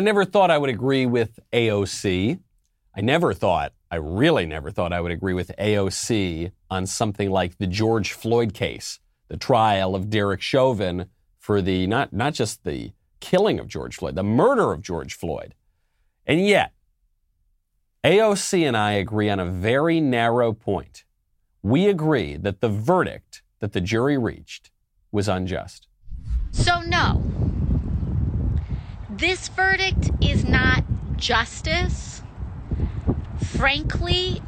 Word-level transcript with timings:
I 0.00 0.02
never 0.02 0.24
thought 0.24 0.50
I 0.50 0.56
would 0.56 0.70
agree 0.70 1.04
with 1.04 1.38
AOC. 1.52 2.40
I 2.96 3.00
never 3.02 3.34
thought, 3.34 3.74
I 3.90 3.96
really 3.96 4.46
never 4.46 4.70
thought 4.70 4.94
I 4.94 5.00
would 5.02 5.12
agree 5.12 5.34
with 5.34 5.52
AOC 5.58 6.52
on 6.70 6.86
something 6.86 7.30
like 7.30 7.58
the 7.58 7.66
George 7.66 8.14
Floyd 8.14 8.54
case, 8.54 8.98
the 9.28 9.36
trial 9.36 9.94
of 9.94 10.08
Derek 10.08 10.40
Chauvin 10.40 11.10
for 11.38 11.60
the, 11.60 11.86
not, 11.86 12.14
not 12.14 12.32
just 12.32 12.64
the 12.64 12.92
killing 13.20 13.60
of 13.60 13.68
George 13.68 13.96
Floyd, 13.96 14.14
the 14.14 14.22
murder 14.22 14.72
of 14.72 14.80
George 14.80 15.12
Floyd. 15.12 15.54
And 16.26 16.46
yet, 16.46 16.72
AOC 18.02 18.66
and 18.66 18.78
I 18.78 18.92
agree 18.92 19.28
on 19.28 19.38
a 19.38 19.44
very 19.44 20.00
narrow 20.00 20.54
point. 20.54 21.04
We 21.62 21.88
agree 21.88 22.38
that 22.38 22.62
the 22.62 22.70
verdict 22.70 23.42
that 23.58 23.74
the 23.74 23.82
jury 23.82 24.16
reached 24.16 24.70
was 25.12 25.28
unjust. 25.28 25.88
So, 26.52 26.80
no, 26.80 27.22
this 29.20 29.48
verdict 29.48 30.10
is 30.22 30.44
not 30.44 30.82
justice. 31.18 32.22
Frankly, 33.38 34.40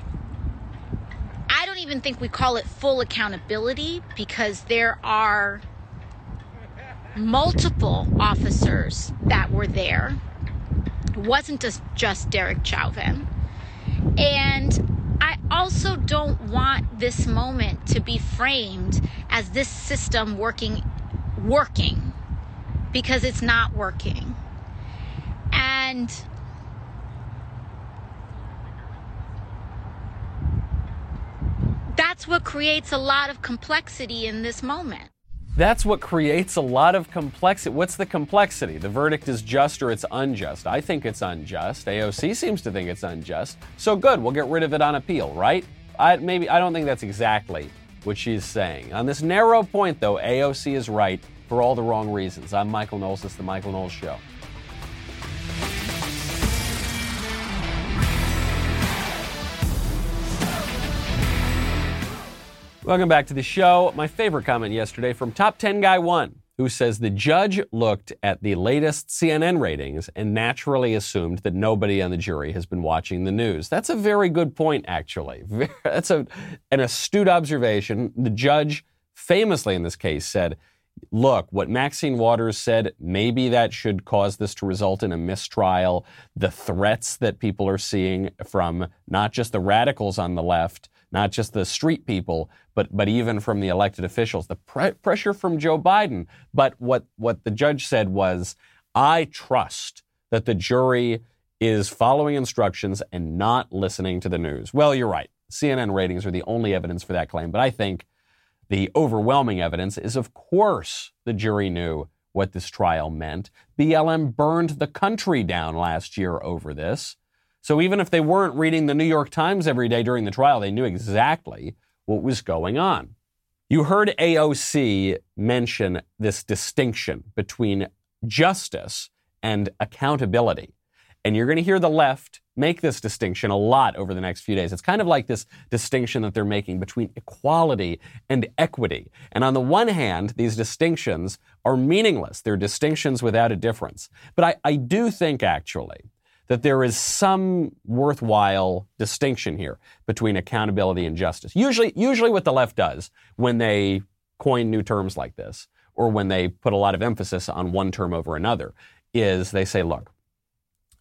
I 1.50 1.66
don't 1.66 1.78
even 1.78 2.00
think 2.00 2.22
we 2.22 2.28
call 2.28 2.56
it 2.56 2.66
full 2.66 3.02
accountability 3.02 4.02
because 4.16 4.62
there 4.64 4.98
are 5.04 5.60
multiple 7.14 8.08
officers 8.18 9.12
that 9.26 9.50
were 9.52 9.66
there. 9.66 10.16
It 11.08 11.18
wasn't 11.18 11.62
just, 11.94 12.30
Derek 12.30 12.64
Chauvin. 12.64 13.28
And 14.16 15.18
I 15.20 15.36
also 15.50 15.96
don't 15.96 16.40
want 16.48 16.98
this 16.98 17.26
moment 17.26 17.86
to 17.88 18.00
be 18.00 18.16
framed 18.16 19.06
as 19.28 19.50
this 19.50 19.68
system 19.68 20.38
working 20.38 20.82
working 21.44 22.14
because 22.90 23.22
it's 23.22 23.42
not 23.42 23.74
working. 23.74 24.34
And 25.52 26.12
that's 31.96 32.26
what 32.26 32.44
creates 32.44 32.92
a 32.92 32.98
lot 32.98 33.30
of 33.30 33.42
complexity 33.42 34.26
in 34.26 34.42
this 34.42 34.62
moment. 34.62 35.10
That's 35.54 35.84
what 35.84 36.00
creates 36.00 36.56
a 36.56 36.62
lot 36.62 36.94
of 36.94 37.10
complexity. 37.10 37.74
What's 37.74 37.96
the 37.96 38.06
complexity? 38.06 38.78
The 38.78 38.88
verdict 38.88 39.28
is 39.28 39.42
just 39.42 39.82
or 39.82 39.90
it's 39.90 40.04
unjust. 40.10 40.66
I 40.66 40.80
think 40.80 41.04
it's 41.04 41.20
unjust. 41.20 41.86
AOC 41.86 42.34
seems 42.34 42.62
to 42.62 42.70
think 42.70 42.88
it's 42.88 43.02
unjust. 43.02 43.58
So 43.76 43.94
good, 43.94 44.22
we'll 44.22 44.32
get 44.32 44.46
rid 44.46 44.62
of 44.62 44.72
it 44.72 44.80
on 44.80 44.94
appeal, 44.94 45.34
right? 45.34 45.62
I 45.98 46.16
maybe 46.16 46.48
I 46.48 46.58
don't 46.58 46.72
think 46.72 46.86
that's 46.86 47.02
exactly 47.02 47.68
what 48.04 48.16
she's 48.16 48.46
saying. 48.46 48.94
On 48.94 49.04
this 49.04 49.20
narrow 49.20 49.62
point 49.62 50.00
though, 50.00 50.16
AOC 50.16 50.74
is 50.74 50.88
right 50.88 51.22
for 51.48 51.60
all 51.60 51.74
the 51.74 51.82
wrong 51.82 52.10
reasons. 52.10 52.54
I'm 52.54 52.70
Michael 52.70 52.98
Knowles. 52.98 53.20
This 53.20 53.32
is 53.32 53.36
the 53.36 53.42
Michael 53.42 53.72
Knowles 53.72 53.92
show. 53.92 54.16
Welcome 62.84 63.08
back 63.08 63.28
to 63.28 63.34
the 63.34 63.44
show. 63.44 63.92
My 63.94 64.08
favorite 64.08 64.44
comment 64.44 64.74
yesterday 64.74 65.12
from 65.12 65.30
Top 65.30 65.56
10 65.56 65.80
Guy 65.80 66.00
1, 66.00 66.34
who 66.58 66.68
says 66.68 66.98
the 66.98 67.10
judge 67.10 67.60
looked 67.70 68.12
at 68.24 68.42
the 68.42 68.56
latest 68.56 69.06
CNN 69.06 69.60
ratings 69.60 70.10
and 70.16 70.34
naturally 70.34 70.96
assumed 70.96 71.38
that 71.38 71.54
nobody 71.54 72.02
on 72.02 72.10
the 72.10 72.16
jury 72.16 72.50
has 72.50 72.66
been 72.66 72.82
watching 72.82 73.22
the 73.22 73.30
news. 73.30 73.68
That's 73.68 73.88
a 73.88 73.94
very 73.94 74.28
good 74.28 74.56
point, 74.56 74.86
actually. 74.88 75.44
That's 75.84 76.10
a, 76.10 76.26
an 76.72 76.80
astute 76.80 77.28
observation. 77.28 78.12
The 78.16 78.30
judge, 78.30 78.84
famously 79.14 79.76
in 79.76 79.84
this 79.84 79.94
case, 79.96 80.26
said, 80.26 80.56
Look, 81.12 81.46
what 81.50 81.70
Maxine 81.70 82.18
Waters 82.18 82.58
said, 82.58 82.94
maybe 82.98 83.48
that 83.50 83.72
should 83.72 84.04
cause 84.04 84.38
this 84.38 84.56
to 84.56 84.66
result 84.66 85.04
in 85.04 85.12
a 85.12 85.16
mistrial. 85.16 86.04
The 86.34 86.50
threats 86.50 87.16
that 87.18 87.38
people 87.38 87.68
are 87.68 87.78
seeing 87.78 88.30
from 88.44 88.88
not 89.08 89.32
just 89.32 89.52
the 89.52 89.60
radicals 89.60 90.18
on 90.18 90.34
the 90.34 90.42
left, 90.42 90.88
not 91.12 91.30
just 91.30 91.52
the 91.52 91.64
street 91.64 92.06
people, 92.06 92.50
but 92.74 92.88
but 92.94 93.08
even 93.08 93.40
from 93.40 93.60
the 93.60 93.68
elected 93.68 94.04
officials, 94.04 94.46
the 94.46 94.56
pre- 94.56 94.92
pressure 94.92 95.34
from 95.34 95.58
Joe 95.58 95.78
Biden. 95.78 96.26
But 96.52 96.74
what 96.78 97.04
what 97.16 97.44
the 97.44 97.50
judge 97.50 97.86
said 97.86 98.08
was, 98.08 98.56
I 98.94 99.24
trust 99.26 100.02
that 100.30 100.46
the 100.46 100.54
jury 100.54 101.22
is 101.60 101.88
following 101.88 102.34
instructions 102.34 103.02
and 103.12 103.38
not 103.38 103.72
listening 103.72 104.18
to 104.20 104.28
the 104.28 104.38
news. 104.38 104.74
Well, 104.74 104.94
you're 104.94 105.06
right. 105.06 105.30
CNN 105.50 105.92
ratings 105.94 106.26
are 106.26 106.30
the 106.30 106.42
only 106.46 106.74
evidence 106.74 107.04
for 107.04 107.12
that 107.12 107.28
claim, 107.28 107.50
but 107.50 107.60
I 107.60 107.70
think 107.70 108.06
the 108.68 108.90
overwhelming 108.96 109.60
evidence 109.60 109.98
is, 109.98 110.16
of 110.16 110.32
course, 110.32 111.12
the 111.24 111.34
jury 111.34 111.68
knew 111.68 112.08
what 112.32 112.52
this 112.52 112.68
trial 112.68 113.10
meant. 113.10 113.50
BLM 113.78 114.34
burned 114.34 114.70
the 114.70 114.86
country 114.86 115.42
down 115.42 115.76
last 115.76 116.16
year 116.16 116.42
over 116.42 116.72
this. 116.72 117.16
So 117.62 117.80
even 117.80 118.00
if 118.00 118.10
they 118.10 118.20
weren't 118.20 118.54
reading 118.54 118.86
the 118.86 118.94
New 118.94 119.04
York 119.04 119.30
Times 119.30 119.66
every 119.68 119.88
day 119.88 120.02
during 120.02 120.24
the 120.24 120.30
trial, 120.32 120.60
they 120.60 120.72
knew 120.72 120.84
exactly 120.84 121.76
what 122.06 122.22
was 122.22 122.42
going 122.42 122.76
on. 122.76 123.14
You 123.70 123.84
heard 123.84 124.14
AOC 124.18 125.18
mention 125.36 126.02
this 126.18 126.42
distinction 126.42 127.24
between 127.36 127.86
justice 128.26 129.10
and 129.42 129.70
accountability. 129.80 130.74
And 131.24 131.36
you're 131.36 131.46
going 131.46 131.56
to 131.56 131.62
hear 131.62 131.78
the 131.78 131.88
left 131.88 132.40
make 132.56 132.80
this 132.80 133.00
distinction 133.00 133.50
a 133.50 133.56
lot 133.56 133.96
over 133.96 134.12
the 134.12 134.20
next 134.20 134.42
few 134.42 134.54
days. 134.54 134.72
It's 134.72 134.82
kind 134.82 135.00
of 135.00 135.06
like 135.06 135.26
this 135.26 135.46
distinction 135.70 136.22
that 136.22 136.34
they're 136.34 136.44
making 136.44 136.80
between 136.80 137.10
equality 137.16 138.00
and 138.28 138.46
equity. 138.58 139.10
And 139.30 139.44
on 139.44 139.54
the 139.54 139.60
one 139.60 139.88
hand, 139.88 140.34
these 140.36 140.56
distinctions 140.56 141.38
are 141.64 141.76
meaningless. 141.76 142.42
They're 142.42 142.56
distinctions 142.56 143.22
without 143.22 143.52
a 143.52 143.56
difference. 143.56 144.10
But 144.34 144.44
I, 144.44 144.54
I 144.64 144.76
do 144.76 145.10
think, 145.10 145.42
actually, 145.42 146.10
that 146.52 146.60
there 146.62 146.84
is 146.84 146.98
some 146.98 147.74
worthwhile 147.86 148.86
distinction 148.98 149.56
here 149.56 149.78
between 150.04 150.36
accountability 150.36 151.06
and 151.06 151.16
justice. 151.16 151.56
Usually, 151.56 151.94
usually 151.96 152.28
what 152.28 152.44
the 152.44 152.52
left 152.52 152.76
does 152.76 153.10
when 153.36 153.56
they 153.56 154.02
coin 154.36 154.68
new 154.70 154.82
terms 154.82 155.16
like 155.16 155.34
this, 155.36 155.66
or 155.94 156.10
when 156.10 156.28
they 156.28 156.48
put 156.48 156.74
a 156.74 156.76
lot 156.76 156.94
of 156.94 157.00
emphasis 157.00 157.48
on 157.48 157.72
one 157.72 157.90
term 157.90 158.12
over 158.12 158.36
another, 158.36 158.74
is 159.14 159.50
they 159.50 159.64
say, 159.64 159.82
look, 159.82 160.12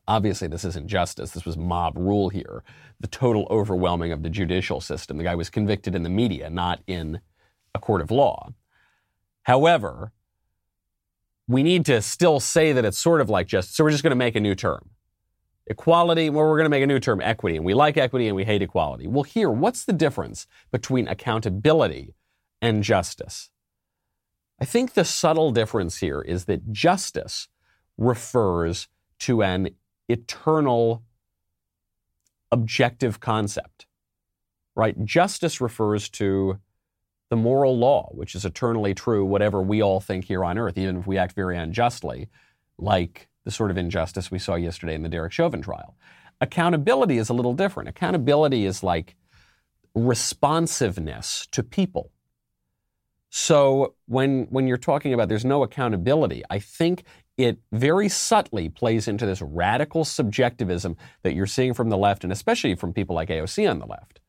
obviously 0.08 0.48
this 0.48 0.64
isn't 0.64 0.88
justice. 0.88 1.32
This 1.32 1.44
was 1.44 1.58
mob 1.58 1.98
rule 1.98 2.30
here. 2.30 2.64
The 3.02 3.10
total 3.10 3.46
overwhelming 3.50 4.14
of 4.14 4.24
the 4.24 4.30
judicial 4.30 4.80
system. 4.80 5.18
The 5.18 5.26
guy 5.26 5.36
was 5.36 5.50
convicted 5.50 5.96
in 5.96 6.04
the 6.04 6.10
media, 6.10 6.50
not 6.50 6.80
in 6.88 7.20
a 7.76 7.80
court 7.80 8.00
of 8.00 8.10
law. 8.10 8.54
However, 9.44 10.14
we 11.46 11.62
need 11.62 11.86
to 11.88 12.02
still 12.02 12.40
say 12.40 12.72
that 12.72 12.86
it's 12.86 12.98
sort 12.98 13.20
of 13.20 13.30
like 13.30 13.48
justice. 13.48 13.76
So 13.76 13.84
we're 13.84 13.92
just 13.92 14.04
going 14.04 14.12
to 14.12 14.16
make 14.16 14.38
a 14.38 14.40
new 14.40 14.56
term. 14.56 14.92
Equality, 15.72 16.30
well, 16.30 16.46
we're 16.46 16.58
going 16.58 16.66
to 16.66 16.70
make 16.70 16.84
a 16.84 16.88
new 16.88 17.00
term, 17.00 17.22
equity, 17.22 17.56
and 17.56 17.64
we 17.64 17.74
like 17.74 17.96
equity 17.96 18.28
and 18.28 18.36
we 18.36 18.44
hate 18.44 18.62
equality. 18.62 19.08
Well, 19.08 19.24
here, 19.24 19.50
what's 19.50 19.86
the 19.86 19.94
difference 19.94 20.46
between 20.70 21.08
accountability 21.08 22.14
and 22.62 22.84
justice? 22.84 23.52
I 24.60 24.66
think 24.66 24.96
the 24.96 25.06
subtle 25.06 25.52
difference 25.52 26.00
here 26.00 26.20
is 26.20 26.44
that 26.46 26.74
justice 26.74 27.48
refers 27.98 28.90
to 29.20 29.44
an 29.44 29.70
eternal 30.10 31.04
objective 32.52 33.22
concept, 33.22 33.88
right? 34.76 35.06
Justice 35.06 35.62
refers 35.62 36.10
to 36.10 36.60
the 37.30 37.38
moral 37.38 37.78
law, 37.78 38.10
which 38.12 38.36
is 38.36 38.44
eternally 38.44 38.94
true, 38.94 39.24
whatever 39.24 39.62
we 39.62 39.82
all 39.82 40.02
think 40.02 40.26
here 40.26 40.44
on 40.44 40.58
earth, 40.58 40.78
even 40.78 40.98
if 40.98 41.08
we 41.08 41.18
act 41.18 41.34
very 41.34 41.58
unjustly, 41.58 42.28
like 42.78 43.30
the 43.46 43.52
sort 43.52 43.72
of 43.72 43.78
injustice 43.78 44.32
we 44.32 44.40
saw 44.40 44.56
yesterday 44.56 44.96
in 44.96 45.04
the 45.04 45.10
Derek 45.10 45.32
Chauvin 45.32 45.62
trial. 45.62 45.96
Accountability 46.40 47.18
is 47.18 47.30
a 47.30 47.34
little 47.34 47.54
different. 47.54 47.90
Accountability 47.90 48.66
is 48.66 48.84
like 48.84 49.16
responsiveness 49.94 51.48
to 51.52 51.64
people. 51.64 52.12
So 53.30 53.96
when 54.08 54.48
when 54.50 54.68
you're 54.68 54.78
talking 54.78 55.14
about 55.14 55.30
there's 55.30 55.46
no 55.46 55.64
accountability, 55.64 56.44
I 56.50 56.60
think 56.60 57.04
it 57.38 57.60
very 57.72 58.10
subtly 58.10 58.70
plays 58.70 59.08
into 59.08 59.26
this 59.26 59.42
radical 59.42 60.04
subjectivism 60.04 60.98
that 61.24 61.34
you're 61.34 61.48
seeing 61.48 61.74
from 61.74 61.90
the 61.90 61.98
left 61.98 62.24
and 62.24 62.34
especially 62.34 62.76
from 62.76 62.94
people 62.94 63.16
like 63.16 63.30
AOC 63.30 63.70
on 63.70 63.80
the 63.80 63.86
left, 63.86 64.20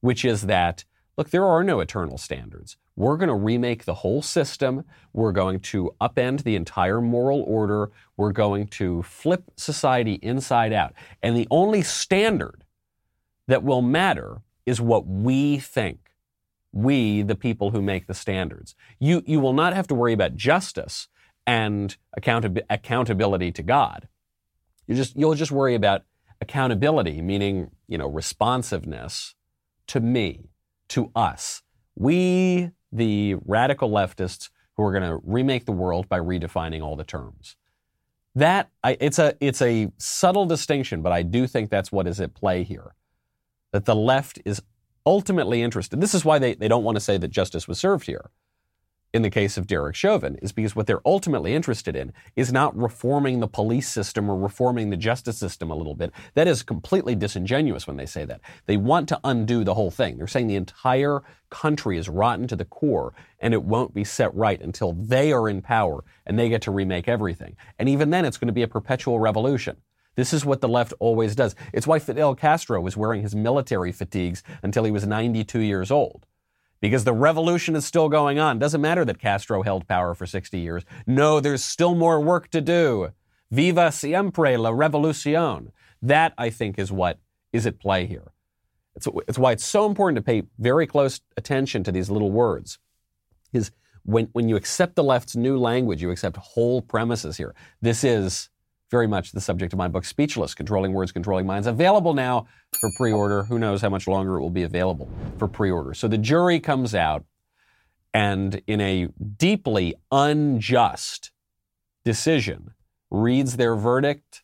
which 0.00 0.24
is 0.24 0.42
that 0.42 0.84
look, 1.18 1.30
there 1.30 1.44
are 1.44 1.64
no 1.64 1.80
eternal 1.80 2.16
standards. 2.16 2.76
We're 2.94 3.16
going 3.16 3.28
to 3.28 3.34
remake 3.34 3.84
the 3.84 3.94
whole 3.94 4.22
system. 4.22 4.84
We're 5.12 5.32
going 5.32 5.60
to 5.60 5.92
upend 6.00 6.44
the 6.44 6.54
entire 6.54 7.00
moral 7.00 7.42
order. 7.42 7.90
We're 8.16 8.32
going 8.32 8.68
to 8.68 9.02
flip 9.02 9.50
society 9.56 10.14
inside 10.22 10.72
out. 10.72 10.94
And 11.20 11.36
the 11.36 11.48
only 11.50 11.82
standard 11.82 12.64
that 13.48 13.64
will 13.64 13.82
matter 13.82 14.42
is 14.64 14.80
what 14.80 15.06
we 15.06 15.58
think. 15.58 15.98
We, 16.72 17.22
the 17.22 17.34
people 17.34 17.70
who 17.70 17.82
make 17.82 18.06
the 18.06 18.14
standards. 18.14 18.74
You, 19.00 19.22
you 19.26 19.40
will 19.40 19.54
not 19.54 19.74
have 19.74 19.88
to 19.88 19.94
worry 19.94 20.12
about 20.12 20.36
justice 20.36 21.08
and 21.46 21.96
accountab- 22.18 22.62
accountability 22.70 23.50
to 23.52 23.62
God. 23.62 24.06
You 24.86 24.94
just, 24.94 25.16
you'll 25.16 25.34
just 25.34 25.50
worry 25.50 25.74
about 25.74 26.02
accountability, 26.40 27.22
meaning, 27.22 27.70
you 27.88 27.98
know, 27.98 28.06
responsiveness 28.06 29.34
to 29.88 30.00
me, 30.00 30.50
to 30.88 31.10
us. 31.14 31.62
We 31.96 32.70
the 32.92 33.36
radical 33.44 33.90
leftists 33.90 34.50
who 34.76 34.84
are 34.84 34.92
going 34.92 35.08
to 35.08 35.20
remake 35.24 35.66
the 35.66 35.72
world 35.72 36.08
by 36.08 36.18
redefining 36.18 36.82
all 36.82 36.96
the 36.96 37.04
terms. 37.04 37.56
That 38.34 38.70
I, 38.84 38.96
it's 39.00 39.18
a 39.18 39.34
it's 39.40 39.60
a 39.60 39.90
subtle 39.98 40.46
distinction, 40.46 41.02
but 41.02 41.12
I 41.12 41.22
do 41.22 41.46
think 41.46 41.70
that's 41.70 41.90
what 41.90 42.06
is 42.06 42.20
at 42.20 42.34
play 42.34 42.62
here. 42.62 42.94
That 43.72 43.84
the 43.84 43.96
left 43.96 44.40
is 44.44 44.62
ultimately 45.04 45.62
interested. 45.62 46.00
This 46.00 46.14
is 46.14 46.24
why 46.24 46.38
they, 46.38 46.54
they 46.54 46.68
don't 46.68 46.84
want 46.84 46.96
to 46.96 47.00
say 47.00 47.16
that 47.18 47.28
justice 47.28 47.66
was 47.66 47.78
served 47.78 48.06
here 48.06 48.30
in 49.14 49.22
the 49.22 49.30
case 49.30 49.56
of 49.56 49.66
Derek 49.66 49.94
Chauvin 49.94 50.36
is 50.42 50.52
because 50.52 50.76
what 50.76 50.86
they're 50.86 51.06
ultimately 51.06 51.54
interested 51.54 51.96
in 51.96 52.12
is 52.36 52.52
not 52.52 52.76
reforming 52.76 53.40
the 53.40 53.48
police 53.48 53.88
system 53.88 54.28
or 54.28 54.36
reforming 54.36 54.90
the 54.90 54.96
justice 54.96 55.38
system 55.38 55.70
a 55.70 55.74
little 55.74 55.94
bit. 55.94 56.12
That 56.34 56.46
is 56.46 56.62
completely 56.62 57.14
disingenuous 57.14 57.86
when 57.86 57.96
they 57.96 58.06
say 58.06 58.24
that. 58.26 58.40
They 58.66 58.76
want 58.76 59.08
to 59.08 59.20
undo 59.24 59.64
the 59.64 59.74
whole 59.74 59.90
thing. 59.90 60.18
They're 60.18 60.26
saying 60.26 60.46
the 60.46 60.56
entire 60.56 61.22
country 61.48 61.96
is 61.96 62.08
rotten 62.08 62.46
to 62.48 62.56
the 62.56 62.66
core 62.66 63.14
and 63.40 63.54
it 63.54 63.62
won't 63.62 63.94
be 63.94 64.04
set 64.04 64.34
right 64.34 64.60
until 64.60 64.92
they 64.92 65.32
are 65.32 65.48
in 65.48 65.62
power 65.62 66.04
and 66.26 66.38
they 66.38 66.50
get 66.50 66.62
to 66.62 66.70
remake 66.70 67.08
everything. 67.08 67.56
And 67.78 67.88
even 67.88 68.10
then, 68.10 68.26
it's 68.26 68.36
going 68.36 68.48
to 68.48 68.52
be 68.52 68.62
a 68.62 68.68
perpetual 68.68 69.18
revolution. 69.18 69.78
This 70.16 70.32
is 70.34 70.44
what 70.44 70.60
the 70.60 70.68
left 70.68 70.92
always 70.98 71.34
does. 71.34 71.54
It's 71.72 71.86
why 71.86 72.00
Fidel 72.00 72.34
Castro 72.34 72.80
was 72.80 72.96
wearing 72.96 73.22
his 73.22 73.36
military 73.36 73.92
fatigues 73.92 74.42
until 74.62 74.84
he 74.84 74.90
was 74.90 75.06
92 75.06 75.60
years 75.60 75.90
old 75.90 76.26
because 76.80 77.04
the 77.04 77.12
revolution 77.12 77.74
is 77.74 77.84
still 77.84 78.08
going 78.08 78.38
on. 78.38 78.58
Doesn't 78.58 78.80
matter 78.80 79.04
that 79.04 79.18
Castro 79.18 79.62
held 79.62 79.88
power 79.88 80.14
for 80.14 80.26
60 80.26 80.58
years. 80.58 80.84
No, 81.06 81.40
there's 81.40 81.64
still 81.64 81.94
more 81.94 82.20
work 82.20 82.50
to 82.50 82.60
do. 82.60 83.12
Viva 83.50 83.90
siempre 83.90 84.56
la 84.56 84.70
revolucion. 84.70 85.72
That, 86.02 86.34
I 86.38 86.50
think, 86.50 86.78
is 86.78 86.92
what 86.92 87.18
is 87.52 87.66
at 87.66 87.80
play 87.80 88.06
here. 88.06 88.32
It's, 88.94 89.08
it's 89.26 89.38
why 89.38 89.52
it's 89.52 89.64
so 89.64 89.86
important 89.86 90.16
to 90.16 90.22
pay 90.22 90.42
very 90.58 90.86
close 90.86 91.20
attention 91.36 91.84
to 91.84 91.92
these 91.92 92.10
little 92.10 92.30
words. 92.30 92.78
Is 93.52 93.70
when, 94.04 94.28
when 94.32 94.48
you 94.48 94.56
accept 94.56 94.96
the 94.96 95.04
left's 95.04 95.36
new 95.36 95.58
language, 95.58 96.02
you 96.02 96.10
accept 96.10 96.36
whole 96.36 96.82
premises 96.82 97.36
here. 97.36 97.54
This 97.80 98.04
is 98.04 98.50
very 98.90 99.06
much 99.06 99.32
the 99.32 99.40
subject 99.40 99.72
of 99.72 99.78
my 99.78 99.88
book, 99.88 100.04
Speechless 100.04 100.54
Controlling 100.54 100.92
Words, 100.92 101.12
Controlling 101.12 101.46
Minds, 101.46 101.66
available 101.66 102.14
now 102.14 102.46
for 102.80 102.90
pre 102.96 103.12
order. 103.12 103.44
Who 103.44 103.58
knows 103.58 103.82
how 103.82 103.88
much 103.88 104.06
longer 104.06 104.36
it 104.36 104.40
will 104.40 104.50
be 104.50 104.62
available 104.62 105.10
for 105.38 105.48
pre 105.48 105.70
order. 105.70 105.94
So 105.94 106.08
the 106.08 106.18
jury 106.18 106.60
comes 106.60 106.94
out 106.94 107.24
and, 108.14 108.62
in 108.66 108.80
a 108.80 109.08
deeply 109.36 109.94
unjust 110.10 111.30
decision, 112.04 112.72
reads 113.10 113.56
their 113.56 113.76
verdict 113.76 114.42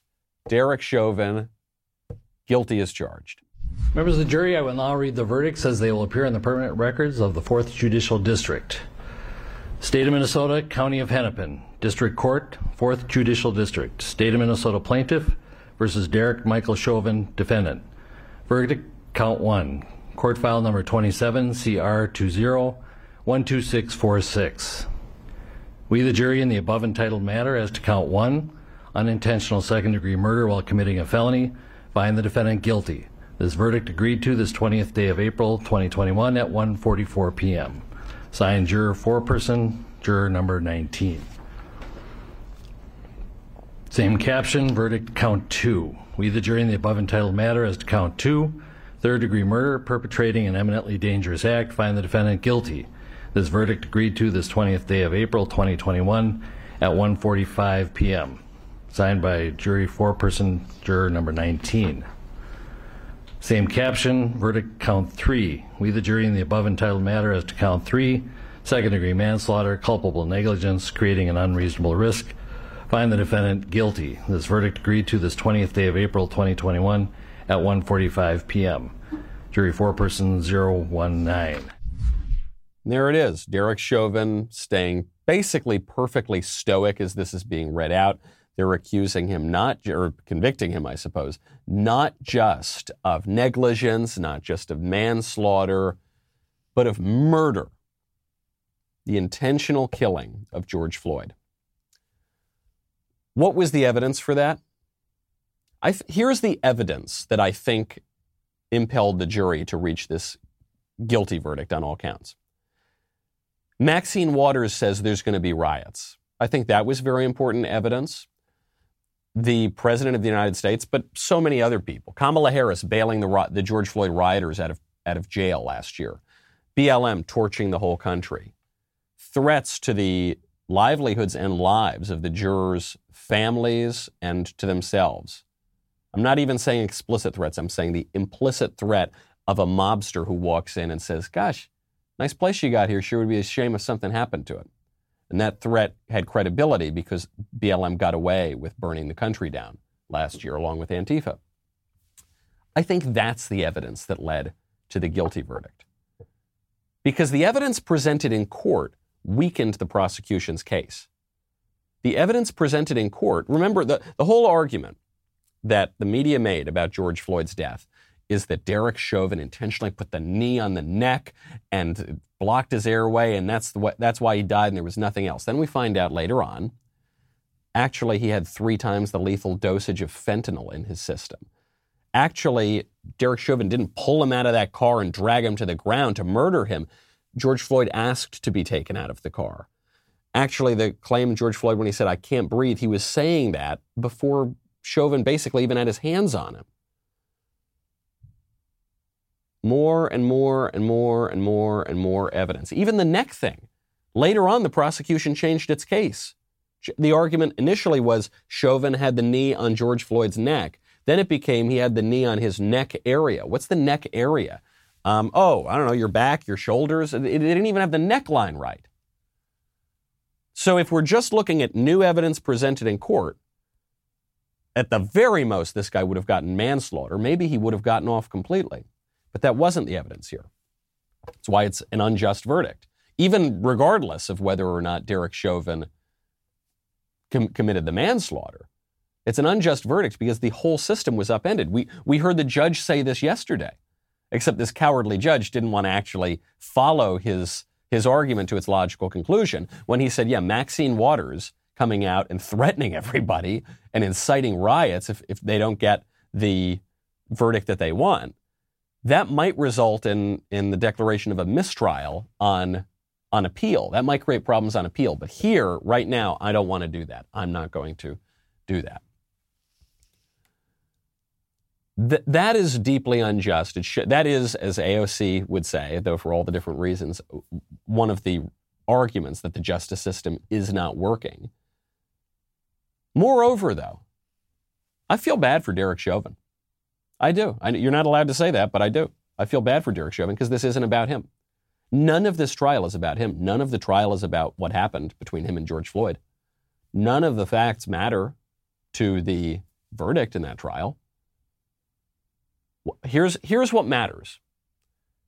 Derek 0.49 0.83
Chauvin, 0.83 1.49
guilty 2.47 2.81
as 2.81 2.93
charged. 2.93 3.41
Members 3.95 4.15
of 4.15 4.19
the 4.19 4.31
jury, 4.31 4.57
I 4.57 4.61
will 4.61 4.75
now 4.75 4.95
read 4.95 5.17
the 5.17 5.25
verdicts 5.25 5.65
as 5.65 5.81
they 5.81 5.91
will 5.91 6.03
appear 6.03 6.27
in 6.27 6.33
the 6.33 6.41
permanent 6.41 6.77
records 6.77 7.21
of 7.21 7.35
the 7.35 7.41
4th 7.41 7.75
Judicial 7.75 8.19
District. 8.19 8.81
State 9.85 10.07
of 10.07 10.15
Minnesota, 10.15 10.63
County 10.63 10.99
of 10.99 11.11
Hennepin, 11.11 11.61
District 11.83 12.17
Court, 12.17 12.57
4th 12.79 13.07
Judicial 13.07 13.53
District, 13.53 14.01
State 14.01 14.33
of 14.33 14.41
Minnesota 14.41 14.81
Plaintiff 14.81 15.37
versus 15.79 16.09
Derek 16.09 16.47
Michael 16.47 16.75
Chauvin, 16.75 17.29
Defendant. 17.37 17.83
Verdict 18.49 18.91
Count 19.13 19.41
1, 19.41 19.85
Court 20.17 20.39
File 20.39 20.63
Number 20.63 20.83
27, 20.83 21.53
CR 21.53 22.07
20 22.07 22.75
12646. 23.27 24.87
We, 25.91 26.01
the 26.01 26.15
jury, 26.15 26.41
in 26.41 26.49
the 26.49 26.57
above 26.57 26.83
entitled 26.83 27.23
matter 27.23 27.55
as 27.55 27.71
to 27.73 27.83
Count 27.83 28.09
1, 28.09 28.59
unintentional 28.95 29.61
second 29.61 29.93
degree 29.93 30.17
murder 30.17 30.47
while 30.47 30.63
committing 30.63 30.99
a 30.99 31.05
felony, 31.05 31.53
find 31.93 32.17
the 32.17 32.23
defendant 32.23 32.63
guilty. 32.63 33.09
This 33.37 33.53
verdict 33.53 33.91
agreed 33.91 34.23
to 34.23 34.35
this 34.35 34.51
20th 34.51 34.95
day 34.95 35.09
of 35.09 35.21
April 35.21 35.59
2021 35.59 36.39
at 36.39 36.49
1:44 36.49 37.37
p.m. 37.37 37.83
Signed, 38.35 38.67
juror 38.67 38.95
foreperson, 38.95 39.85
juror 40.01 40.29
number 40.29 40.61
19. 40.61 41.23
Same 43.91 44.19
caption, 44.19 44.75
verdict 44.75 45.15
count 45.15 45.49
two. 45.49 45.97
We, 46.17 46.31
the 46.31 46.41
jury, 46.41 46.61
in 46.61 46.67
the 46.67 46.75
above 46.75 46.99
entitled 46.99 47.37
matter 47.37 47.65
as 47.65 47.77
to 47.77 47.87
count 47.87 48.19
two, 48.19 48.53
third 49.01 49.21
degree 49.21 49.45
murder, 49.45 49.79
perpetrating 49.79 50.49
an 50.49 50.57
eminently 50.57 50.99
dangerous 50.99 51.45
act, 51.45 51.73
find 51.73 51.97
the 51.97 52.03
defendant 52.03 52.43
guilty. 52.43 52.89
This 53.35 53.47
verdict 53.47 53.85
agreed 53.85 54.17
to 54.17 54.33
this 54.33 54.49
20th 54.49 54.89
day 54.89 55.03
of 55.03 55.15
April 55.15 55.47
2021 55.47 56.45
at 56.81 56.91
1:45 56.91 57.95
p.m. 57.95 58.41
Signed 58.89 59.23
by 59.23 59.51
jury 59.51 59.87
foreperson, 59.87 60.63
juror 60.83 61.09
number 61.09 61.31
19. 61.31 62.05
Same 63.45 63.69
caption, 63.69 64.33
verdict 64.39 64.81
count 64.81 65.13
three. 65.13 65.67
We, 65.79 65.91
the 65.91 66.01
jury, 66.01 66.25
in 66.25 66.33
the 66.33 66.41
above 66.41 66.67
entitled 66.67 67.03
matter 67.03 67.31
as 67.31 67.45
to 67.45 67.55
count 67.55 67.85
three, 67.85 68.25
second 68.63 68.93
degree 68.93 69.13
manslaughter, 69.13 69.77
culpable 69.77 70.25
negligence, 70.25 70.91
creating 70.91 71.29
an 71.29 71.37
unreasonable 71.37 71.95
risk, 71.95 72.33
find 72.89 73.13
the 73.13 73.19
defendant 73.19 73.69
guilty. 73.69 74.19
This 74.31 74.47
verdict 74.47 74.79
agreed 74.79 75.07
to 75.09 75.19
this 75.19 75.37
20th 75.37 75.75
day 75.75 75.89
of 75.89 75.95
April 75.95 76.27
2021 76.27 77.11
at 77.51 77.59
1:45 77.59 78.47
p.m. 78.49 78.99
Jury 79.51 79.75
foreperson 79.75 80.41
019. 80.41 81.71
There 82.87 83.11
it 83.11 83.15
is. 83.15 83.45
Derek 83.45 83.79
Chauvin 83.79 84.49
staying 84.53 85.09
basically 85.27 85.79
perfectly 85.79 86.41
stoic 86.41 86.99
as 86.99 87.13
this 87.13 87.35
is 87.35 87.45
being 87.45 87.75
read 87.75 87.93
out. 87.93 88.19
They're 88.57 88.73
accusing 88.73 89.29
him 89.29 89.51
not, 89.51 89.87
or 89.87 90.15
convicting 90.27 90.71
him, 90.71 90.87
I 90.87 90.95
suppose, 90.95 91.39
not 91.67 92.15
just 92.23 92.91
of 93.03 93.27
negligence, 93.27 94.19
not 94.19 94.43
just 94.43 94.71
of 94.71 94.81
manslaughter, 94.81 95.97
but 96.75 96.87
of 96.87 97.01
murder. 97.01 97.71
The 99.07 99.17
intentional 99.17 99.89
killing 99.89 100.47
of 100.53 100.67
George 100.67 100.97
Floyd. 100.97 101.35
What 103.35 103.55
was 103.55 103.73
the 103.73 103.85
evidence 103.85 104.21
for 104.21 104.35
that? 104.35 104.61
Th- 105.83 106.03
here's 106.09 106.41
the 106.41 106.61
evidence 106.63 107.27
that 107.27 107.41
I 107.41 107.51
think 107.51 108.01
impelled 108.71 109.19
the 109.19 109.27
jury 109.27 109.65
to 109.67 109.77
reach 109.77 110.09
this 110.09 110.37
guilty 111.05 111.39
verdict 111.39 111.73
on 111.73 111.83
all 111.83 111.97
counts. 111.97 112.37
Maxine 113.79 114.33
Waters 114.33 114.73
says 114.73 115.03
there's 115.03 115.23
going 115.23 115.35
to 115.35 115.41
be 115.41 115.53
riots. 115.53 116.17
I 116.39 116.47
think 116.47 116.69
that 116.69 116.87
was 116.87 117.01
very 117.01 117.25
important 117.25 117.67
evidence. 117.67 118.29
The 119.35 119.69
President 119.69 120.15
of 120.15 120.23
the 120.23 120.29
United 120.29 120.57
States, 120.57 120.85
but 120.85 121.05
so 121.15 121.41
many 121.41 121.61
other 121.61 121.81
people. 121.81 122.13
Kamala 122.13 122.53
Harris 122.53 122.85
bailing 122.85 123.21
the, 123.21 123.49
the 123.51 123.63
George 123.63 123.89
Floyd 123.89 124.11
rioters 124.11 124.61
out 124.61 124.71
of, 124.71 124.81
out 125.05 125.17
of 125.17 125.29
jail 125.29 125.65
last 125.65 125.99
year. 125.99 126.21
BLM 126.77 127.27
torching 127.27 127.71
the 127.71 127.79
whole 127.79 127.97
country. 127.97 128.55
Threats 129.19 129.79
to 129.81 129.95
the 129.95 130.39
livelihoods 130.69 131.35
and 131.35 131.59
lives 131.59 132.11
of 132.11 132.23
the 132.23 132.31
jurors' 132.31 132.97
families 133.13 134.09
and 134.23 134.47
to 134.59 134.67
themselves. 134.67 135.45
I'm 136.15 136.23
not 136.23 136.39
even 136.39 136.59
saying 136.59 136.83
explicit 136.83 137.35
threats, 137.35 137.59
I'm 137.59 137.69
saying 137.69 137.93
the 137.93 138.09
implicit 138.15 138.77
threat 138.77 139.11
of 139.47 139.59
a 139.59 139.67
mobster 139.67 140.27
who 140.27 140.35
walks 140.35 140.77
in 140.77 140.91
and 140.91 141.03
says, 141.03 141.29
Gosh, 141.29 141.69
nice 142.19 142.33
place 142.33 142.63
you 142.63 142.71
got 142.71 142.89
here. 142.89 143.03
Sure 143.03 143.19
would 143.19 143.29
be 143.29 143.39
a 143.39 143.43
shame 143.43 143.75
if 143.75 143.81
something 143.81 144.13
happened 144.13 144.47
to 144.47 144.59
it. 144.59 144.71
And 145.35 145.41
that 145.41 145.61
threat 145.61 145.97
had 146.09 146.27
credibility 146.27 146.91
because 146.91 147.27
BLM 147.59 147.99
got 147.99 148.15
away 148.15 148.55
with 148.55 148.79
burning 148.79 149.09
the 149.09 149.15
country 149.15 149.51
down 149.51 149.79
last 150.09 150.45
year 150.45 150.55
along 150.55 150.79
with 150.79 150.91
Antifa. 150.91 151.39
I 152.77 152.83
think 152.83 153.03
that's 153.03 153.49
the 153.49 153.65
evidence 153.65 154.07
that 154.07 154.23
led 154.23 154.53
to 154.91 155.01
the 155.01 155.09
guilty 155.09 155.43
verdict. 155.43 155.85
Because 157.03 157.33
the 157.33 157.45
evidence 157.45 157.81
presented 157.81 158.33
in 158.33 158.47
court 158.47 158.95
weakened 159.25 159.75
the 159.75 159.87
prosecution's 159.87 160.63
case. 160.63 161.09
The 162.05 162.17
evidence 162.17 162.53
presented 162.53 162.97
in 162.97 163.11
court, 163.11 163.45
remember 163.49 163.85
the, 163.85 164.01
the 164.17 164.27
whole 164.27 164.47
argument 164.47 164.99
that 165.65 165.95
the 165.99 166.07
media 166.07 166.39
made 166.39 166.69
about 166.69 166.93
George 166.93 167.21
Floyd's 167.21 167.57
death 167.57 167.89
is 168.29 168.47
that 168.47 168.65
Derek 168.65 168.99
Chauvin 168.99 169.41
intentionally 169.41 169.91
put 169.91 170.13
the 170.13 170.21
knee 170.21 170.61
on 170.61 170.75
the 170.75 170.83
neck 170.83 171.35
and 171.73 172.21
blocked 172.45 172.73
his 172.73 172.87
airway, 172.87 173.37
and 173.37 173.49
that's, 173.49 173.73
the, 173.73 173.95
that's 173.99 174.21
why 174.21 174.37
he 174.37 174.43
died, 174.43 174.69
and 174.69 174.77
there 174.77 174.85
was 174.85 174.99
nothing 174.99 175.27
else. 175.27 175.45
Then 175.45 175.57
we 175.57 175.67
find 175.67 175.97
out 175.97 176.13
later 176.13 176.43
on, 176.43 176.73
actually, 177.75 178.19
he 178.19 178.29
had 178.29 178.47
three 178.47 178.77
times 178.77 179.13
the 179.13 179.19
lethal 179.19 179.57
dosage 179.57 180.03
of 180.03 180.13
fentanyl 180.13 180.71
in 180.71 180.85
his 180.85 181.01
system. 181.01 181.41
Actually, 182.13 182.85
Derek 183.17 183.41
Chauvin 183.41 183.71
didn't 183.71 183.97
pull 183.97 184.23
him 184.23 184.31
out 184.31 184.45
of 184.45 184.53
that 184.53 184.73
car 184.73 185.01
and 185.01 185.11
drag 185.11 185.45
him 185.45 185.57
to 185.57 185.65
the 185.65 185.75
ground 185.75 186.17
to 186.17 186.25
murder 186.25 186.67
him. 186.67 186.87
George 187.35 187.63
Floyd 187.63 187.89
asked 187.95 188.43
to 188.45 188.51
be 188.51 188.63
taken 188.63 188.95
out 188.97 189.11
of 189.11 189.23
the 189.23 189.31
car. 189.31 189.69
Actually, 190.35 190.75
the 190.75 190.93
claim 190.93 191.35
George 191.35 191.57
Floyd, 191.57 191.79
when 191.79 191.87
he 191.87 191.93
said, 191.93 192.07
I 192.07 192.17
can't 192.17 192.51
breathe, 192.51 192.79
he 192.79 192.87
was 192.87 193.05
saying 193.05 193.53
that 193.53 193.81
before 193.99 194.55
Chauvin 194.83 195.23
basically 195.23 195.63
even 195.63 195.79
had 195.79 195.87
his 195.87 195.99
hands 195.99 196.35
on 196.35 196.55
him. 196.55 196.65
More 199.65 200.07
and 200.07 200.27
more 200.27 200.71
and 200.75 200.85
more 200.85 201.27
and 201.27 201.43
more 201.43 201.83
and 201.83 201.99
more 201.99 202.33
evidence. 202.35 202.71
Even 202.71 202.99
the 202.99 203.05
neck 203.05 203.31
thing. 203.31 203.69
Later 204.15 204.47
on, 204.47 204.63
the 204.63 204.69
prosecution 204.69 205.35
changed 205.35 205.71
its 205.71 205.87
case. 205.87 206.35
The 206.99 207.13
argument 207.13 207.55
initially 207.57 207.99
was 207.99 208.29
Chauvin 208.47 208.95
had 208.95 209.17
the 209.17 209.23
knee 209.23 209.55
on 209.55 209.75
George 209.75 210.05
Floyd's 210.05 210.37
neck. 210.37 210.79
Then 211.07 211.19
it 211.19 211.31
became 211.31 211.71
he 211.71 211.79
had 211.79 211.95
the 211.95 212.03
knee 212.03 212.27
on 212.27 212.39
his 212.39 212.61
neck 212.61 212.95
area. 213.07 213.47
What's 213.47 213.67
the 213.67 213.75
neck 213.75 214.07
area? 214.13 214.61
Um, 215.03 215.31
oh, 215.33 215.67
I 215.67 215.79
don't 215.79 215.87
know, 215.87 215.93
your 215.93 216.09
back, 216.09 216.47
your 216.47 216.59
shoulders. 216.59 217.15
It, 217.15 217.23
didn't 217.23 217.67
even 217.67 217.81
have 217.81 217.91
the 217.91 217.97
neckline 217.99 218.59
right. 218.59 218.87
So 220.53 220.77
if 220.77 220.93
we're 220.93 221.03
just 221.03 221.33
looking 221.33 221.63
at 221.63 221.75
new 221.75 222.03
evidence 222.03 222.39
presented 222.39 222.87
in 222.87 222.99
court, 222.99 223.39
at 224.77 224.91
the 224.91 224.99
very 224.99 225.45
most, 225.45 225.75
this 225.75 225.89
guy 225.89 226.03
would 226.03 226.17
have 226.19 226.27
gotten 226.27 226.55
manslaughter. 226.55 227.17
Maybe 227.17 227.49
he 227.49 227.57
would 227.57 227.73
have 227.73 227.83
gotten 227.83 228.09
off 228.09 228.29
completely. 228.29 228.85
But 229.35 229.43
that 229.43 229.57
wasn't 229.57 229.89
the 229.89 229.97
evidence 229.97 230.29
here. 230.29 230.47
That's 231.27 231.49
why 231.49 231.65
it's 231.65 231.83
an 231.91 232.01
unjust 232.01 232.45
verdict, 232.45 232.87
even 233.19 233.63
regardless 233.63 234.31
of 234.31 234.41
whether 234.41 234.67
or 234.67 234.81
not 234.81 235.05
Derek 235.05 235.35
Chauvin 235.35 235.87
com- 237.33 237.49
committed 237.49 237.85
the 237.85 237.93
manslaughter. 237.93 238.69
It's 239.27 239.41
an 239.41 239.45
unjust 239.45 239.85
verdict 239.85 240.19
because 240.19 240.39
the 240.39 240.51
whole 240.51 240.79
system 240.79 241.17
was 241.17 241.31
upended. 241.31 241.71
We, 241.71 241.89
we 242.05 242.19
heard 242.19 242.37
the 242.37 242.45
judge 242.45 242.81
say 242.81 243.03
this 243.03 243.23
yesterday, 243.23 243.73
except 244.31 244.57
this 244.57 244.71
cowardly 244.71 245.19
judge 245.19 245.51
didn't 245.51 245.73
want 245.73 245.87
to 245.87 245.91
actually 245.91 246.41
follow 246.59 247.19
his, 247.19 247.65
his 247.91 248.07
argument 248.07 248.49
to 248.51 248.57
its 248.57 248.69
logical 248.69 249.11
conclusion 249.11 249.69
when 249.87 249.99
he 249.99 250.09
said, 250.09 250.29
yeah, 250.29 250.41
Maxine 250.41 250.97
Waters 250.97 251.53
coming 251.75 252.05
out 252.05 252.29
and 252.31 252.41
threatening 252.41 252.95
everybody 252.95 253.65
and 253.93 254.05
inciting 254.05 254.57
riots 254.57 255.11
if, 255.11 255.23
if 255.29 255.41
they 255.41 255.59
don't 255.59 255.81
get 255.81 256.05
the 256.33 256.79
verdict 257.31 257.67
that 257.67 257.81
they 257.81 257.91
want, 257.91 258.37
that 259.05 259.31
might 259.31 259.57
result 259.59 260.07
in, 260.07 260.41
in 260.51 260.71
the 260.71 260.77
declaration 260.77 261.31
of 261.31 261.39
a 261.39 261.45
mistrial 261.45 262.29
on, 262.41 262.87
on 263.31 263.45
appeal. 263.45 263.91
That 263.91 264.05
might 264.05 264.25
create 264.25 264.45
problems 264.45 264.75
on 264.75 264.87
appeal. 264.87 265.15
But 265.15 265.31
here, 265.31 265.79
right 265.79 266.09
now, 266.09 266.39
I 266.41 266.53
don't 266.53 266.69
want 266.69 266.83
to 266.83 266.89
do 266.89 267.05
that. 267.07 267.27
I'm 267.35 267.53
not 267.53 267.71
going 267.71 267.97
to 267.97 268.19
do 268.67 268.83
that. 268.83 269.03
Th- 272.09 272.23
that 272.27 272.57
is 272.57 272.79
deeply 272.79 273.21
unjust. 273.21 273.83
Sh- 273.85 273.99
that 274.07 274.27
is, 274.27 274.55
as 274.55 274.79
AOC 274.79 275.49
would 275.49 275.67
say, 275.67 276.01
though 276.03 276.17
for 276.17 276.33
all 276.33 276.43
the 276.43 276.53
different 276.53 276.81
reasons, 276.81 277.21
one 277.85 278.11
of 278.11 278.23
the 278.23 278.41
arguments 278.89 279.43
that 279.43 279.55
the 279.55 279.61
justice 279.61 280.01
system 280.01 280.39
is 280.51 280.73
not 280.73 280.97
working. 280.97 281.51
Moreover, 283.15 283.75
though, 283.75 284.01
I 285.09 285.17
feel 285.17 285.37
bad 285.37 285.65
for 285.65 285.73
Derek 285.73 285.99
Chauvin. 285.99 286.37
I 287.21 287.33
do. 287.33 287.57
I, 287.61 287.71
you're 287.71 287.93
not 287.93 288.07
allowed 288.07 288.29
to 288.29 288.35
say 288.35 288.51
that, 288.51 288.73
but 288.73 288.83
I 288.83 288.89
do. 288.89 289.11
I 289.39 289.45
feel 289.45 289.61
bad 289.61 289.85
for 289.85 289.93
Derek 289.93 290.15
Chauvin 290.15 290.35
because 290.35 290.51
this 290.51 290.65
isn't 290.65 290.83
about 290.83 291.09
him. 291.09 291.29
None 291.91 292.27
of 292.27 292.37
this 292.37 292.55
trial 292.55 292.87
is 292.87 292.95
about 292.95 293.19
him. 293.19 293.37
None 293.39 293.61
of 293.61 293.71
the 293.71 293.79
trial 293.79 294.13
is 294.13 294.23
about 294.23 294.55
what 294.57 294.73
happened 294.73 295.15
between 295.19 295.45
him 295.45 295.57
and 295.57 295.67
George 295.67 295.89
Floyd. 295.89 296.19
None 296.93 297.25
of 297.25 297.37
the 297.37 297.47
facts 297.47 297.87
matter 297.87 298.35
to 298.95 299.21
the 299.21 299.61
verdict 299.93 300.35
in 300.35 300.43
that 300.43 300.59
trial. 300.59 300.99
Here's, 303.05 303.37
here's 303.43 303.73
what 303.73 303.87
matters 303.87 304.41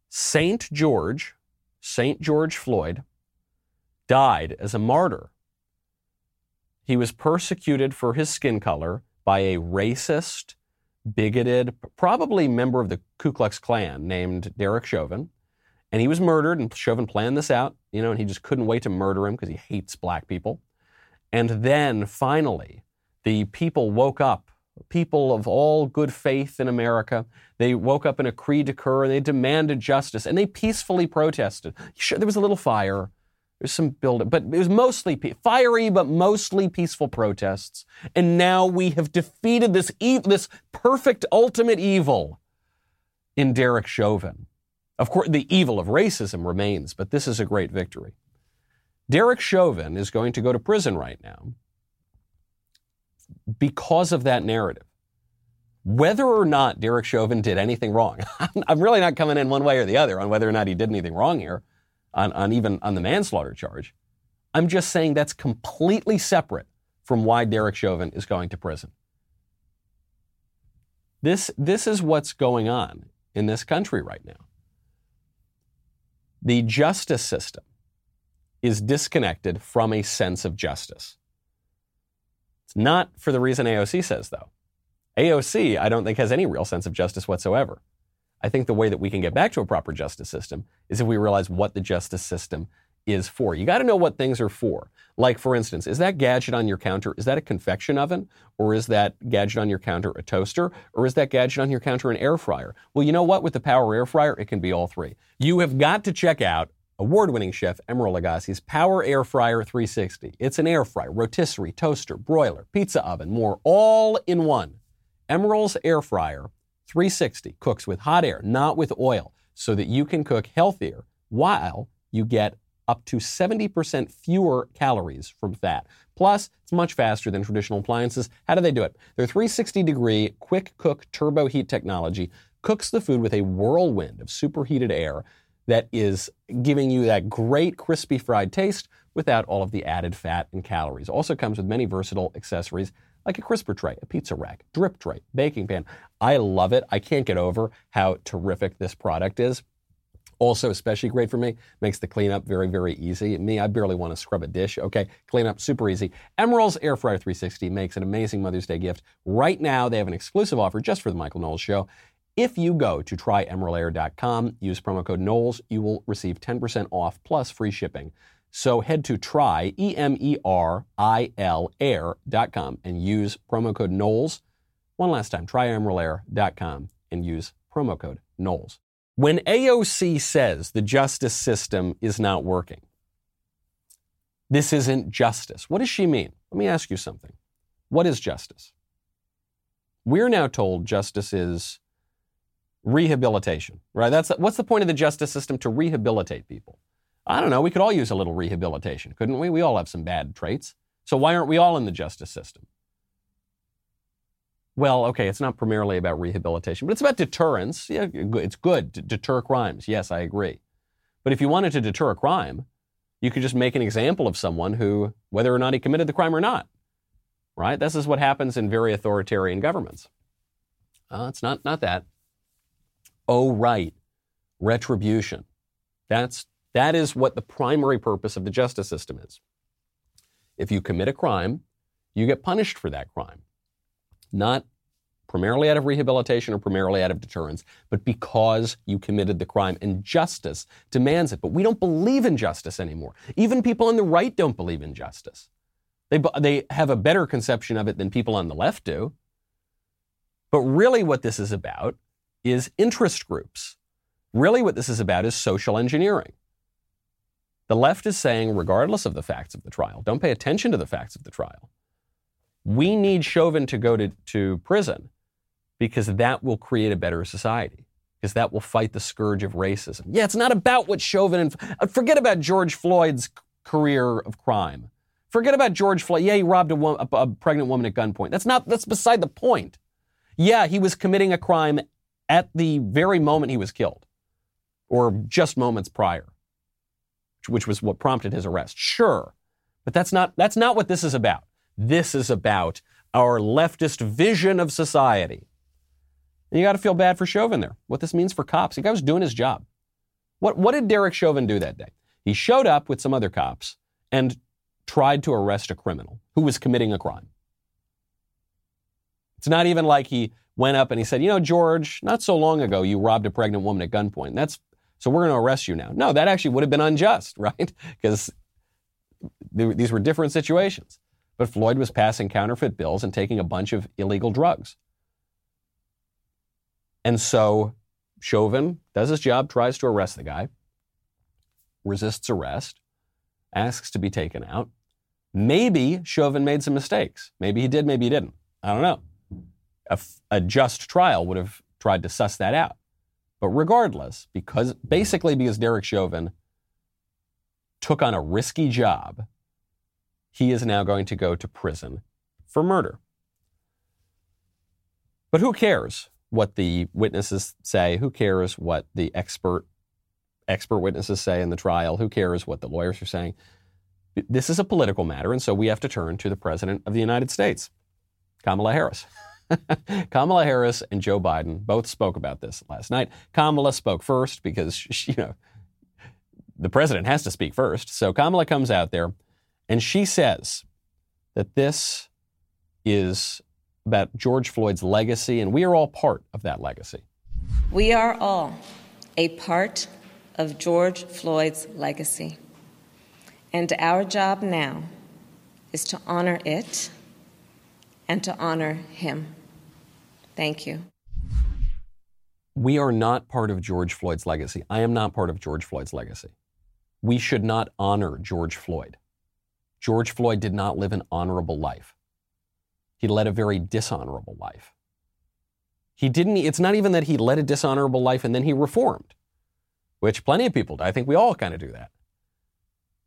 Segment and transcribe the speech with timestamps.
[0.09, 0.69] St.
[0.73, 1.35] George,
[1.81, 2.21] St.
[2.21, 3.03] George Floyd,
[4.09, 5.31] died as a martyr
[6.87, 10.55] he was persecuted for his skin color by a racist,
[11.15, 15.31] bigoted, probably member of the Ku Klux Klan named Derek Chauvin.
[15.93, 18.67] And he was murdered, and Chauvin planned this out, you know, and he just couldn't
[18.67, 20.61] wait to murder him because he hates black people.
[21.33, 22.83] And then finally,
[23.25, 24.51] the people woke up,
[24.89, 27.25] people of all good faith in America.
[27.59, 31.07] They woke up in a cri de coeur and they demanded justice and they peacefully
[31.07, 31.75] protested.
[32.11, 33.11] There was a little fire,
[33.59, 37.87] there's some build but it was mostly fiery, but mostly peaceful protests.
[38.15, 42.41] And now we have defeated this e- this perfect ultimate evil
[43.35, 44.47] in Derek Chauvin.
[44.99, 48.15] Of course, the evil of racism remains, but this is a great victory.
[49.09, 51.53] Derek Chauvin is going to go to prison right now
[53.59, 54.85] because of that narrative.
[55.85, 58.19] Whether or not Derek Chauvin did anything wrong,
[58.67, 60.75] I'm really not coming in one way or the other on whether or not he
[60.75, 61.63] did anything wrong here
[62.17, 63.95] on, on even on the manslaughter charge.
[64.55, 66.67] I'm just saying that's completely separate
[67.05, 68.91] from why Derek Chauvin is going to prison.
[71.23, 74.47] This, this is what's going on in this country right now.
[76.43, 77.65] The justice system
[78.63, 81.17] is disconnected from a sense of justice.
[82.65, 84.51] It's not for the reason AOC says, though.
[85.17, 87.83] AOC, I don't think, has any real sense of justice whatsoever.
[88.43, 91.01] I think the way that we can get back to a proper justice system is
[91.01, 92.69] if we realize what the justice system
[93.07, 93.55] is for.
[93.55, 94.91] You got to know what things are for.
[95.17, 98.29] Like, for instance, is that gadget on your counter, is that a convection oven?
[98.59, 100.73] Or is that gadget on your counter a toaster?
[100.93, 102.75] Or is that gadget on your counter an air fryer?
[102.93, 103.43] Well, you know what?
[103.43, 105.15] With the Power Air Fryer, it can be all three.
[105.39, 110.35] You have got to check out award winning chef Emeril Lagasse's Power Air Fryer 360.
[110.39, 114.75] It's an air fryer, rotisserie, toaster, broiler, pizza oven, more, all in one.
[115.29, 116.51] Emeril's Air Fryer
[116.87, 121.89] 360 cooks with hot air, not with oil, so that you can cook healthier while
[122.11, 122.55] you get
[122.89, 125.87] up to 70% fewer calories from fat.
[126.15, 128.31] Plus, it's much faster than traditional appliances.
[128.47, 128.97] How do they do it?
[129.17, 132.31] Their 360 degree quick cook turbo heat technology
[132.63, 135.25] cooks the food with a whirlwind of superheated air
[135.67, 136.31] that is
[136.63, 141.09] giving you that great crispy fried taste without all of the added fat and calories.
[141.09, 142.93] Also comes with many versatile accessories
[143.27, 145.85] like a crisper tray, a pizza rack, drip tray, baking pan.
[146.21, 146.85] I love it.
[146.91, 149.63] I can't get over how terrific this product is.
[150.39, 153.39] Also, especially great for me, makes the cleanup very, very easy.
[153.39, 154.79] Me, I barely want to scrub a dish.
[154.79, 156.13] Okay, cleanup super easy.
[156.39, 159.03] Emeril's Air Fryer 360 makes an amazing Mother's Day gift.
[159.25, 161.89] Right now, they have an exclusive offer just for the Michael Knowles Show.
[162.37, 167.51] If you go to tryemerilair.com, use promo code Knowles, you will receive 10% off plus
[167.51, 168.13] free shipping.
[168.59, 174.41] So head to try, E-M-E-R-I-L, air.com and use promo code Knowles.
[174.97, 178.81] One last time, try tryemerilair.com and use promo code Knowles.
[179.15, 182.81] When AOC says the justice system is not working,
[184.49, 185.69] this isn't justice.
[185.69, 186.33] What does she mean?
[186.51, 187.35] Let me ask you something.
[187.91, 188.73] What is justice?
[190.07, 191.79] We're now told justice is
[192.85, 194.09] rehabilitation, right?
[194.09, 196.79] That's what's the point of the justice system to rehabilitate people?
[197.27, 199.51] I don't know, we could all use a little rehabilitation, couldn't we?
[199.51, 200.75] We all have some bad traits.
[201.05, 202.67] So why aren't we all in the justice system?
[204.77, 207.89] Well, okay, it's not primarily about rehabilitation, but it's about deterrence.
[207.89, 209.89] Yeah, it's good to deter crimes.
[209.89, 210.61] Yes, I agree.
[211.25, 212.67] But if you wanted to deter a crime,
[213.21, 216.13] you could just make an example of someone who, whether or not he committed the
[216.13, 216.69] crime or not,
[217.57, 217.81] right?
[217.81, 220.09] This is what happens in very authoritarian governments.
[221.11, 222.05] Uh, it's not, not that.
[223.27, 223.95] Oh, right.
[224.61, 225.45] Retribution.
[226.09, 229.41] That's, that is what the primary purpose of the justice system is.
[230.59, 231.63] If you commit a crime,
[232.15, 233.41] you get punished for that crime.
[234.31, 234.67] Not
[235.27, 239.79] primarily out of rehabilitation or primarily out of deterrence, but because you committed the crime
[239.81, 241.41] and justice demands it.
[241.41, 243.15] But we don't believe in justice anymore.
[243.37, 245.49] Even people on the right don't believe in justice.
[246.11, 249.15] They, they have a better conception of it than people on the left do.
[250.53, 251.97] But really, what this is about
[252.45, 253.77] is interest groups.
[254.35, 256.33] Really, what this is about is social engineering.
[257.69, 260.77] The left is saying, regardless of the facts of the trial, don't pay attention to
[260.77, 261.71] the facts of the trial.
[262.65, 265.11] We need Chauvin to go to, to prison
[265.79, 267.87] because that will create a better society,
[268.21, 270.03] because that will fight the scourge of racism.
[270.11, 273.31] Yeah, it's not about what Chauvin and uh, forget about George Floyd's
[273.65, 274.91] career of crime.
[275.29, 276.23] Forget about George Floyd.
[276.23, 278.31] Yeah, he robbed a, a, a pregnant woman at gunpoint.
[278.31, 278.69] That's not.
[278.69, 279.79] That's beside the point.
[280.37, 281.81] Yeah, he was committing a crime
[282.29, 284.07] at the very moment he was killed,
[284.89, 286.27] or just moments prior,
[287.49, 288.77] which was what prompted his arrest.
[288.79, 289.35] Sure,
[289.85, 290.33] but that's not.
[290.37, 291.45] That's not what this is about.
[291.77, 292.81] This is about
[293.15, 295.47] our leftist vision of society.
[296.51, 297.77] And you got to feel bad for Chauvin there.
[297.87, 298.77] What this means for cops.
[298.77, 299.65] The guy was doing his job.
[300.39, 301.93] What, what did Derek Chauvin do that day?
[302.25, 303.77] He showed up with some other cops
[304.13, 304.37] and
[304.87, 307.29] tried to arrest a criminal who was committing a crime.
[309.39, 312.37] It's not even like he went up and he said, You know, George, not so
[312.37, 314.35] long ago you robbed a pregnant woman at gunpoint.
[314.35, 314.59] That's
[314.99, 315.93] so we're going to arrest you now.
[315.95, 317.73] No, that actually would have been unjust, right?
[318.01, 318.33] Because
[319.53, 320.99] these were different situations.
[321.39, 324.77] But Floyd was passing counterfeit bills and taking a bunch of illegal drugs.
[327.05, 327.75] And so
[328.21, 330.49] Chauvin does his job, tries to arrest the guy,
[331.85, 332.81] resists arrest,
[333.55, 334.71] asks to be taken out.
[335.33, 337.31] Maybe Chauvin made some mistakes.
[337.39, 338.33] Maybe he did, maybe he didn't.
[338.63, 339.01] I don't know.
[339.91, 339.99] A,
[340.31, 342.77] a just trial would have tried to suss that out.
[343.41, 346.31] But regardless, because basically because Derek Chauvin
[347.81, 349.27] took on a risky job,
[350.31, 352.03] he is now going to go to prison
[352.47, 352.99] for murder.
[355.31, 356.09] But who cares?
[356.31, 357.97] what the witnesses say.
[357.97, 359.67] Who cares what the expert
[360.49, 361.97] expert witnesses say in the trial?
[361.97, 363.35] Who cares what the lawyers are saying?
[364.29, 366.95] This is a political matter, and so we have to turn to the President of
[366.95, 367.71] the United States,
[368.43, 369.05] Kamala Harris.
[370.11, 373.11] Kamala Harris and Joe Biden both spoke about this last night.
[373.33, 375.35] Kamala spoke first because she, you know
[376.59, 377.95] the president has to speak first.
[377.95, 379.13] So Kamala comes out there
[379.69, 380.65] and she says
[381.35, 382.09] that this
[382.85, 383.41] is
[383.85, 387.03] about George Floyd's legacy, and we are all part of that legacy.
[387.71, 388.59] We are all
[389.17, 389.87] a part
[390.35, 392.39] of George Floyd's legacy.
[393.53, 394.83] And our job now
[395.73, 396.91] is to honor it
[398.09, 399.36] and to honor him.
[400.37, 400.85] Thank you.
[402.55, 404.63] We are not part of George Floyd's legacy.
[404.71, 406.29] I am not part of George Floyd's legacy.
[407.03, 408.99] We should not honor George Floyd.
[409.81, 411.95] George Floyd did not live an honorable life.
[412.97, 414.73] He led a very dishonorable life.
[415.95, 419.15] He didn't, it's not even that he led a dishonorable life and then he reformed,
[420.01, 420.85] which plenty of people do.
[420.85, 421.91] I think we all kind of do that.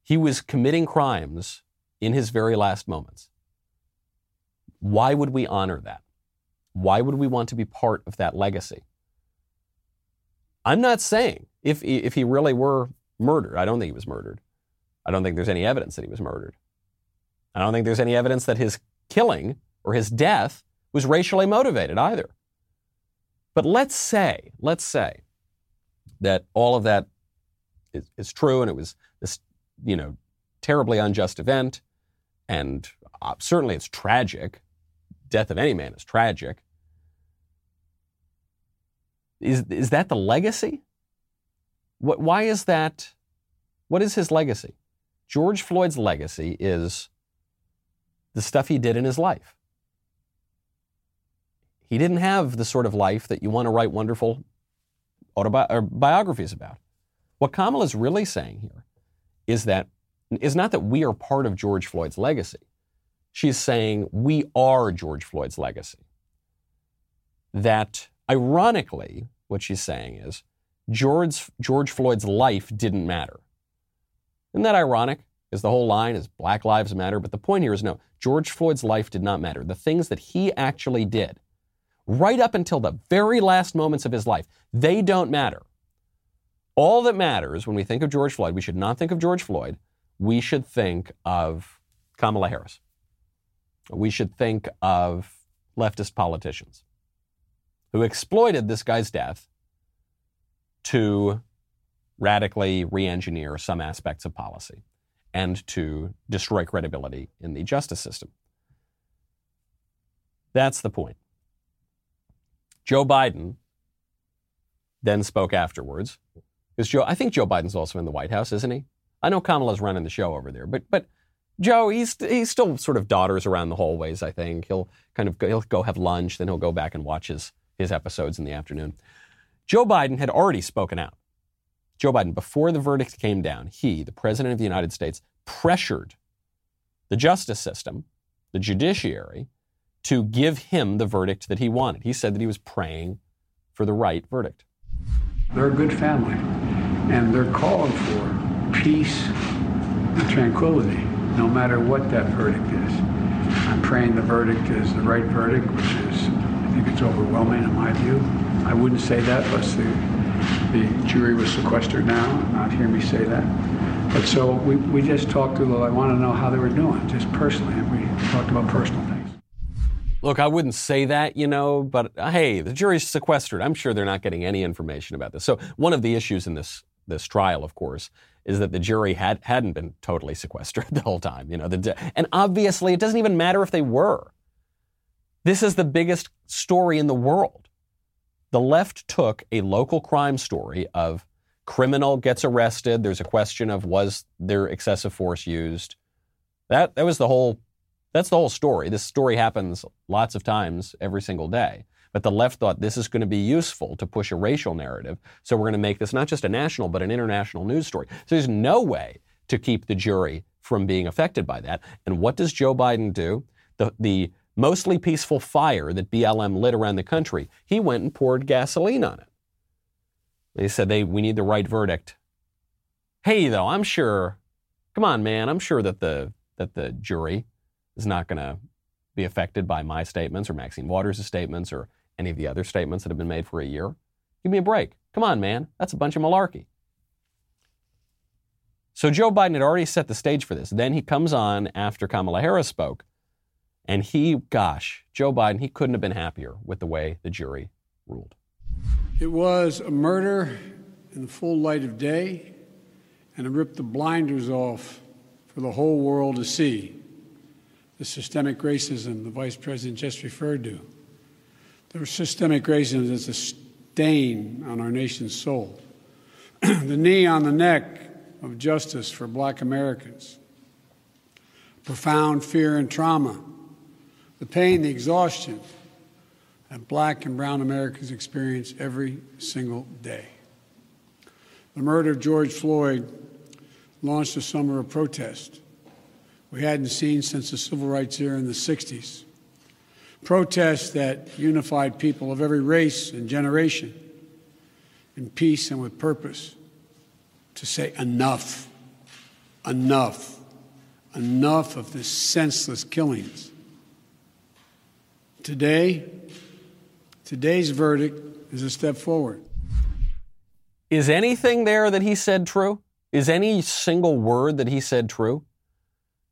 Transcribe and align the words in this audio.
He 0.04 0.18
was 0.18 0.42
committing 0.42 0.86
crimes 0.86 1.62
in 2.02 2.14
his 2.14 2.30
very 2.30 2.56
last 2.56 2.88
moments. 2.88 3.30
Why 4.80 5.14
would 5.14 5.30
we 5.30 5.46
honor 5.46 5.82
that? 5.82 6.02
Why 6.74 7.02
would 7.02 7.16
we 7.16 7.28
want 7.28 7.50
to 7.50 7.56
be 7.56 7.66
part 7.66 8.04
of 8.06 8.18
that 8.18 8.36
legacy? 8.36 8.84
I'm 10.66 10.82
not 10.82 11.02
saying 11.02 11.48
if, 11.64 11.84
if 11.84 12.14
he 12.14 12.24
really 12.24 12.54
were 12.54 12.90
murdered, 13.20 13.58
I 13.58 13.66
don't 13.66 13.80
think 13.80 13.90
he 13.90 13.96
was 13.96 14.08
murdered. 14.08 14.42
I 15.06 15.12
don't 15.12 15.24
think 15.24 15.36
there's 15.36 15.50
any 15.50 15.66
evidence 15.66 15.96
that 15.96 16.06
he 16.06 16.12
was 16.12 16.22
murdered. 16.22 16.56
I 17.56 17.60
don't 17.60 17.74
think 17.74 17.86
there's 17.86 18.00
any 18.00 18.16
evidence 18.16 18.46
that 18.46 18.58
his 18.58 18.80
killing 19.10 19.58
or 19.84 19.94
his 19.94 20.10
death 20.10 20.64
was 20.94 21.06
racially 21.06 21.46
motivated 21.46 21.98
either. 21.98 22.30
But 23.54 23.66
let's 23.66 23.96
say, 23.96 24.52
let's 24.60 24.84
say 24.84 25.22
that 26.22 26.46
all 26.54 26.76
of 26.76 26.84
that 26.84 27.08
is, 27.94 28.12
is 28.18 28.32
true 28.32 28.62
and 28.62 28.70
it 28.70 28.76
was 28.76 28.96
this, 29.20 29.40
you 29.84 29.96
know, 29.96 30.18
terribly 30.62 30.98
unjust 30.98 31.40
event, 31.40 31.82
and 32.48 32.88
uh, 33.22 33.36
certainly 33.40 33.76
it's 33.76 33.88
tragic. 33.88 34.62
Death 35.30 35.52
of 35.52 35.58
any 35.58 35.74
man 35.74 35.94
is 35.94 36.04
tragic. 36.04 36.58
Is, 39.40 39.64
is 39.70 39.90
that 39.92 40.10
the 40.10 40.16
legacy? 40.16 40.84
What, 42.00 42.20
why 42.20 42.44
is 42.44 42.66
that? 42.66 43.14
What 43.88 44.02
is 44.02 44.16
his 44.16 44.32
legacy? 44.32 44.76
George 45.28 45.62
Floyd's 45.62 45.98
legacy 45.98 46.58
is 46.60 47.10
the 48.34 48.42
stuff 48.42 48.68
he 48.68 48.78
did 48.78 48.98
in 48.98 49.06
his 49.06 49.18
life. 49.18 49.56
He 51.90 51.98
didn't 51.98 52.18
have 52.18 52.58
the 52.58 52.66
sort 52.66 52.86
of 52.86 52.94
life 52.94 53.28
that 53.28 53.42
you 53.42 53.50
want 53.50 53.66
to 53.66 53.72
write 53.72 53.92
wonderful 53.92 54.44
autobi- 55.36 55.90
biographies 55.92 56.54
about. 56.54 56.78
What 57.40 57.52
Kamala 57.52 57.86
is 57.86 57.96
really 57.96 58.26
saying 58.26 58.60
here 58.62 58.86
is 59.48 59.66
that 59.66 59.88
is 60.42 60.56
not 60.56 60.72
that 60.72 60.82
we 60.82 61.04
are 61.04 61.14
part 61.14 61.46
of 61.48 61.56
George 61.56 61.88
Floyd's 61.88 62.18
legacy. 62.18 62.60
She's 63.40 63.58
saying 63.58 64.10
we 64.12 64.52
are 64.54 64.92
George 64.92 65.24
Floyd's 65.24 65.58
legacy. 65.58 66.00
That 67.54 68.10
ironically, 68.30 69.30
what 69.48 69.64
she's 69.64 69.80
saying 69.80 70.18
is 70.18 70.44
George, 70.90 71.46
George 71.62 71.90
Floyd's 71.90 72.26
life 72.26 72.70
didn't 72.76 73.08
matter. 73.08 73.40
Isn't 74.54 74.64
that 74.64 74.76
ironic? 74.76 75.20
Is 75.54 75.62
the 75.62 75.70
whole 75.70 75.88
line 75.88 76.18
is 76.18 76.28
Black 76.28 76.66
Lives 76.66 76.94
Matter? 76.94 77.22
But 77.22 77.32
the 77.32 77.38
point 77.38 77.64
here 77.64 77.72
is 77.72 77.82
no, 77.82 78.02
George 78.20 78.52
Floyd's 78.52 78.84
life 78.84 79.10
did 79.10 79.24
not 79.24 79.40
matter. 79.40 79.64
The 79.64 79.74
things 79.74 80.10
that 80.10 80.20
he 80.20 80.52
actually 80.58 81.06
did 81.06 81.40
right 82.08 82.42
up 82.42 82.54
until 82.54 82.82
the 82.82 83.00
very 83.10 83.40
last 83.40 83.74
moments 83.74 84.06
of 84.06 84.12
his 84.12 84.28
life. 84.28 84.48
They 84.74 85.02
don't 85.02 85.32
matter. 85.32 85.62
All 86.76 87.02
that 87.04 87.16
matters 87.16 87.66
when 87.66 87.78
we 87.78 87.86
think 87.86 88.04
of 88.04 88.10
George 88.10 88.34
Floyd, 88.34 88.54
we 88.54 88.60
should 88.60 88.76
not 88.76 88.98
think 88.98 89.12
of 89.12 89.20
George 89.20 89.44
Floyd. 89.44 89.78
We 90.18 90.42
should 90.42 90.66
think 90.66 91.14
of 91.24 91.80
Kamala 92.18 92.50
Harris. 92.50 92.82
We 93.98 94.10
should 94.10 94.36
think 94.38 94.68
of 94.82 95.34
leftist 95.78 96.16
politicians 96.16 96.84
who 97.94 98.02
exploited 98.02 98.68
this 98.68 98.84
guy's 98.84 99.10
death 99.10 99.48
to 100.84 101.42
radically 102.20 102.86
re 102.86 103.08
engineer 103.08 103.58
some 103.58 103.82
aspects 103.82 104.26
of 104.26 104.34
policy 104.34 104.84
and 105.34 105.66
to 105.68 106.14
destroy 106.30 106.66
credibility 106.66 107.30
in 107.40 107.54
the 107.54 107.64
justice 107.64 108.00
system. 108.00 108.30
That's 110.54 110.82
the 110.82 110.90
point. 110.90 111.18
Joe 112.84 113.06
Biden 113.06 113.56
then 115.02 115.24
spoke 115.24 115.54
afterwards. 115.54 116.18
Because 116.76 116.90
Joe, 116.90 117.04
I 117.06 117.14
think 117.14 117.34
Joe 117.34 117.46
Biden's 117.46 117.76
also 117.76 118.00
in 118.00 118.06
the 118.06 118.12
White 118.12 118.32
House, 118.32 118.52
isn't 118.52 118.72
he? 118.72 118.86
I 119.22 119.30
know 119.30 119.42
Kamala's 119.42 119.82
running 119.82 120.04
the 120.04 120.10
show 120.10 120.34
over 120.34 120.52
there, 120.52 120.66
but 120.66 120.84
but 120.90 121.06
Joe, 121.60 121.90
he's 121.90 122.16
he's 122.20 122.50
still 122.50 122.78
sort 122.78 122.98
of 122.98 123.08
dodders 123.08 123.46
around 123.46 123.70
the 123.70 123.76
hallways. 123.76 124.24
I 124.24 124.32
think 124.32 124.68
he'll 124.68 124.90
kind 125.14 125.28
of 125.28 125.38
go, 125.38 125.48
he'll 125.48 125.62
go 125.62 125.84
have 125.84 125.98
lunch, 125.98 126.38
then 126.38 126.48
he'll 126.48 126.58
go 126.58 126.72
back 126.72 126.96
and 126.96 127.04
watch 127.04 127.28
his 127.28 127.52
his 127.78 127.92
episodes 127.92 128.40
in 128.40 128.46
the 128.46 128.52
afternoon. 128.52 128.94
Joe 129.68 129.86
Biden 129.86 130.20
had 130.20 130.30
already 130.30 130.62
spoken 130.62 131.00
out. 131.00 131.16
Joe 131.98 132.14
Biden, 132.14 132.34
before 132.34 132.72
the 132.72 132.80
verdict 132.80 133.20
came 133.20 133.42
down, 133.42 133.68
he, 133.68 134.04
the 134.04 134.12
president 134.12 134.54
of 134.54 134.58
the 134.58 134.64
United 134.64 134.94
States, 134.94 135.22
pressured 135.46 136.16
the 137.10 137.18
justice 137.18 137.60
system, 137.60 138.06
the 138.52 138.60
judiciary, 138.60 139.48
to 140.04 140.24
give 140.24 140.58
him 140.58 140.98
the 140.98 141.06
verdict 141.06 141.50
that 141.50 141.60
he 141.60 141.68
wanted. 141.68 142.04
He 142.04 142.14
said 142.14 142.34
that 142.34 142.40
he 142.40 142.48
was 142.48 142.58
praying 142.58 143.20
for 143.74 143.86
the 143.86 143.94
right 143.94 144.26
verdict. 144.30 144.64
They're 145.54 145.68
a 145.68 145.72
good 145.72 145.92
family, 145.92 146.36
and 147.14 147.34
they're 147.34 147.52
calling 147.52 147.92
for 147.92 148.72
peace 148.82 149.26
and 149.28 150.30
tranquility, 150.30 151.04
no 151.40 151.48
matter 151.48 151.80
what 151.80 152.12
that 152.12 152.26
verdict 152.32 152.68
is. 152.68 153.00
I'm 153.70 153.82
praying 153.82 154.16
the 154.16 154.22
verdict 154.22 154.70
is 154.72 154.94
the 154.94 155.02
right 155.02 155.24
verdict, 155.24 155.66
which 155.72 155.86
is, 155.86 156.28
I 156.28 156.72
think 156.74 156.88
it's 156.90 157.02
overwhelming 157.02 157.64
in 157.64 157.74
my 157.74 157.94
view. 157.94 158.20
I 158.68 158.74
wouldn't 158.74 159.00
say 159.00 159.22
that 159.22 159.46
unless 159.46 159.74
the, 159.76 159.84
the 160.74 161.08
jury 161.08 161.34
was 161.34 161.50
sequestered 161.50 162.06
now, 162.06 162.42
not 162.52 162.74
hear 162.74 162.90
me 162.90 163.00
say 163.00 163.24
that. 163.24 164.12
But 164.12 164.26
so 164.26 164.52
we, 164.52 164.76
we 164.76 165.02
just 165.02 165.30
talked 165.30 165.56
to, 165.60 165.78
I 165.82 165.90
want 165.90 166.14
to 166.14 166.22
know 166.22 166.34
how 166.34 166.50
they 166.50 166.58
were 166.58 166.68
doing, 166.68 167.08
just 167.08 167.32
personally, 167.32 167.74
and 167.74 167.90
we 167.90 168.30
talked 168.32 168.50
about 168.50 168.68
personal 168.68 169.02
things. 169.06 169.30
Look, 170.22 170.40
I 170.40 170.48
wouldn't 170.48 170.76
say 170.76 171.06
that, 171.06 171.38
you 171.38 171.48
know, 171.48 171.84
but 171.84 172.12
uh, 172.18 172.32
hey, 172.32 172.60
the 172.60 172.74
jury's 172.74 173.08
sequestered. 173.08 173.62
I'm 173.62 173.74
sure 173.74 173.94
they're 173.94 174.04
not 174.04 174.22
getting 174.22 174.44
any 174.44 174.62
information 174.64 175.16
about 175.16 175.32
this. 175.32 175.46
So 175.46 175.58
one 175.78 175.94
of 175.94 176.02
the 176.02 176.16
issues 176.16 176.48
in 176.48 176.56
this 176.56 176.84
this 177.08 177.26
trial, 177.26 177.64
of 177.64 177.74
course, 177.74 178.12
is 178.50 178.60
that 178.60 178.72
the 178.72 178.80
jury 178.80 179.14
had 179.14 179.40
hadn't 179.44 179.74
been 179.74 179.94
totally 180.02 180.34
sequestered 180.34 180.88
the 180.92 181.02
whole 181.02 181.20
time. 181.20 181.52
You 181.52 181.58
know, 181.58 181.68
the, 181.68 181.96
and 182.16 182.28
obviously 182.34 182.94
it 182.94 183.00
doesn't 183.00 183.20
even 183.20 183.38
matter 183.38 183.62
if 183.62 183.72
they 183.72 183.82
were. 183.82 184.32
This 185.44 185.64
is 185.64 185.76
the 185.76 185.86
biggest 185.86 186.30
story 186.48 186.98
in 186.98 187.08
the 187.08 187.14
world. 187.14 187.70
The 188.52 188.60
left 188.60 189.08
took 189.08 189.44
a 189.52 189.62
local 189.62 190.02
crime 190.02 190.38
story 190.38 190.88
of 190.94 191.26
criminal 191.66 192.18
gets 192.18 192.44
arrested. 192.44 193.04
There's 193.04 193.22
a 193.22 193.26
question 193.26 193.70
of 193.70 193.86
was 193.86 194.26
there 194.40 194.66
excessive 194.68 195.14
force 195.14 195.46
used. 195.46 195.96
That 196.68 196.96
that 196.96 197.06
was 197.06 197.20
the 197.20 197.28
whole 197.28 197.60
that's 198.12 198.30
the 198.30 198.38
whole 198.38 198.50
story. 198.50 198.90
This 198.90 199.04
story 199.04 199.36
happens 199.36 199.86
lots 200.08 200.34
of 200.34 200.44
times 200.44 200.96
every 201.00 201.22
single 201.22 201.48
day. 201.48 201.86
But 202.12 202.24
the 202.24 202.32
left 202.32 202.60
thought 202.60 202.82
this 202.82 202.98
is 202.98 203.08
going 203.08 203.22
to 203.22 203.28
be 203.28 203.38
useful 203.38 203.96
to 203.98 204.08
push 204.08 204.32
a 204.32 204.36
racial 204.36 204.74
narrative. 204.74 205.20
So 205.44 205.56
we're 205.56 205.66
going 205.66 205.74
to 205.74 205.80
make 205.80 206.00
this 206.00 206.14
not 206.14 206.28
just 206.28 206.44
a 206.44 206.50
national, 206.50 206.90
but 206.90 207.02
an 207.02 207.12
international 207.12 207.66
news 207.66 207.86
story. 207.86 208.08
So 208.26 208.36
there's 208.36 208.48
no 208.48 208.82
way 208.82 209.20
to 209.48 209.60
keep 209.60 209.86
the 209.86 209.96
jury 209.96 210.44
from 210.62 210.86
being 210.86 211.08
affected 211.08 211.46
by 211.46 211.62
that. 211.62 211.82
And 212.06 212.20
what 212.20 212.36
does 212.36 212.54
Joe 212.54 212.74
Biden 212.74 213.14
do? 213.14 213.44
The, 213.78 213.94
the 214.00 214.32
mostly 214.56 214.98
peaceful 214.98 215.40
fire 215.40 215.94
that 215.94 216.12
BLM 216.12 216.58
lit 216.58 216.74
around 216.74 216.96
the 216.96 217.04
country, 217.04 217.50
he 217.66 217.80
went 217.80 218.04
and 218.04 218.14
poured 218.14 218.46
gasoline 218.46 219.04
on 219.04 219.20
it. 219.20 219.28
They 220.56 220.68
said 220.68 220.90
they, 220.90 221.04
we 221.04 221.22
need 221.22 221.36
the 221.36 221.44
right 221.44 221.68
verdict. 221.68 222.18
Hey, 223.24 223.48
though, 223.48 223.68
I'm 223.68 223.84
sure, 223.84 224.38
come 224.96 225.04
on, 225.04 225.24
man, 225.24 225.48
I'm 225.48 225.60
sure 225.60 225.82
that 225.82 226.00
the, 226.00 226.34
that 226.58 226.74
the 226.74 226.92
jury 226.92 227.46
is 227.96 228.06
not 228.06 228.28
going 228.28 228.38
to 228.38 228.60
be 229.16 229.24
affected 229.24 229.68
by 229.68 229.84
my 229.84 230.04
statements 230.04 230.50
or 230.50 230.54
Maxine 230.54 230.88
Waters' 230.88 231.26
statements 231.26 231.74
or 231.74 231.90
any 232.18 232.30
of 232.30 232.38
the 232.38 232.48
other 232.48 232.64
statements 232.64 233.04
that 233.04 233.10
have 233.10 233.18
been 233.18 233.28
made 233.28 233.48
for 233.48 233.62
a 233.62 233.66
year. 233.66 233.96
Give 234.44 234.52
me 234.52 234.58
a 234.58 234.62
break. 234.62 234.92
Come 235.14 235.24
on, 235.24 235.40
man. 235.40 235.68
That's 235.80 235.94
a 235.94 235.98
bunch 235.98 236.16
of 236.16 236.22
malarkey. 236.22 236.66
So 238.94 239.10
Joe 239.10 239.32
Biden 239.32 239.54
had 239.54 239.62
already 239.62 239.86
set 239.86 240.08
the 240.08 240.16
stage 240.16 240.44
for 240.44 240.56
this. 240.56 240.70
Then 240.70 240.94
he 240.94 241.02
comes 241.02 241.32
on 241.32 241.70
after 241.74 242.08
Kamala 242.08 242.42
Harris 242.42 242.68
spoke, 242.68 243.06
and 243.86 244.04
he, 244.04 244.36
gosh, 244.50 245.06
Joe 245.14 245.32
Biden, 245.32 245.62
he 245.62 245.70
couldn't 245.70 245.94
have 245.94 246.02
been 246.02 246.12
happier 246.12 246.56
with 246.66 246.80
the 246.80 246.86
way 246.86 247.18
the 247.24 247.30
jury 247.30 247.70
ruled. 248.08 248.36
It 249.20 249.32
was 249.32 249.80
a 249.80 249.90
murder 249.90 250.60
in 251.14 251.22
the 251.22 251.28
full 251.28 251.58
light 251.58 251.84
of 251.84 251.98
day, 251.98 252.54
and 253.38 253.48
it 253.48 253.50
ripped 253.52 253.78
the 253.78 253.84
blinders 253.84 254.50
off 254.50 255.00
for 255.48 255.62
the 255.62 255.72
whole 255.72 256.00
world 256.02 256.36
to 256.36 256.46
see 256.46 256.99
the 258.00 258.06
systemic 258.06 258.60
racism 258.60 259.26
the 259.26 259.30
Vice 259.30 259.58
President 259.58 260.00
just 260.00 260.24
referred 260.24 260.64
to. 260.64 260.80
The 261.90 262.06
systemic 262.06 262.64
racism 262.64 263.12
is 263.12 263.28
a 263.28 263.34
stain 263.34 264.64
on 264.68 264.80
our 264.80 264.90
nation's 264.90 265.36
soul. 265.36 265.80
the 266.62 266.98
knee 266.98 267.26
on 267.26 267.44
the 267.44 267.52
neck 267.52 268.00
of 268.42 268.58
justice 268.58 269.12
for 269.12 269.28
black 269.28 269.62
Americans. 269.62 270.40
Profound 271.84 272.44
fear 272.44 272.78
and 272.78 272.90
trauma. 272.90 273.38
The 274.40 274.46
pain, 274.46 274.82
the 274.82 274.90
exhaustion 274.90 275.60
that 276.70 276.88
black 276.88 277.26
and 277.26 277.36
brown 277.36 277.62
Americans 277.62 278.12
experience 278.12 278.74
every 278.80 279.20
single 279.40 279.84
day. 280.02 280.28
The 281.76 281.82
murder 281.82 282.12
of 282.12 282.20
George 282.20 282.54
Floyd 282.54 283.12
launched 284.02 284.38
a 284.38 284.42
summer 284.42 284.80
of 284.80 284.88
protest 284.88 285.60
we 286.52 286.64
hadn't 286.64 286.88
seen 286.88 287.22
since 287.22 287.52
the 287.52 287.58
civil 287.58 287.88
rights 287.88 288.20
era 288.20 288.38
in 288.38 288.48
the 288.48 288.54
60s. 288.54 289.24
Protests 290.24 290.92
that 290.92 291.38
unified 291.38 292.00
people 292.00 292.32
of 292.32 292.42
every 292.42 292.60
race 292.60 293.12
and 293.12 293.30
generation 293.30 293.94
in 295.16 295.30
peace 295.30 295.72
and 295.72 295.82
with 295.82 295.98
purpose 295.98 296.56
to 297.56 297.66
say 297.66 297.94
enough, 297.98 298.68
enough, 299.66 300.40
enough 301.16 301.76
of 301.76 301.94
this 301.94 302.08
senseless 302.08 302.84
killings. 302.84 303.52
Today, 305.44 306.10
today's 307.26 307.72
verdict 307.72 308.54
is 308.54 308.64
a 308.64 308.70
step 308.70 308.98
forward. 308.98 309.42
Is 310.90 311.10
anything 311.10 311.66
there 311.66 311.92
that 311.92 312.02
he 312.02 312.16
said 312.16 312.48
true? 312.48 312.82
Is 313.12 313.30
any 313.30 313.62
single 313.62 314.18
word 314.18 314.58
that 314.58 314.68
he 314.68 314.80
said 314.80 315.10
true? 315.10 315.44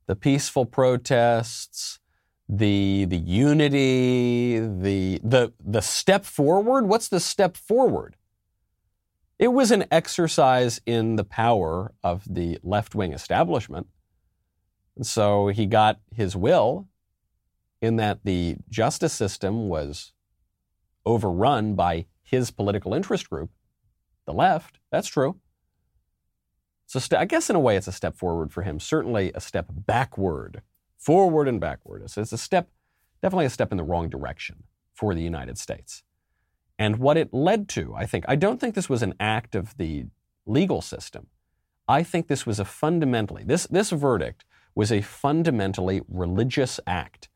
The 0.08 0.16
peaceful 0.16 0.64
protests, 0.64 2.00
the 2.48 3.04
the 3.04 3.18
unity, 3.18 4.58
the 4.58 5.20
the 5.22 5.52
the 5.64 5.82
step 5.82 6.24
forward. 6.24 6.88
What's 6.88 7.08
the 7.08 7.20
step 7.20 7.56
forward? 7.56 8.16
It 9.38 9.48
was 9.48 9.70
an 9.70 9.84
exercise 9.92 10.80
in 10.84 11.14
the 11.14 11.24
power 11.24 11.92
of 12.02 12.24
the 12.28 12.58
left 12.64 12.96
wing 12.96 13.12
establishment. 13.12 13.86
And 14.96 15.06
so 15.06 15.48
he 15.48 15.66
got 15.66 16.00
his 16.12 16.34
will 16.34 16.88
in 17.80 17.96
that 17.96 18.24
the 18.24 18.56
justice 18.68 19.12
system 19.12 19.68
was 19.68 20.12
overrun 21.06 21.74
by 21.74 22.06
his 22.22 22.50
political 22.50 22.94
interest 22.94 23.30
group, 23.30 23.50
the 24.26 24.32
left. 24.32 24.78
That's 24.90 25.06
true. 25.06 25.36
So 26.88 26.98
st- 26.98 27.20
I 27.20 27.26
guess 27.26 27.50
in 27.50 27.54
a 27.56 27.60
way 27.60 27.76
it's 27.76 27.86
a 27.86 27.92
step 27.92 28.16
forward 28.16 28.50
for 28.50 28.62
him. 28.62 28.80
Certainly 28.80 29.30
a 29.34 29.40
step 29.40 29.66
backward, 29.70 30.62
forward 30.96 31.46
and 31.46 31.60
backward. 31.60 32.08
So 32.10 32.22
it's 32.22 32.32
a 32.32 32.38
step, 32.38 32.70
definitely 33.22 33.44
a 33.44 33.50
step 33.50 33.70
in 33.70 33.76
the 33.76 33.84
wrong 33.84 34.08
direction 34.08 34.64
for 34.94 35.14
the 35.14 35.20
United 35.20 35.58
States. 35.58 36.02
And 36.78 36.96
what 36.96 37.18
it 37.18 37.34
led 37.34 37.68
to, 37.70 37.94
I 37.94 38.06
think, 38.06 38.24
I 38.26 38.36
don't 38.36 38.58
think 38.58 38.74
this 38.74 38.88
was 38.88 39.02
an 39.02 39.12
act 39.20 39.54
of 39.54 39.76
the 39.76 40.06
legal 40.46 40.80
system. 40.80 41.26
I 41.86 42.02
think 42.02 42.26
this 42.26 42.46
was 42.46 42.58
a 42.58 42.64
fundamentally, 42.64 43.44
this, 43.44 43.66
this 43.66 43.90
verdict 43.90 44.46
was 44.74 44.90
a 44.90 45.02
fundamentally 45.02 46.00
religious 46.08 46.80
act. 46.86 47.28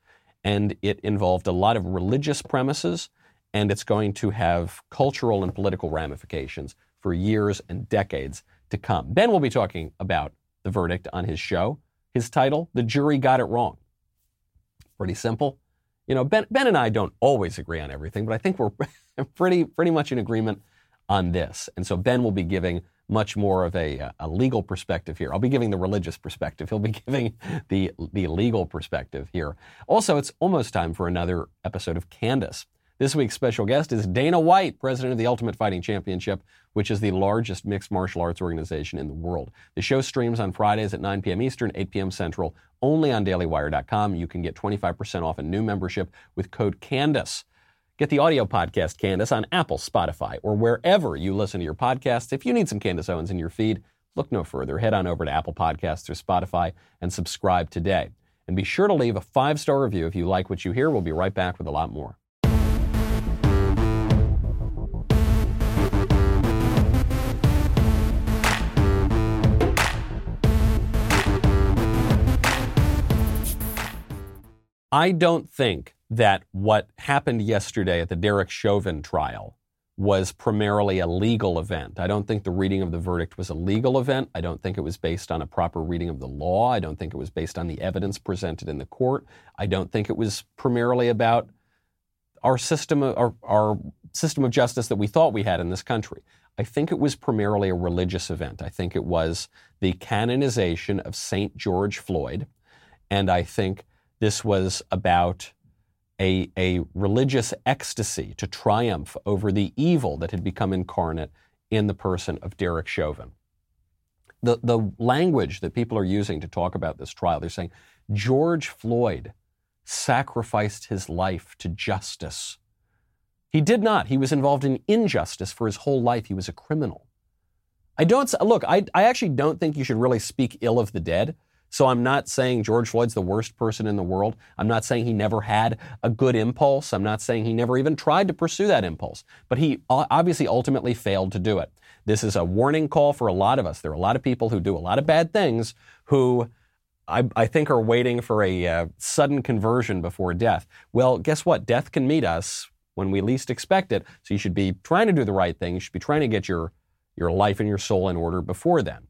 And 0.43 0.77
it 0.81 0.99
involved 1.01 1.47
a 1.47 1.53
lot 1.53 1.77
of 1.77 1.85
religious 1.85 2.41
premises, 2.41 3.11
and 3.53 3.71
it's 3.71 3.85
going 3.85 4.15
to 4.15 4.31
have 4.31 4.81
cultural 4.91 5.43
and 5.43 5.55
political 5.55 5.91
ramifications 5.91 6.75
for 7.01 7.13
years 7.13 7.61
and 7.69 7.87
decades 7.89 8.43
to 8.73 8.79
come. 8.79 9.13
Ben 9.13 9.31
will 9.31 9.41
be 9.41 9.51
talking 9.51 9.93
about 10.01 10.33
the 10.65 10.71
verdict 10.71 11.09
on 11.13 11.25
his 11.25 11.39
show. 11.39 11.79
His 12.13 12.29
title, 12.29 12.69
The 12.75 12.83
Jury 12.83 13.19
Got 13.19 13.41
It 13.41 13.45
Wrong. 13.45 13.77
Pretty 14.99 15.15
simple. 15.15 15.59
You 16.07 16.15
know, 16.15 16.25
Ben, 16.25 16.47
ben 16.51 16.67
and 16.67 16.77
I 16.77 16.89
don't 16.89 17.13
always 17.21 17.59
agree 17.59 17.81
on 17.81 17.91
everything, 17.91 18.27
but 18.27 18.35
I 18.35 18.39
think 18.39 18.59
we're 18.59 18.73
pretty, 19.35 19.65
pretty 19.65 19.91
much 19.91 20.13
in 20.13 20.19
agreement 20.19 20.61
on 21.09 21.33
this. 21.33 21.69
And 21.77 21.87
so 21.87 21.97
Ben 21.97 22.23
will 22.23 22.33
be 22.33 22.43
giving 22.43 22.83
much 23.09 23.37
more 23.37 23.65
of 23.65 23.77
a, 23.77 24.11
a 24.19 24.29
legal 24.29 24.63
perspective 24.63 25.19
here. 25.19 25.33
I'll 25.33 25.39
be 25.39 25.49
giving 25.49 25.71
the 25.71 25.77
religious 25.77 26.17
perspective. 26.17 26.69
He'll 26.69 26.79
be 26.79 26.91
giving 27.07 27.35
the, 27.69 27.93
the 28.13 28.27
legal 28.27 28.67
perspective 28.67 29.29
here. 29.33 29.57
Also, 29.87 30.17
it's 30.17 30.33
almost 30.41 30.73
time 30.73 30.95
for 30.95 31.07
another 31.07 31.47
episode 31.65 31.97
of 31.97 32.11
Candace. 32.11 32.67
This 33.03 33.17
week's 33.17 33.35
special 33.35 33.67
guest 33.67 33.91
is 33.91 34.07
Dana 34.07 34.39
White, 34.39 34.79
president 34.79 35.11
of 35.11 35.19
the 35.19 35.27
Ultimate 35.27 35.57
Fighting 35.57 35.83
Championship, 35.83 36.41
which 36.73 36.89
is 36.89 37.01
the 37.01 37.11
largest 37.11 37.65
mixed 37.65 37.91
martial 37.91 38.23
arts 38.23 38.41
organization 38.41 38.97
in 38.97 39.09
the 39.09 39.13
world. 39.13 39.51
The 39.75 39.83
show 39.83 40.01
streams 40.01 40.39
on 40.39 40.53
Fridays 40.53 40.95
at 40.95 41.01
9 41.01 41.21
p.m. 41.21 41.43
Eastern, 41.43 41.73
8 41.75 41.91
p.m. 41.91 42.11
Central, 42.13 42.55
only 42.81 43.11
on 43.11 43.25
dailywire.com. 43.25 44.15
You 44.15 44.29
can 44.29 44.41
get 44.41 44.55
25% 44.55 45.25
off 45.25 45.41
a 45.41 45.43
new 45.43 45.65
membership 45.65 46.15
with 46.37 46.53
code 46.53 46.81
CANDACE. 46.81 47.43
Get 47.99 48.09
the 48.09 48.21
audio 48.21 48.45
podcast 48.45 48.99
Candace 48.99 49.33
on 49.33 49.47
Apple, 49.51 49.79
Spotify, 49.79 50.39
or 50.45 50.55
wherever 50.55 51.17
you 51.17 51.35
listen 51.35 51.59
to 51.59 51.65
your 51.65 51.75
podcasts. 51.75 52.33
If 52.33 52.47
you 52.47 52.53
need 52.53 52.69
some 52.69 52.79
Candace 52.79 53.09
Owens 53.09 53.33
in 53.33 53.39
your 53.41 53.51
feed, 53.51 53.83
look 54.15 54.31
no 54.31 54.45
further. 54.45 54.79
Head 54.79 54.95
on 54.95 55.09
over 55.09 55.25
to 55.25 55.31
Apple 55.33 55.55
Podcasts 55.55 56.09
or 56.09 56.15
Spotify 56.15 56.71
and 57.01 57.13
subscribe 57.13 57.69
today. 57.69 58.11
And 58.47 58.57
be 58.57 58.63
sure 58.63 58.87
to 58.87 58.95
leave 58.95 59.17
a 59.17 59.21
five 59.21 59.59
star 59.59 59.83
review 59.83 60.07
if 60.07 60.15
you 60.15 60.29
like 60.29 60.49
what 60.49 60.65
you 60.65 60.71
hear. 60.71 60.89
We'll 60.89 61.01
be 61.01 61.11
right 61.11 61.35
back 61.35 61.59
with 61.59 61.67
a 61.67 61.73
lot 61.73 61.91
more. 61.91 62.17
I 74.93 75.13
don't 75.13 75.49
think 75.49 75.95
that 76.11 76.43
what 76.53 76.91
happened 76.99 77.41
yesterday 77.41 78.03
at 78.03 78.11
the 78.11 78.17
Derek 78.17 78.51
Chauvin 78.51 79.01
trial 79.01 79.57
was 79.97 80.33
primarily 80.33 80.99
a 80.99 81.07
legal 81.07 81.59
event. 81.59 81.99
I 81.99 82.07
don't 82.07 82.27
think 82.27 82.45
the 82.45 82.51
reading 82.51 82.83
of 82.83 82.93
the 82.93 82.99
verdict 82.99 83.39
was 83.39 83.49
a 83.49 83.55
legal 83.55 83.99
event. 83.99 84.29
I 84.35 84.43
don't 84.43 84.61
think 84.63 84.77
it 84.77 84.83
was 84.83 84.99
based 84.99 85.33
on 85.33 85.41
a 85.41 85.47
proper 85.47 85.83
reading 85.83 86.11
of 86.11 86.21
the 86.21 86.29
law. 86.29 86.71
I 86.71 86.79
don't 86.79 86.99
think 86.99 87.15
it 87.15 87.17
was 87.17 87.31
based 87.31 87.59
on 87.59 87.69
the 87.69 87.81
evidence 87.81 88.19
presented 88.19 88.69
in 88.69 88.77
the 88.77 88.85
court. 88.85 89.25
I 89.59 89.65
don't 89.65 89.91
think 89.91 90.11
it 90.11 90.17
was 90.19 90.45
primarily 90.57 91.09
about 91.09 91.49
our 92.43 92.59
system 92.59 93.03
of, 93.03 93.17
our, 93.17 93.35
our 93.43 93.79
system 94.13 94.45
of 94.45 94.51
justice 94.51 94.89
that 94.89 94.97
we 94.97 95.07
thought 95.07 95.33
we 95.33 95.45
had 95.45 95.61
in 95.61 95.71
this 95.71 95.83
country. 95.83 96.23
I 96.59 96.65
think 96.65 96.93
it 96.93 96.99
was 96.99 97.17
primarily 97.17 97.71
a 97.71 97.75
religious 97.75 98.29
event. 98.29 98.61
I 98.61 98.69
think 98.69 98.95
it 98.95 99.05
was 99.05 99.49
the 99.81 99.95
canonization 99.95 101.01
of 101.01 101.17
St. 101.17 101.57
George 101.57 101.99
Floyd. 101.99 102.47
And 103.11 103.31
I 103.31 103.43
think 103.43 103.85
this 104.23 104.45
was 104.45 104.85
about 104.93 105.53
a, 106.21 106.49
a 106.57 106.79
religious 106.95 107.53
ecstasy 107.67 108.35
to 108.37 108.47
triumph 108.47 109.17
over 109.27 109.51
the 109.51 109.73
evil 109.77 110.17
that 110.19 110.31
had 110.31 110.45
become 110.45 110.73
incarnate 110.73 111.33
in 111.73 111.89
the 111.89 111.95
person 111.95 112.39
of 112.41 112.57
Derek 112.57 112.87
Chauvin. 112.87 113.33
The, 114.41 114.61
the 114.63 114.93
language 114.97 115.59
that 115.59 115.75
people 115.75 115.99
are 115.99 116.05
using 116.05 116.41
to 116.41 116.47
talk 116.47 116.77
about 116.77 116.99
this 116.99 117.11
trial, 117.11 117.41
they're 117.41 117.51
saying 117.51 117.73
George 118.13 118.69
Floyd 118.69 119.33
sacrificed 119.85 120.87
his 120.87 121.09
life 121.09 121.57
to 121.59 121.69
justice. 121.69 122.59
He 123.51 123.61
did 123.61 123.83
not. 123.83 124.07
He 124.07 124.19
was 124.19 124.31
involved 124.31 124.65
in 124.65 124.85
injustice 124.87 125.51
for 125.51 125.67
his 125.67 125.79
whole 125.79 126.01
life. 126.01 126.27
He 126.27 126.35
was 126.35 126.49
a 126.49 126.53
criminal. 126.53 127.09
I 127.99 128.05
don't 128.05 128.33
look, 128.41 128.63
I, 128.69 128.85
I 128.95 129.03
actually 129.03 129.31
don't 129.31 129.59
think 129.59 129.77
you 129.77 129.83
should 129.83 130.01
really 130.01 130.21
speak 130.21 130.59
ill 130.61 130.79
of 130.79 130.93
the 130.93 131.01
dead. 131.01 131.35
So 131.73 131.87
I'm 131.87 132.03
not 132.03 132.29
saying 132.29 132.65
George 132.65 132.91
Floyd's 132.91 133.15
the 133.15 133.23
worst 133.23 133.57
person 133.57 133.87
in 133.87 133.97
the 133.97 134.03
world. 134.03 134.37
I'm 134.59 134.69
not 134.69 134.85
saying 134.85 135.07
he 135.07 135.15
never 135.15 135.41
had 135.41 135.79
a 136.03 136.11
good 136.11 136.37
impulse. 136.37 136.93
I'm 136.93 137.03
not 137.03 137.23
saying 137.23 137.47
he 137.47 137.55
never 137.55 137.79
even 137.79 137.97
tried 137.97 138.29
to 138.29 138.35
pursue 138.35 138.67
that 138.67 138.85
impulse. 138.85 139.25
But 139.49 139.57
he 139.57 139.81
obviously 139.89 140.47
ultimately 140.47 140.93
failed 140.93 141.33
to 141.33 141.39
do 141.39 141.61
it. 141.61 141.73
This 142.05 142.23
is 142.23 142.37
a 142.37 142.45
warning 142.45 142.89
call 142.89 143.15
for 143.15 143.27
a 143.27 143.33
lot 143.33 143.59
of 143.59 143.65
us. 143.65 143.81
There 143.81 143.91
are 143.91 143.95
a 143.95 143.99
lot 143.99 144.17
of 144.17 144.23
people 144.23 144.51
who 144.51 144.61
do 144.61 144.77
a 144.77 144.79
lot 144.79 144.99
of 144.99 145.07
bad 145.07 145.33
things 145.33 145.75
who 146.05 146.51
I, 147.09 147.25
I 147.35 147.47
think 147.47 147.71
are 147.71 147.81
waiting 147.81 148.21
for 148.21 148.43
a 148.43 148.67
uh, 148.67 148.87
sudden 148.99 149.43
conversion 149.43 150.03
before 150.03 150.35
death. 150.35 150.67
Well, 150.93 151.17
guess 151.17 151.47
what? 151.47 151.65
Death 151.65 151.91
can 151.91 152.07
meet 152.07 152.23
us 152.23 152.69
when 152.97 153.11
we 153.11 153.23
least 153.23 153.49
expect 153.49 153.93
it. 153.93 154.05
So 154.25 154.35
you 154.35 154.39
should 154.39 154.53
be 154.53 154.75
trying 154.85 155.07
to 155.07 155.15
do 155.15 155.25
the 155.25 155.33
right 155.33 155.59
thing. 155.59 155.73
You 155.73 155.81
should 155.81 155.95
be 155.95 155.99
trying 155.99 156.21
to 156.21 156.29
get 156.29 156.49
your, 156.49 156.71
your 157.17 157.33
life 157.33 157.61
and 157.61 157.69
your 157.69 157.79
soul 157.79 158.11
in 158.11 158.17
order 158.19 158.43
before 158.43 158.83
then 158.83 159.07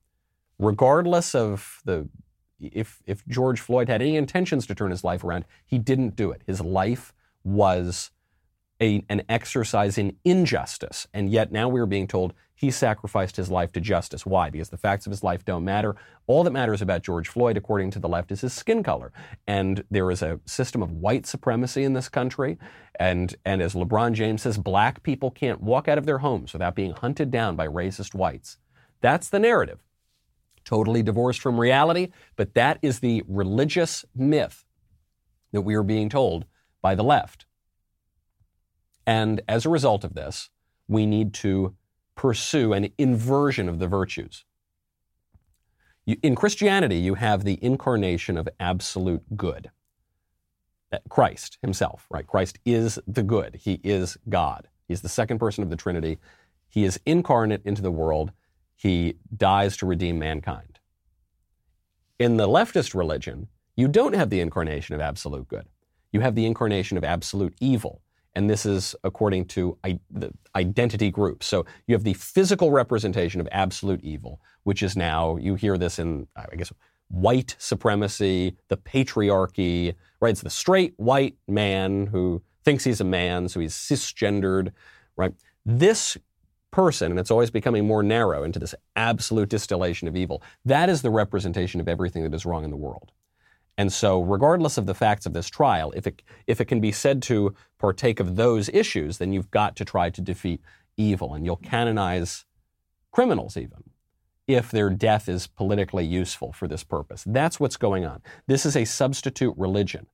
regardless 0.62 1.34
of 1.34 1.80
the 1.84 2.08
if, 2.72 3.02
if 3.06 3.26
George 3.26 3.60
Floyd 3.60 3.88
had 3.88 4.02
any 4.02 4.16
intentions 4.16 4.66
to 4.66 4.74
turn 4.74 4.90
his 4.90 5.04
life 5.04 5.24
around, 5.24 5.44
he 5.64 5.78
didn't 5.78 6.16
do 6.16 6.30
it. 6.30 6.42
His 6.46 6.60
life 6.60 7.12
was 7.44 8.10
a, 8.80 9.04
an 9.08 9.22
exercise 9.28 9.96
in 9.96 10.16
injustice. 10.24 11.06
And 11.14 11.30
yet 11.30 11.52
now 11.52 11.68
we're 11.68 11.86
being 11.86 12.08
told 12.08 12.34
he 12.54 12.70
sacrificed 12.70 13.36
his 13.36 13.50
life 13.50 13.72
to 13.72 13.80
justice. 13.80 14.24
Why? 14.24 14.50
Because 14.50 14.68
the 14.68 14.76
facts 14.76 15.06
of 15.06 15.10
his 15.10 15.24
life 15.24 15.44
don't 15.44 15.64
matter. 15.64 15.96
All 16.28 16.44
that 16.44 16.52
matters 16.52 16.80
about 16.80 17.02
George 17.02 17.28
Floyd, 17.28 17.56
according 17.56 17.90
to 17.92 17.98
the 17.98 18.08
left, 18.08 18.30
is 18.30 18.42
his 18.42 18.52
skin 18.52 18.84
color. 18.84 19.12
And 19.48 19.82
there 19.90 20.10
is 20.10 20.22
a 20.22 20.38
system 20.46 20.82
of 20.82 20.92
white 20.92 21.26
supremacy 21.26 21.82
in 21.82 21.92
this 21.92 22.08
country. 22.08 22.58
And, 23.00 23.34
and 23.44 23.60
as 23.60 23.74
LeBron 23.74 24.12
James 24.12 24.42
says, 24.42 24.58
black 24.58 25.02
people 25.02 25.30
can't 25.30 25.60
walk 25.60 25.88
out 25.88 25.98
of 25.98 26.06
their 26.06 26.18
homes 26.18 26.52
without 26.52 26.76
being 26.76 26.92
hunted 26.92 27.32
down 27.32 27.56
by 27.56 27.66
racist 27.66 28.14
whites. 28.14 28.58
That's 29.00 29.28
the 29.28 29.40
narrative 29.40 29.80
totally 30.72 31.02
divorced 31.02 31.40
from 31.40 31.60
reality, 31.60 32.08
but 32.34 32.54
that 32.54 32.78
is 32.80 33.00
the 33.00 33.22
religious 33.28 34.06
myth 34.14 34.64
that 35.52 35.60
we 35.60 35.74
are 35.74 35.82
being 35.82 36.08
told 36.08 36.46
by 36.80 36.94
the 36.94 37.04
left. 37.04 37.44
And 39.06 39.42
as 39.46 39.66
a 39.66 39.68
result 39.68 40.02
of 40.02 40.14
this, 40.14 40.48
we 40.88 41.04
need 41.04 41.34
to 41.34 41.76
pursue 42.14 42.72
an 42.72 42.88
inversion 42.96 43.68
of 43.68 43.80
the 43.80 43.86
virtues. 43.86 44.46
You, 46.06 46.16
in 46.22 46.34
Christianity, 46.34 46.96
you 46.96 47.14
have 47.14 47.44
the 47.44 47.62
incarnation 47.62 48.38
of 48.38 48.48
absolute 48.58 49.36
good. 49.36 49.70
Uh, 50.90 51.00
Christ 51.10 51.58
himself, 51.60 52.06
right? 52.10 52.26
Christ 52.26 52.58
is 52.64 52.98
the 53.06 53.22
good. 53.22 53.56
He 53.56 53.78
is 53.84 54.16
God. 54.26 54.68
He's 54.88 55.02
the 55.02 55.10
second 55.10 55.38
person 55.38 55.62
of 55.62 55.68
the 55.68 55.76
Trinity. 55.76 56.18
He 56.70 56.84
is 56.84 56.98
incarnate 57.04 57.60
into 57.66 57.82
the 57.82 57.90
world 57.90 58.32
he 58.82 59.14
dies 59.36 59.76
to 59.76 59.86
redeem 59.86 60.18
mankind. 60.18 60.80
In 62.18 62.36
the 62.36 62.48
leftist 62.48 62.94
religion, 62.94 63.46
you 63.76 63.86
don't 63.86 64.14
have 64.14 64.28
the 64.28 64.40
incarnation 64.40 64.96
of 64.96 65.00
absolute 65.00 65.46
good. 65.46 65.68
You 66.10 66.20
have 66.20 66.34
the 66.34 66.46
incarnation 66.46 66.98
of 66.98 67.04
absolute 67.04 67.54
evil. 67.60 68.02
And 68.34 68.50
this 68.50 68.66
is 68.66 68.96
according 69.04 69.44
to 69.46 69.78
I, 69.84 70.00
the 70.10 70.32
identity 70.56 71.12
groups. 71.12 71.46
So 71.46 71.64
you 71.86 71.94
have 71.94 72.02
the 72.02 72.14
physical 72.14 72.72
representation 72.72 73.40
of 73.40 73.48
absolute 73.52 74.02
evil, 74.02 74.40
which 74.64 74.82
is 74.82 74.96
now, 74.96 75.36
you 75.36 75.54
hear 75.54 75.78
this 75.78 76.00
in, 76.00 76.26
I 76.34 76.56
guess, 76.56 76.72
white 77.08 77.54
supremacy, 77.58 78.56
the 78.66 78.78
patriarchy, 78.78 79.94
right? 80.20 80.30
It's 80.30 80.42
the 80.42 80.50
straight 80.50 80.94
white 80.96 81.36
man 81.46 82.08
who 82.08 82.42
thinks 82.64 82.82
he's 82.82 83.00
a 83.00 83.04
man, 83.04 83.48
so 83.48 83.60
he's 83.60 83.74
cisgendered, 83.74 84.72
right? 85.16 85.34
This 85.64 86.16
person, 86.72 87.12
and 87.12 87.20
it's 87.20 87.30
always 87.30 87.50
becoming 87.50 87.86
more 87.86 88.02
narrow 88.02 88.42
into 88.42 88.58
this 88.58 88.74
absolute 88.96 89.48
distillation 89.48 90.08
of 90.08 90.16
evil. 90.16 90.42
That 90.64 90.88
is 90.88 91.02
the 91.02 91.10
representation 91.10 91.80
of 91.80 91.88
everything 91.88 92.24
that 92.24 92.34
is 92.34 92.44
wrong 92.44 92.64
in 92.64 92.70
the 92.70 92.76
world. 92.76 93.12
And 93.78 93.92
so, 93.92 94.20
regardless 94.20 94.76
of 94.76 94.86
the 94.86 94.94
facts 94.94 95.24
of 95.24 95.32
this 95.32 95.48
trial, 95.48 95.92
if 95.92 96.06
it, 96.06 96.22
if 96.46 96.60
it 96.60 96.66
can 96.66 96.80
be 96.80 96.92
said 96.92 97.22
to 97.22 97.54
partake 97.78 98.20
of 98.20 98.36
those 98.36 98.68
issues, 98.70 99.18
then 99.18 99.32
you've 99.32 99.50
got 99.50 99.76
to 99.76 99.84
try 99.84 100.10
to 100.10 100.20
defeat 100.20 100.60
evil. 100.96 101.34
And 101.34 101.46
you'll 101.46 101.56
canonize 101.56 102.44
criminals, 103.12 103.56
even, 103.56 103.84
if 104.46 104.70
their 104.70 104.90
death 104.90 105.28
is 105.28 105.46
politically 105.46 106.04
useful 106.04 106.52
for 106.52 106.68
this 106.68 106.84
purpose. 106.84 107.24
That's 107.26 107.58
what's 107.58 107.76
going 107.76 108.04
on. 108.04 108.22
This 108.46 108.66
is 108.66 108.76
a 108.76 108.84
substitute 108.84 109.54
religion. 109.56 110.06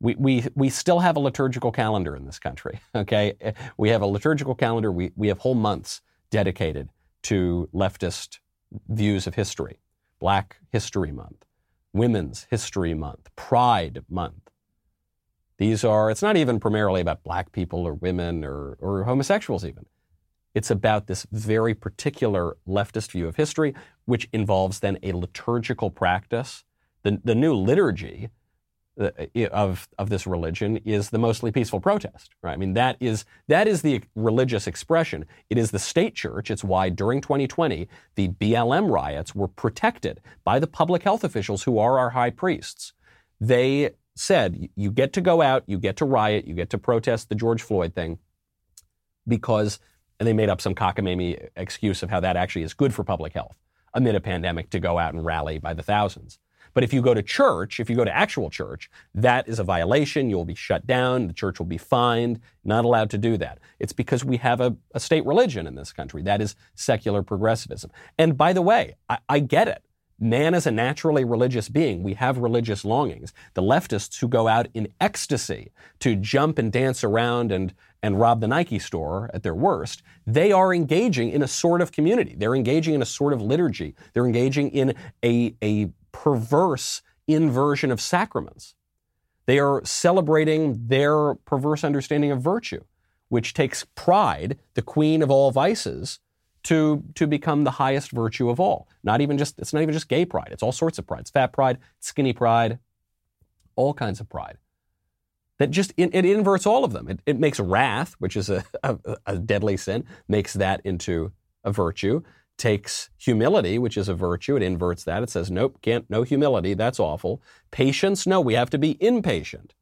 We, 0.00 0.14
we, 0.14 0.44
we 0.54 0.70
still 0.70 1.00
have 1.00 1.16
a 1.16 1.20
liturgical 1.20 1.72
calendar 1.72 2.16
in 2.16 2.24
this 2.24 2.38
country, 2.38 2.80
okay? 2.94 3.34
We 3.76 3.90
have 3.90 4.02
a 4.02 4.06
liturgical 4.06 4.54
calendar. 4.54 4.90
We, 4.90 5.12
we 5.14 5.28
have 5.28 5.38
whole 5.38 5.54
months 5.54 6.00
dedicated 6.30 6.88
to 7.24 7.68
leftist 7.74 8.38
views 8.88 9.26
of 9.26 9.34
history. 9.34 9.80
Black 10.20 10.58
History 10.68 11.10
Month, 11.10 11.46
Women's 11.92 12.46
History 12.50 12.94
Month, 12.94 13.34
Pride 13.34 14.04
Month. 14.08 14.50
These 15.56 15.82
are, 15.82 16.10
it's 16.10 16.22
not 16.22 16.36
even 16.36 16.60
primarily 16.60 17.00
about 17.00 17.24
black 17.24 17.52
people 17.52 17.84
or 17.86 17.94
women 17.94 18.44
or, 18.44 18.76
or 18.80 19.04
homosexuals, 19.04 19.64
even. 19.64 19.86
It's 20.54 20.70
about 20.70 21.06
this 21.06 21.26
very 21.32 21.74
particular 21.74 22.56
leftist 22.68 23.12
view 23.12 23.26
of 23.28 23.36
history, 23.36 23.74
which 24.04 24.28
involves 24.32 24.80
then 24.80 24.98
a 25.02 25.12
liturgical 25.12 25.90
practice. 25.90 26.64
The, 27.02 27.20
the 27.24 27.34
new 27.34 27.54
liturgy 27.54 28.28
of 29.52 29.88
of 29.98 30.10
this 30.10 30.26
religion 30.26 30.76
is 30.78 31.10
the 31.10 31.18
mostly 31.18 31.50
peaceful 31.50 31.80
protest. 31.80 32.30
Right? 32.42 32.52
I 32.52 32.56
mean 32.56 32.74
that 32.74 32.96
is 33.00 33.24
that 33.48 33.66
is 33.66 33.82
the 33.82 34.02
religious 34.14 34.66
expression. 34.66 35.24
It 35.48 35.58
is 35.58 35.70
the 35.70 35.78
state 35.78 36.14
church. 36.14 36.50
It's 36.50 36.64
why 36.64 36.88
during 36.90 37.20
2020 37.20 37.88
the 38.14 38.28
BLM 38.28 38.90
riots 38.90 39.34
were 39.34 39.48
protected 39.48 40.20
by 40.44 40.58
the 40.58 40.66
public 40.66 41.02
health 41.02 41.24
officials 41.24 41.62
who 41.62 41.78
are 41.78 41.98
our 41.98 42.10
high 42.10 42.30
priests. 42.30 42.92
They 43.40 43.90
said 44.14 44.68
you 44.76 44.90
get 44.90 45.12
to 45.14 45.20
go 45.20 45.40
out, 45.40 45.64
you 45.66 45.78
get 45.78 45.96
to 45.96 46.04
riot, 46.04 46.46
you 46.46 46.54
get 46.54 46.70
to 46.70 46.78
protest 46.78 47.28
the 47.28 47.34
George 47.34 47.62
Floyd 47.62 47.94
thing 47.94 48.18
because 49.26 49.80
and 50.18 50.26
they 50.26 50.34
made 50.34 50.50
up 50.50 50.60
some 50.60 50.74
cockamamie 50.74 51.48
excuse 51.56 52.02
of 52.02 52.10
how 52.10 52.20
that 52.20 52.36
actually 52.36 52.62
is 52.62 52.74
good 52.74 52.92
for 52.92 53.04
public 53.04 53.32
health 53.32 53.56
amid 53.94 54.14
a 54.14 54.20
pandemic 54.20 54.70
to 54.70 54.78
go 54.78 54.98
out 54.98 55.14
and 55.14 55.24
rally 55.24 55.58
by 55.58 55.74
the 55.74 55.82
thousands. 55.82 56.38
But 56.74 56.84
if 56.84 56.92
you 56.92 57.02
go 57.02 57.14
to 57.14 57.22
church, 57.22 57.80
if 57.80 57.90
you 57.90 57.96
go 57.96 58.04
to 58.04 58.16
actual 58.16 58.50
church, 58.50 58.90
that 59.14 59.48
is 59.48 59.58
a 59.58 59.64
violation. 59.64 60.30
You'll 60.30 60.44
be 60.44 60.54
shut 60.54 60.86
down. 60.86 61.26
The 61.26 61.32
church 61.32 61.58
will 61.58 61.66
be 61.66 61.78
fined. 61.78 62.40
Not 62.64 62.84
allowed 62.84 63.10
to 63.10 63.18
do 63.18 63.36
that. 63.38 63.58
It's 63.78 63.92
because 63.92 64.24
we 64.24 64.36
have 64.38 64.60
a, 64.60 64.76
a 64.94 65.00
state 65.00 65.24
religion 65.26 65.66
in 65.66 65.74
this 65.74 65.92
country. 65.92 66.22
That 66.22 66.40
is 66.40 66.56
secular 66.74 67.22
progressivism. 67.22 67.90
And 68.18 68.36
by 68.36 68.52
the 68.52 68.62
way, 68.62 68.96
I, 69.08 69.18
I 69.28 69.38
get 69.40 69.68
it. 69.68 69.82
Man 70.22 70.52
is 70.52 70.66
a 70.66 70.70
naturally 70.70 71.24
religious 71.24 71.70
being. 71.70 72.02
We 72.02 72.12
have 72.14 72.36
religious 72.36 72.84
longings. 72.84 73.32
The 73.54 73.62
leftists 73.62 74.20
who 74.20 74.28
go 74.28 74.48
out 74.48 74.68
in 74.74 74.88
ecstasy 75.00 75.72
to 76.00 76.14
jump 76.14 76.58
and 76.58 76.70
dance 76.70 77.02
around 77.02 77.50
and 77.52 77.74
and 78.02 78.18
rob 78.18 78.40
the 78.40 78.48
Nike 78.48 78.78
store 78.78 79.30
at 79.34 79.42
their 79.42 79.54
worst, 79.54 80.02
they 80.26 80.52
are 80.52 80.72
engaging 80.72 81.30
in 81.30 81.42
a 81.42 81.48
sort 81.48 81.82
of 81.82 81.92
community. 81.92 82.34
They're 82.36 82.54
engaging 82.54 82.94
in 82.94 83.02
a 83.02 83.06
sort 83.06 83.32
of 83.32 83.42
liturgy. 83.42 83.94
They're 84.14 84.26
engaging 84.26 84.70
in 84.70 84.94
a, 85.22 85.54
a 85.62 85.90
perverse 86.12 87.02
inversion 87.26 87.90
of 87.90 88.00
sacraments. 88.00 88.74
They 89.46 89.58
are 89.58 89.82
celebrating 89.84 90.86
their 90.88 91.34
perverse 91.34 91.84
understanding 91.84 92.30
of 92.30 92.40
virtue, 92.40 92.84
which 93.28 93.54
takes 93.54 93.86
pride, 93.94 94.58
the 94.74 94.82
queen 94.82 95.22
of 95.22 95.30
all 95.30 95.50
vices, 95.50 96.20
to, 96.64 97.02
to 97.14 97.26
become 97.26 97.64
the 97.64 97.72
highest 97.72 98.10
virtue 98.10 98.50
of 98.50 98.60
all. 98.60 98.86
Not 99.02 99.20
even 99.20 99.38
just, 99.38 99.58
it's 99.58 99.72
not 99.72 99.82
even 99.82 99.94
just 99.94 100.08
gay 100.08 100.24
pride. 100.24 100.48
It's 100.50 100.62
all 100.62 100.72
sorts 100.72 100.98
of 100.98 101.06
pride. 101.06 101.20
It's 101.20 101.30
fat 101.30 101.52
pride, 101.52 101.78
skinny 102.00 102.32
pride, 102.32 102.78
all 103.76 103.94
kinds 103.94 104.20
of 104.20 104.28
pride 104.28 104.58
that 105.60 105.70
just 105.70 105.92
it, 105.98 106.14
it 106.14 106.24
inverts 106.24 106.66
all 106.66 106.84
of 106.84 106.92
them. 106.92 107.06
It, 107.06 107.20
it, 107.26 107.38
makes 107.38 107.60
wrath, 107.60 108.14
which 108.18 108.34
is 108.34 108.48
a, 108.48 108.64
a, 108.82 108.98
a 109.26 109.38
deadly 109.38 109.76
sin, 109.76 110.04
makes 110.26 110.54
that 110.54 110.80
into 110.84 111.32
a 111.62 111.70
virtue. 111.70 112.22
Takes 112.60 113.08
humility, 113.16 113.78
which 113.78 113.96
is 113.96 114.10
a 114.10 114.14
virtue, 114.14 114.54
it 114.54 114.62
inverts 114.62 115.04
that. 115.04 115.22
It 115.22 115.30
says, 115.30 115.50
nope, 115.50 115.78
can't, 115.80 116.04
no 116.10 116.24
humility, 116.24 116.74
that's 116.74 117.00
awful. 117.00 117.40
Patience, 117.70 118.26
no, 118.26 118.38
we 118.38 118.52
have 118.52 118.68
to 118.68 118.76
be 118.76 119.02
impatient. 119.02 119.72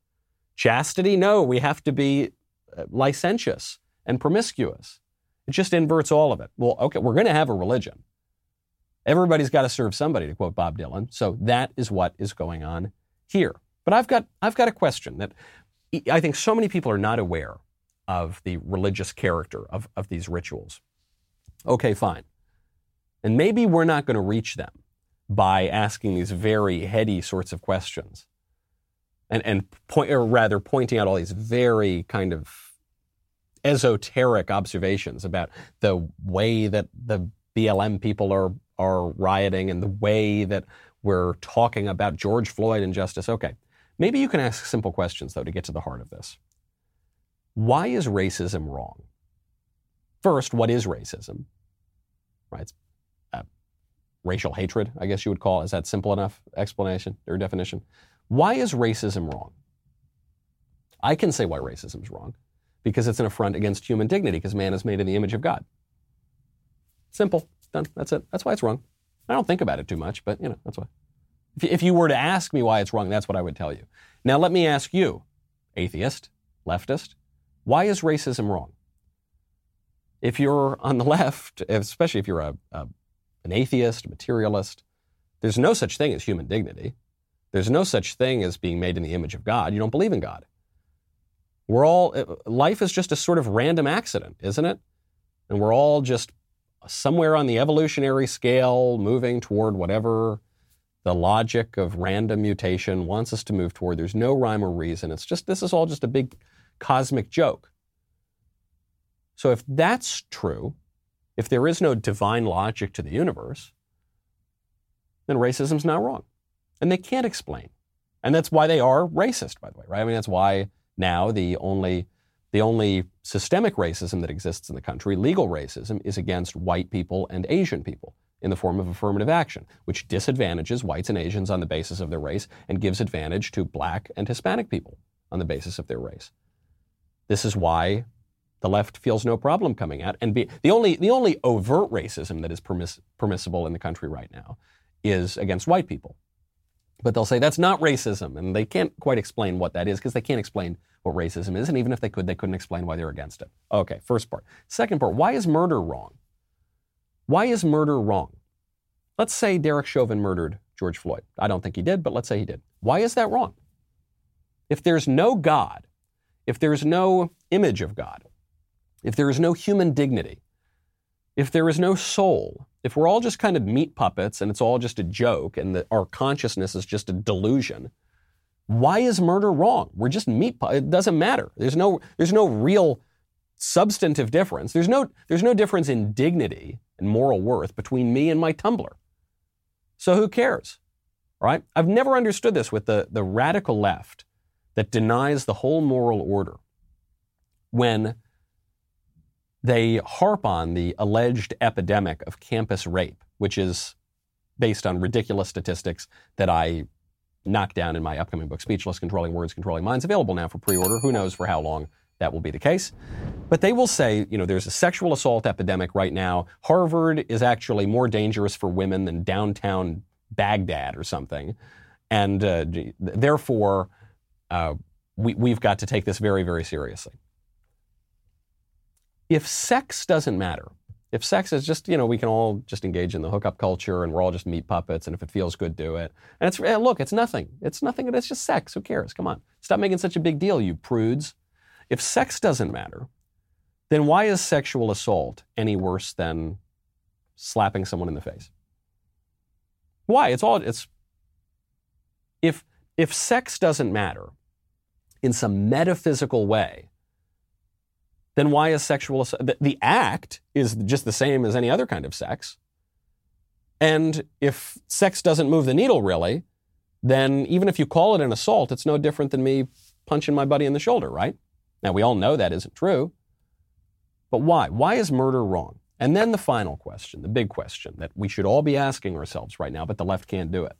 Chastity, 0.54 1.16
no, 1.16 1.42
we 1.42 1.58
have 1.58 1.82
to 1.82 1.92
be 1.92 2.30
uh, 2.76 2.84
licentious 2.88 3.78
and 4.06 4.20
promiscuous. 4.20 5.00
It 5.48 5.50
just 5.50 5.72
inverts 5.72 6.12
all 6.12 6.30
of 6.30 6.40
it. 6.40 6.50
Well, 6.56 6.76
okay, 6.78 7.00
we're 7.00 7.14
going 7.14 7.26
to 7.26 7.32
have 7.32 7.48
a 7.48 7.52
religion. 7.52 8.04
Everybody's 9.04 9.50
got 9.50 9.62
to 9.62 9.68
serve 9.68 9.92
somebody, 9.92 10.28
to 10.28 10.36
quote 10.36 10.54
Bob 10.54 10.78
Dylan. 10.78 11.12
So 11.12 11.36
that 11.40 11.72
is 11.76 11.90
what 11.90 12.14
is 12.16 12.32
going 12.32 12.62
on 12.62 12.92
here. 13.26 13.56
But 13.84 13.92
I've 13.94 14.06
got, 14.06 14.26
I've 14.40 14.54
got 14.54 14.68
a 14.68 14.72
question 14.72 15.18
that 15.18 15.32
I 16.08 16.20
think 16.20 16.36
so 16.36 16.54
many 16.54 16.68
people 16.68 16.92
are 16.92 16.98
not 16.98 17.18
aware 17.18 17.56
of 18.06 18.40
the 18.44 18.58
religious 18.58 19.12
character 19.12 19.66
of, 19.68 19.88
of 19.96 20.08
these 20.10 20.28
rituals. 20.28 20.80
Okay, 21.66 21.92
fine. 21.92 22.22
And 23.22 23.36
maybe 23.36 23.66
we're 23.66 23.84
not 23.84 24.06
going 24.06 24.14
to 24.14 24.20
reach 24.20 24.54
them 24.54 24.70
by 25.28 25.68
asking 25.68 26.14
these 26.14 26.30
very 26.30 26.80
heady 26.86 27.20
sorts 27.20 27.52
of 27.52 27.60
questions. 27.60 28.26
And, 29.30 29.44
and 29.44 29.64
point, 29.88 30.10
or 30.10 30.24
rather 30.24 30.58
pointing 30.58 30.98
out 30.98 31.06
all 31.06 31.16
these 31.16 31.32
very 31.32 32.04
kind 32.08 32.32
of 32.32 32.72
esoteric 33.64 34.50
observations 34.50 35.24
about 35.24 35.50
the 35.80 36.08
way 36.24 36.68
that 36.68 36.88
the 36.94 37.28
BLM 37.54 38.00
people 38.00 38.32
are, 38.32 38.52
are 38.78 39.08
rioting 39.08 39.70
and 39.70 39.82
the 39.82 39.88
way 39.88 40.44
that 40.44 40.64
we're 41.02 41.34
talking 41.34 41.88
about 41.88 42.16
George 42.16 42.48
Floyd 42.48 42.82
and 42.82 42.94
justice. 42.94 43.28
Okay. 43.28 43.54
Maybe 43.98 44.20
you 44.20 44.28
can 44.28 44.40
ask 44.40 44.64
simple 44.64 44.92
questions, 44.92 45.34
though, 45.34 45.44
to 45.44 45.50
get 45.50 45.64
to 45.64 45.72
the 45.72 45.80
heart 45.80 46.00
of 46.00 46.08
this. 46.10 46.38
Why 47.54 47.88
is 47.88 48.06
racism 48.06 48.68
wrong? 48.68 49.02
First, 50.22 50.54
what 50.54 50.70
is 50.70 50.86
racism? 50.86 51.44
Right? 52.50 52.62
It's, 52.62 52.74
racial 54.24 54.52
hatred, 54.52 54.92
I 54.98 55.06
guess 55.06 55.24
you 55.24 55.30
would 55.30 55.40
call 55.40 55.60
it. 55.60 55.66
Is 55.66 55.70
that 55.70 55.86
simple 55.86 56.12
enough 56.12 56.40
explanation 56.56 57.16
or 57.26 57.38
definition? 57.38 57.82
Why 58.28 58.54
is 58.54 58.72
racism 58.72 59.32
wrong? 59.32 59.52
I 61.02 61.14
can 61.14 61.32
say 61.32 61.44
why 61.44 61.58
racism 61.58 62.02
is 62.02 62.10
wrong 62.10 62.34
because 62.82 63.06
it's 63.08 63.20
an 63.20 63.26
affront 63.26 63.56
against 63.56 63.86
human 63.86 64.06
dignity 64.06 64.38
because 64.38 64.54
man 64.54 64.74
is 64.74 64.84
made 64.84 65.00
in 65.00 65.06
the 65.06 65.16
image 65.16 65.34
of 65.34 65.40
God. 65.40 65.64
Simple. 67.10 67.48
Done. 67.72 67.86
That's 67.94 68.12
it. 68.12 68.24
That's 68.30 68.44
why 68.44 68.52
it's 68.52 68.62
wrong. 68.62 68.82
I 69.28 69.34
don't 69.34 69.46
think 69.46 69.60
about 69.60 69.78
it 69.78 69.88
too 69.88 69.96
much, 69.96 70.24
but 70.24 70.40
you 70.40 70.48
know, 70.48 70.58
that's 70.64 70.78
why. 70.78 70.86
If 71.62 71.82
you 71.82 71.92
were 71.92 72.08
to 72.08 72.16
ask 72.16 72.54
me 72.54 72.62
why 72.62 72.80
it's 72.80 72.92
wrong, 72.92 73.08
that's 73.08 73.28
what 73.28 73.36
I 73.36 73.42
would 73.42 73.56
tell 73.56 73.72
you. 73.72 73.84
Now, 74.24 74.38
let 74.38 74.52
me 74.52 74.66
ask 74.66 74.94
you, 74.94 75.24
atheist, 75.76 76.30
leftist, 76.66 77.14
why 77.64 77.84
is 77.84 78.00
racism 78.00 78.48
wrong? 78.48 78.72
If 80.22 80.40
you're 80.40 80.78
on 80.80 80.98
the 80.98 81.04
left, 81.16 81.62
especially 81.68 82.20
if 82.20 82.28
you're 82.28 82.40
a, 82.40 82.56
a, 82.72 82.88
an 83.48 83.56
atheist, 83.56 84.04
a 84.04 84.10
materialist, 84.10 84.84
there's 85.40 85.58
no 85.58 85.72
such 85.72 85.96
thing 85.96 86.12
as 86.12 86.24
human 86.24 86.46
dignity. 86.46 86.94
There's 87.50 87.70
no 87.70 87.82
such 87.82 88.14
thing 88.14 88.42
as 88.42 88.58
being 88.58 88.78
made 88.78 88.98
in 88.98 89.02
the 89.02 89.14
image 89.14 89.34
of 89.34 89.42
God. 89.42 89.72
You 89.72 89.78
don't 89.78 89.90
believe 89.90 90.12
in 90.12 90.20
God. 90.20 90.44
We're 91.66 91.86
all, 91.86 92.12
uh, 92.14 92.36
life 92.44 92.82
is 92.82 92.92
just 92.92 93.10
a 93.10 93.16
sort 93.16 93.38
of 93.38 93.46
random 93.46 93.86
accident, 93.86 94.36
isn't 94.42 94.64
it? 94.64 94.78
And 95.48 95.58
we're 95.58 95.74
all 95.74 96.02
just 96.02 96.30
somewhere 96.86 97.34
on 97.34 97.46
the 97.46 97.58
evolutionary 97.58 98.26
scale 98.26 98.98
moving 98.98 99.40
toward 99.40 99.76
whatever 99.76 100.40
the 101.04 101.14
logic 101.14 101.78
of 101.78 101.94
random 101.96 102.42
mutation 102.42 103.06
wants 103.06 103.32
us 103.32 103.42
to 103.44 103.54
move 103.54 103.72
toward. 103.72 103.98
There's 103.98 104.14
no 104.14 104.34
rhyme 104.34 104.62
or 104.62 104.70
reason. 104.70 105.10
It's 105.10 105.24
just, 105.24 105.46
this 105.46 105.62
is 105.62 105.72
all 105.72 105.86
just 105.86 106.04
a 106.04 106.08
big 106.08 106.36
cosmic 106.80 107.30
joke. 107.30 107.70
So 109.36 109.52
if 109.52 109.64
that's 109.66 110.24
true, 110.30 110.74
if 111.38 111.48
there 111.48 111.68
is 111.68 111.80
no 111.80 111.94
divine 111.94 112.44
logic 112.44 112.92
to 112.92 113.00
the 113.00 113.12
universe, 113.12 113.72
then 115.28 115.36
racism's 115.36 115.84
not 115.84 116.02
wrong. 116.02 116.24
And 116.80 116.90
they 116.90 116.96
can't 116.96 117.24
explain. 117.24 117.70
And 118.24 118.34
that's 118.34 118.50
why 118.50 118.66
they 118.66 118.80
are 118.80 119.06
racist, 119.06 119.60
by 119.60 119.70
the 119.70 119.78
way, 119.78 119.84
right? 119.86 120.00
I 120.00 120.04
mean, 120.04 120.14
that's 120.14 120.26
why 120.26 120.68
now 120.96 121.30
the 121.30 121.56
only, 121.58 122.08
the 122.50 122.60
only 122.60 123.04
systemic 123.22 123.76
racism 123.76 124.20
that 124.20 124.30
exists 124.30 124.68
in 124.68 124.74
the 124.74 124.82
country, 124.82 125.14
legal 125.14 125.48
racism, 125.48 126.00
is 126.04 126.18
against 126.18 126.56
white 126.56 126.90
people 126.90 127.28
and 127.30 127.46
Asian 127.48 127.84
people 127.84 128.16
in 128.42 128.50
the 128.50 128.56
form 128.56 128.80
of 128.80 128.88
affirmative 128.88 129.28
action, 129.28 129.64
which 129.84 130.08
disadvantages 130.08 130.82
whites 130.82 131.08
and 131.08 131.18
Asians 131.18 131.50
on 131.50 131.60
the 131.60 131.66
basis 131.66 132.00
of 132.00 132.10
their 132.10 132.18
race 132.18 132.48
and 132.68 132.80
gives 132.80 133.00
advantage 133.00 133.52
to 133.52 133.64
black 133.64 134.10
and 134.16 134.26
Hispanic 134.26 134.68
people 134.68 134.98
on 135.30 135.38
the 135.38 135.44
basis 135.44 135.78
of 135.78 135.86
their 135.86 136.00
race. 136.00 136.32
This 137.28 137.44
is 137.44 137.54
why 137.54 138.06
the 138.60 138.68
left 138.68 138.98
feels 138.98 139.24
no 139.24 139.36
problem 139.36 139.74
coming 139.74 140.02
out 140.02 140.16
and 140.20 140.34
be 140.34 140.48
the 140.62 140.70
only 140.70 140.96
the 140.96 141.10
only 141.10 141.38
overt 141.44 141.90
racism 141.90 142.42
that 142.42 142.52
is 142.52 142.60
permiss, 142.60 143.00
permissible 143.18 143.66
in 143.66 143.72
the 143.72 143.78
country 143.78 144.08
right 144.08 144.30
now 144.32 144.56
is 145.04 145.36
against 145.36 145.66
white 145.66 145.86
people. 145.86 146.16
But 147.02 147.14
they'll 147.14 147.24
say 147.24 147.38
that's 147.38 147.58
not 147.58 147.80
racism, 147.80 148.36
and 148.36 148.56
they 148.56 148.64
can't 148.64 148.92
quite 149.00 149.18
explain 149.18 149.58
what 149.58 149.72
that 149.74 149.86
is 149.86 149.98
because 149.98 150.14
they 150.14 150.20
can't 150.20 150.40
explain 150.40 150.76
what 151.02 151.14
racism 151.14 151.56
is, 151.56 151.68
and 151.68 151.78
even 151.78 151.92
if 151.92 152.00
they 152.00 152.08
could, 152.08 152.26
they 152.26 152.34
couldn't 152.34 152.56
explain 152.56 152.86
why 152.86 152.96
they're 152.96 153.08
against 153.08 153.40
it. 153.40 153.50
Okay, 153.70 154.00
first 154.04 154.28
part. 154.30 154.44
Second 154.66 154.98
part, 154.98 155.14
why 155.14 155.32
is 155.32 155.46
murder 155.46 155.80
wrong? 155.80 156.14
Why 157.26 157.44
is 157.44 157.64
murder 157.64 158.00
wrong? 158.00 158.36
Let's 159.16 159.34
say 159.34 159.58
Derek 159.58 159.86
Chauvin 159.86 160.20
murdered 160.20 160.58
George 160.78 160.98
Floyd. 160.98 161.22
I 161.38 161.46
don't 161.46 161.62
think 161.62 161.76
he 161.76 161.82
did, 161.82 162.02
but 162.02 162.12
let's 162.12 162.28
say 162.28 162.38
he 162.38 162.44
did. 162.44 162.62
Why 162.80 163.00
is 163.00 163.14
that 163.14 163.30
wrong? 163.30 163.54
If 164.68 164.82
there's 164.82 165.06
no 165.06 165.34
God, 165.34 165.86
if 166.46 166.58
there's 166.58 166.84
no 166.84 167.32
image 167.50 167.80
of 167.82 167.94
God, 167.94 168.24
if 169.02 169.16
there 169.16 169.30
is 169.30 169.40
no 169.40 169.52
human 169.52 169.92
dignity, 169.92 170.42
if 171.36 171.50
there 171.50 171.68
is 171.68 171.78
no 171.78 171.94
soul, 171.94 172.66
if 172.82 172.96
we're 172.96 173.08
all 173.08 173.20
just 173.20 173.38
kind 173.38 173.56
of 173.56 173.64
meat 173.64 173.94
puppets 173.94 174.40
and 174.40 174.50
it's 174.50 174.60
all 174.60 174.78
just 174.78 174.98
a 174.98 175.04
joke 175.04 175.56
and 175.56 175.74
that 175.76 175.86
our 175.90 176.04
consciousness 176.04 176.74
is 176.74 176.84
just 176.84 177.08
a 177.08 177.12
delusion, 177.12 177.90
why 178.66 178.98
is 178.98 179.20
murder 179.20 179.52
wrong? 179.52 179.90
We're 179.94 180.08
just 180.08 180.28
meat. 180.28 180.56
It 180.62 180.90
doesn't 180.90 181.18
matter. 181.18 181.52
There's 181.56 181.76
no, 181.76 182.00
there's 182.16 182.32
no 182.32 182.46
real 182.46 183.00
substantive 183.56 184.30
difference. 184.30 184.72
There's 184.72 184.88
no, 184.88 185.10
there's 185.28 185.42
no 185.42 185.54
difference 185.54 185.88
in 185.88 186.12
dignity 186.12 186.78
and 186.98 187.08
moral 187.08 187.40
worth 187.40 187.74
between 187.76 188.12
me 188.12 188.30
and 188.30 188.40
my 188.40 188.52
tumbler. 188.52 188.96
So 189.96 190.16
who 190.16 190.28
cares? 190.28 190.78
Right? 191.40 191.62
I've 191.76 191.88
never 191.88 192.16
understood 192.16 192.54
this 192.54 192.72
with 192.72 192.86
the, 192.86 193.08
the 193.10 193.22
radical 193.22 193.80
left 193.80 194.24
that 194.74 194.90
denies 194.90 195.44
the 195.44 195.54
whole 195.54 195.80
moral 195.80 196.20
order 196.20 196.56
when 197.70 198.16
they 199.68 199.98
harp 199.98 200.46
on 200.46 200.72
the 200.72 200.94
alleged 200.98 201.52
epidemic 201.60 202.22
of 202.26 202.40
campus 202.40 202.86
rape, 202.86 203.22
which 203.36 203.58
is 203.58 203.94
based 204.58 204.86
on 204.86 204.98
ridiculous 204.98 205.48
statistics 205.48 206.08
that 206.36 206.48
I 206.48 206.84
knock 207.44 207.74
down 207.74 207.94
in 207.94 208.02
my 208.02 208.18
upcoming 208.18 208.48
book, 208.48 208.60
Speechless 208.62 208.98
Controlling 208.98 209.34
Words, 209.34 209.52
Controlling 209.52 209.84
Minds, 209.84 210.04
available 210.04 210.34
now 210.34 210.48
for 210.48 210.58
pre 210.58 210.76
order. 210.76 210.98
Who 210.98 211.12
knows 211.12 211.34
for 211.34 211.46
how 211.46 211.60
long 211.60 211.88
that 212.18 212.32
will 212.32 212.40
be 212.40 212.50
the 212.50 212.58
case. 212.58 212.92
But 213.50 213.60
they 213.60 213.72
will 213.72 213.86
say, 213.86 214.26
you 214.30 214.38
know, 214.38 214.46
there's 214.46 214.66
a 214.66 214.70
sexual 214.70 215.12
assault 215.12 215.46
epidemic 215.46 215.94
right 215.94 216.12
now. 216.12 216.46
Harvard 216.62 217.26
is 217.28 217.42
actually 217.42 217.86
more 217.86 218.08
dangerous 218.08 218.56
for 218.56 218.68
women 218.68 219.04
than 219.04 219.22
downtown 219.22 220.02
Baghdad 220.30 220.96
or 220.96 221.04
something. 221.04 221.56
And 222.10 222.42
uh, 222.42 222.64
therefore, 222.98 223.90
uh, 224.50 224.74
we, 225.16 225.34
we've 225.34 225.60
got 225.60 225.78
to 225.80 225.86
take 225.86 226.06
this 226.06 226.18
very, 226.18 226.42
very 226.42 226.64
seriously. 226.64 227.14
If 229.28 229.46
sex 229.46 230.06
doesn't 230.06 230.38
matter, 230.38 230.68
if 231.10 231.24
sex 231.24 231.52
is 231.52 231.66
just, 231.66 231.88
you 231.88 231.96
know, 231.96 232.06
we 232.06 232.18
can 232.18 232.28
all 232.28 232.62
just 232.66 232.84
engage 232.84 233.14
in 233.14 233.22
the 233.22 233.30
hookup 233.30 233.56
culture 233.56 234.04
and 234.04 234.12
we're 234.12 234.22
all 234.22 234.30
just 234.30 234.46
meat 234.46 234.66
puppets 234.66 235.06
and 235.06 235.14
if 235.14 235.22
it 235.22 235.30
feels 235.30 235.56
good, 235.56 235.74
do 235.74 235.96
it. 235.96 236.12
And 236.40 236.48
it's, 236.48 236.60
eh, 236.60 236.76
look, 236.76 237.00
it's 237.00 237.12
nothing. 237.12 237.48
It's 237.62 237.82
nothing. 237.82 238.12
It's 238.14 238.28
just 238.28 238.44
sex. 238.44 238.74
Who 238.74 238.82
cares? 238.82 239.14
Come 239.14 239.26
on. 239.26 239.40
Stop 239.60 239.80
making 239.80 239.98
such 239.98 240.16
a 240.16 240.20
big 240.20 240.38
deal, 240.38 240.60
you 240.60 240.74
prudes. 240.74 241.34
If 241.88 242.00
sex 242.00 242.38
doesn't 242.38 242.70
matter, 242.70 243.08
then 243.88 244.06
why 244.06 244.24
is 244.24 244.42
sexual 244.42 244.90
assault 244.90 245.44
any 245.56 245.76
worse 245.76 246.12
than 246.12 246.58
slapping 247.36 247.86
someone 247.86 248.08
in 248.08 248.14
the 248.14 248.20
face? 248.20 248.50
Why? 250.04 250.28
It's 250.28 250.42
all, 250.42 250.56
it's, 250.56 250.88
if, 252.42 252.64
if 252.98 253.14
sex 253.14 253.58
doesn't 253.58 253.90
matter 253.90 254.28
in 255.22 255.32
some 255.32 255.70
metaphysical 255.70 256.46
way, 256.46 256.90
then 258.38 258.50
why 258.50 258.68
is 258.68 258.82
sexual 258.82 259.24
the, 259.24 259.56
the 259.60 259.78
act 259.82 260.40
is 260.54 260.76
just 260.76 261.04
the 261.04 261.12
same 261.12 261.44
as 261.44 261.56
any 261.56 261.68
other 261.68 261.86
kind 261.86 262.04
of 262.04 262.14
sex? 262.14 262.56
And 263.80 264.24
if 264.40 264.78
sex 264.86 265.22
doesn't 265.22 265.50
move 265.50 265.66
the 265.66 265.74
needle 265.74 266.02
really, 266.02 266.44
then 267.02 267.46
even 267.46 267.68
if 267.68 267.78
you 267.78 267.86
call 267.86 268.14
it 268.14 268.20
an 268.20 268.32
assault, 268.32 268.70
it's 268.70 268.86
no 268.86 268.96
different 268.96 269.32
than 269.32 269.42
me 269.42 269.66
punching 270.06 270.34
my 270.34 270.44
buddy 270.44 270.66
in 270.66 270.72
the 270.72 270.78
shoulder, 270.78 271.10
right? 271.10 271.34
Now 271.82 271.92
we 271.92 272.02
all 272.02 272.14
know 272.14 272.36
that 272.36 272.52
isn't 272.52 272.74
true. 272.74 273.12
But 274.30 274.42
why? 274.42 274.68
Why 274.68 274.94
is 274.94 275.10
murder 275.10 275.44
wrong? 275.44 275.80
And 275.98 276.16
then 276.16 276.30
the 276.30 276.38
final 276.38 276.76
question, 276.76 277.22
the 277.22 277.28
big 277.28 277.48
question 277.48 277.94
that 277.98 278.12
we 278.14 278.28
should 278.28 278.46
all 278.46 278.62
be 278.62 278.76
asking 278.76 279.16
ourselves 279.16 279.58
right 279.58 279.72
now, 279.72 279.84
but 279.84 279.98
the 279.98 280.04
left 280.04 280.28
can't 280.28 280.52
do 280.52 280.64
it. 280.64 280.76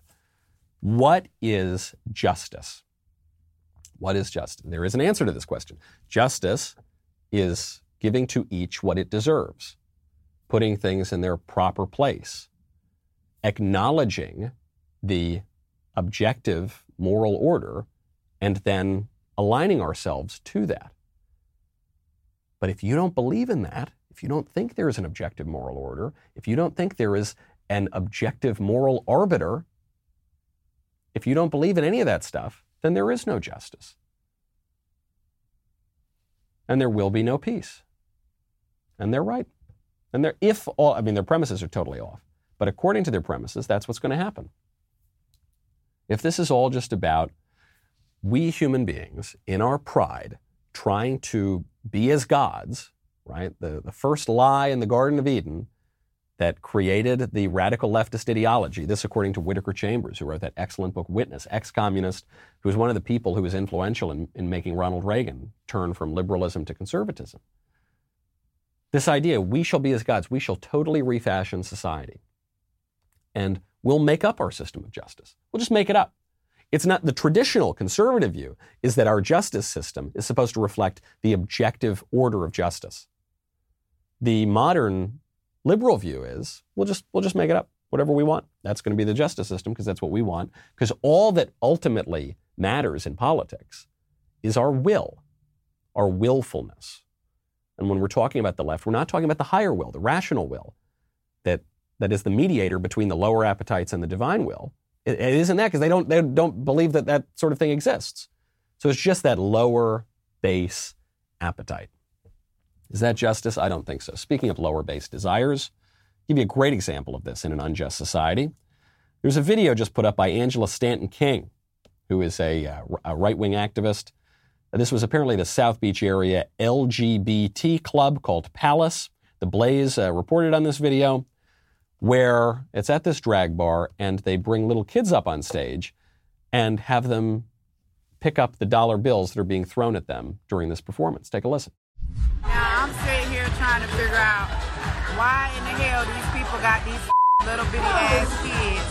What 0.81 1.27
is 1.43 1.95
justice? 2.13 2.85
What 3.99 4.15
is 4.15 4.31
justice? 4.31 4.65
There 4.65 4.85
is 4.85 4.95
an 4.95 5.01
answer 5.01 5.25
to 5.25 5.33
this 5.33 5.45
question. 5.45 5.79
Justice 6.09 6.77
is 7.33 7.83
giving 8.01 8.27
to 8.29 8.47
each 8.51 8.83
what 8.83 8.99
it 8.99 9.11
deserves, 9.11 9.77
putting 10.49 10.77
things 10.77 11.13
in 11.13 11.21
their 11.21 11.37
proper 11.37 11.87
place, 11.87 12.49
acknowledging 13.43 14.53
the 15.03 15.43
objective 15.97 16.85
moral 16.97 17.35
order, 17.35 17.87
and 18.41 18.57
then 18.59 19.09
aligning 19.37 19.81
ourselves 19.81 20.41
to 20.41 20.67
that. 20.67 20.93
But 22.61 22.71
if 22.71 22.83
you 22.83 22.95
don't 22.95 23.15
believe 23.15 23.51
in 23.51 23.63
that, 23.63 23.91
if 24.11 24.23
you 24.23 24.29
don't 24.29 24.49
think 24.49 24.75
there 24.75 24.89
is 24.89 24.99
an 24.99 25.05
objective 25.05 25.47
moral 25.47 25.77
order, 25.77 26.13
if 26.35 26.49
you 26.49 26.57
don't 26.57 26.77
think 26.77 26.97
there 26.97 27.15
is 27.15 27.35
an 27.71 27.89
objective 27.93 28.59
moral 28.59 29.05
arbiter, 29.07 29.65
if 31.15 31.27
you 31.27 31.35
don't 31.35 31.51
believe 31.51 31.79
in 31.79 31.85
any 31.85 32.01
of 32.01 32.07
that 32.07 32.25
stuff, 32.25 32.65
then 32.83 32.95
there 32.95 33.11
is 33.11 33.27
no 33.27 33.39
justice 33.39 33.97
and 36.69 36.81
there 36.81 36.91
will 36.91 37.11
be 37.11 37.23
no 37.23 37.39
peace. 37.39 37.83
And 38.99 39.13
they're 39.13 39.25
right. 39.25 39.47
And 40.13 40.25
they're, 40.25 40.37
if 40.41 40.69
all, 40.77 40.95
I 40.95 41.01
mean, 41.01 41.15
their 41.15 41.23
premises 41.23 41.63
are 41.63 41.69
totally 41.69 42.01
off. 42.01 42.21
But 42.59 42.69
according 42.69 43.05
to 43.05 43.11
their 43.11 43.21
premises, 43.21 43.67
that's 43.67 43.87
what's 43.87 43.99
going 43.99 44.11
to 44.11 44.17
happen. 44.17 44.51
If 46.09 46.23
this 46.23 46.39
is 46.39 46.51
all 46.51 46.71
just 46.71 46.93
about 46.93 47.31
we 48.23 48.51
human 48.51 48.85
beings 48.85 49.37
in 49.47 49.61
our 49.63 49.79
pride 49.79 50.39
trying 50.73 51.21
to 51.21 51.65
be 51.89 52.11
as 52.11 52.25
gods, 52.25 52.91
right? 53.25 53.53
The, 53.61 53.81
the 53.85 53.93
first 53.93 54.29
lie 54.29 54.69
in 54.69 54.81
the 54.81 54.87
Garden 54.87 55.19
of 55.19 55.27
Eden 55.27 55.69
that 56.39 56.63
created 56.63 57.33
the 57.33 57.49
radical 57.49 57.91
leftist 57.91 58.31
ideology. 58.31 58.85
This, 58.85 59.05
according 59.05 59.33
to 59.35 59.41
Whittaker 59.41 59.73
Chambers, 59.73 60.19
who 60.19 60.25
wrote 60.25 60.41
that 60.41 60.53
excellent 60.57 60.95
book, 60.95 61.09
Witness, 61.09 61.47
ex 61.51 61.71
communist, 61.71 62.27
who 62.61 62.69
was 62.69 62.77
one 62.77 62.89
of 62.89 62.95
the 62.95 63.01
people 63.01 63.35
who 63.35 63.43
was 63.43 63.55
influential 63.55 64.13
in, 64.13 64.29
in 64.35 64.49
making 64.49 64.75
Ronald 64.75 65.05
Reagan 65.05 65.53
turn 65.67 65.95
from 65.95 66.15
liberalism 66.15 66.65
to 66.65 66.75
conservatism. 66.75 67.41
This 68.93 69.09
idea, 69.09 69.41
we 69.41 69.63
shall 69.65 69.81
be 69.81 69.93
as 69.93 70.05
gods, 70.05 70.31
we 70.31 70.41
shall 70.41 70.57
totally 70.57 71.03
refashion 71.03 71.63
society. 71.63 72.21
And 73.35 73.61
we'll 73.83 73.99
make 73.99 74.25
up 74.25 74.41
our 74.41 74.51
system 74.51 74.85
of 74.85 74.93
justice. 74.93 75.35
We'll 75.53 75.59
just 75.59 75.71
make 75.71 75.91
it 75.91 75.97
up. 75.97 76.15
It's 76.71 76.87
not 76.87 77.05
the 77.05 77.13
traditional 77.13 77.75
conservative 77.75 78.33
view 78.33 78.57
is 78.83 78.95
that 78.95 79.07
our 79.07 79.21
justice 79.21 79.67
system 79.67 80.13
is 80.15 80.27
supposed 80.27 80.55
to 80.55 80.61
reflect 80.61 81.01
the 81.23 81.33
objective 81.33 82.05
order 82.11 82.45
of 82.45 82.53
justice. 82.53 83.07
The 84.21 84.47
modern 84.47 85.21
liberal 85.65 85.97
view 85.97 86.25
is 86.25 86.63
we'll 86.75 86.87
just 86.87 87.05
we'll 87.13 87.23
just 87.23 87.35
make 87.35 87.51
it 87.51 87.57
up. 87.57 87.71
Whatever 87.91 88.13
we 88.13 88.23
want. 88.23 88.45
That's 88.63 88.83
going 88.83 88.93
to 88.93 88.97
be 88.97 89.05
the 89.05 89.15
justice 89.15 89.49
system 89.49 89.73
because 89.73 89.87
that's 89.87 90.03
what 90.03 90.11
we 90.11 90.21
want. 90.21 90.53
Because 90.75 90.93
all 91.01 91.33
that 91.33 91.51
ultimately 91.63 92.37
matters 92.57 93.07
in 93.07 93.17
politics 93.17 93.87
is 94.43 94.57
our 94.57 94.71
will 94.71 95.23
our 95.95 96.09
willfulness. 96.09 97.03
And 97.77 97.89
when 97.89 97.99
we're 97.99 98.09
talking 98.09 98.41
about 98.41 98.57
the 98.57 98.65
left 98.65 98.87
we're 98.87 98.93
not 98.93 99.09
talking 99.09 99.25
about 99.25 99.39
the 99.39 99.45
higher 99.45 99.73
will 99.75 99.91
the 99.91 100.01
rational 100.01 100.49
will 100.49 100.75
that 101.45 101.63
that 101.99 102.13
is 102.13 102.23
the 102.23 102.31
mediator 102.31 102.79
between 102.79 103.09
the 103.09 103.17
lower 103.17 103.45
appetites 103.45 103.93
and 103.93 104.03
the 104.03 104.07
divine 104.07 104.45
will. 104.45 104.73
It, 105.05 105.21
it 105.21 105.35
isn't 105.35 105.57
that 105.57 105.69
because 105.69 105.81
they 105.81 105.89
don't 105.89 106.09
they 106.09 106.21
don't 106.23 106.65
believe 106.65 106.93
that 106.93 107.07
that 107.07 107.25
sort 107.35 107.53
of 107.53 107.59
thing 107.59 107.71
exists. 107.71 108.29
So 108.79 108.89
it's 108.89 109.01
just 109.01 109.23
that 109.25 109.39
lower 109.39 110.07
base 110.41 110.95
appetite 111.41 111.89
is 112.91 113.01
that 113.01 113.17
justice? 113.17 113.59
I 113.59 113.69
don't 113.69 113.87
think 113.87 114.03
so. 114.03 114.15
Speaking 114.15 114.51
of 114.51 114.59
lower 114.59 114.83
base 114.83 115.09
desires, 115.09 115.71
I'll 115.75 116.35
give 116.35 116.39
you 116.39 116.43
a 116.45 116.47
great 116.47 116.73
example 116.73 117.15
of 117.15 117.25
this 117.25 117.45
in 117.45 117.53
an 117.53 117.61
unjust 117.61 117.97
society. 117.97 118.51
There's 119.23 119.37
a 119.37 119.43
video 119.43 119.75
just 119.75 119.95
put 119.95 120.05
up 120.05 120.17
by 120.17 120.29
Angela 120.29 120.69
Stanton 120.69 121.09
King, 121.09 121.51
who 122.09 122.23
is 122.23 122.41
a, 122.41 122.67
uh, 122.67 122.83
a 123.05 123.17
right 123.17 123.37
wing 123.37 123.53
activist. 123.53 124.13
This 124.73 124.93
was 124.93 125.03
apparently 125.03 125.37
the 125.37 125.45
South 125.45 125.81
Beach 125.81 126.03
area 126.03 126.47
LGBT 126.61 127.83
club 127.83 128.23
called 128.23 128.53
Palace. 128.53 129.11
The 129.41 129.47
Blaze 129.47 129.99
uh, 129.99 130.13
reported 130.13 130.55
on 130.55 130.63
this 130.63 130.79
video 130.79 131.27
where 132.01 132.67
it's 132.73 132.91
at 132.91 133.05
this 133.05 133.21
drag 133.21 133.57
bar 133.57 133.91
and 133.99 134.21
they 134.21 134.37
bring 134.37 134.69
little 134.69 134.85
kids 134.85 135.13
up 135.13 135.27
on 135.27 135.43
stage 135.43 135.95
and 136.53 136.81
have 136.81 137.09
them 137.09 137.45
pick 138.21 138.39
up 138.39 138.59
the 138.59 138.67
dollar 138.67 138.97
bills 138.97 139.33
that 139.33 139.41
are 139.41 139.45
being 139.45 139.65
thrown 139.65 139.97
at 139.97 140.07
them 140.07 140.39
during 140.49 140.69
this 140.69 140.81
performance. 140.81 141.29
Take 141.29 141.45
a 141.45 141.49
listen. 141.49 141.73
Now 142.43 142.85
I'm 142.85 142.93
sitting 143.05 143.29
here 143.33 143.49
trying 143.59 143.83
to 143.83 143.91
figure 143.95 144.19
out 144.19 144.49
why 145.19 145.51
in 145.59 145.63
the 145.67 145.75
hell 145.83 146.07
these 146.07 146.29
people 146.31 146.57
got 146.63 146.85
these 146.87 147.01
little 147.49 147.67
bitty 147.73 147.85
ass 147.85 148.31
kids 148.43 148.87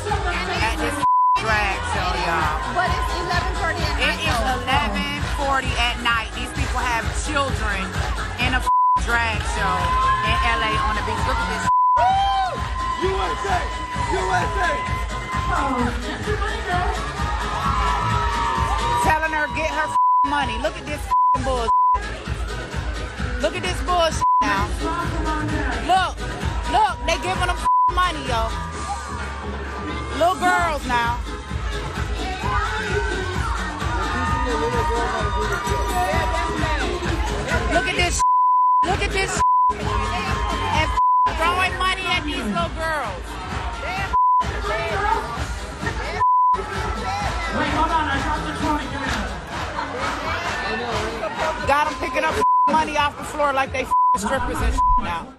at 0.61 0.75
this 0.81 0.95
drag 1.43 1.77
show, 1.95 2.09
y'all. 2.27 2.75
But 2.75 2.89
it's 2.91 3.13
11:40 3.23 3.79
at 3.79 3.95
night. 3.97 4.11
It 4.11 4.27
is 4.27 4.39
11:40 5.39 5.71
at 5.79 5.95
night. 6.03 6.29
These 6.35 6.53
people 6.57 6.81
have 6.83 7.05
children 7.23 7.81
in 8.43 8.55
a 8.57 8.61
drag 9.07 9.39
show 9.55 9.75
in 10.27 10.35
LA 10.57 10.71
on 10.83 10.93
the 10.99 11.03
beach. 11.07 11.23
Look 11.25 11.39
at 11.39 11.47
this. 11.53 11.63
USA! 12.97 13.59
USA! 14.11 14.73
Telling 19.03 19.31
her 19.31 19.47
get 19.55 19.71
her 19.71 19.95
money. 20.25 20.57
Look 20.59 20.75
at 20.77 20.85
this 20.85 21.01
bullshit. 21.45 21.86
Look 23.39 23.55
at 23.55 23.61
this 23.61 23.79
bullshit 23.85 24.23
now. 24.41 24.65
Look, 25.85 26.17
look, 26.73 26.97
they 27.05 27.17
giving 27.21 27.45
them 27.45 27.57
money, 27.93 28.25
yo. 28.25 28.49
Little 30.17 30.41
girls 30.41 30.83
now. 30.87 31.19
Look 37.71 37.85
at 37.85 37.95
this. 37.95 38.21
Look 38.85 39.01
at 39.03 39.11
this. 39.11 39.41
And 41.29 41.37
throwing 41.37 41.77
money 41.77 42.05
at 42.07 42.23
these 42.25 42.37
little 42.37 42.73
girls. 42.73 43.21
Wait, 47.53 47.71
hold 47.77 47.91
on. 47.91 48.07
I 48.09 48.17
dropped 48.23 48.45
the 48.47 48.53
20. 51.61 51.67
Got 51.67 51.83
them 51.91 51.99
picking 51.99 52.23
up 52.23 52.46
money 52.67 52.97
off 52.97 53.17
the 53.17 53.23
floor 53.23 53.53
like 53.53 53.71
they 53.71 53.85
strippers 54.17 54.57
and 54.61 54.75
now. 54.99 55.33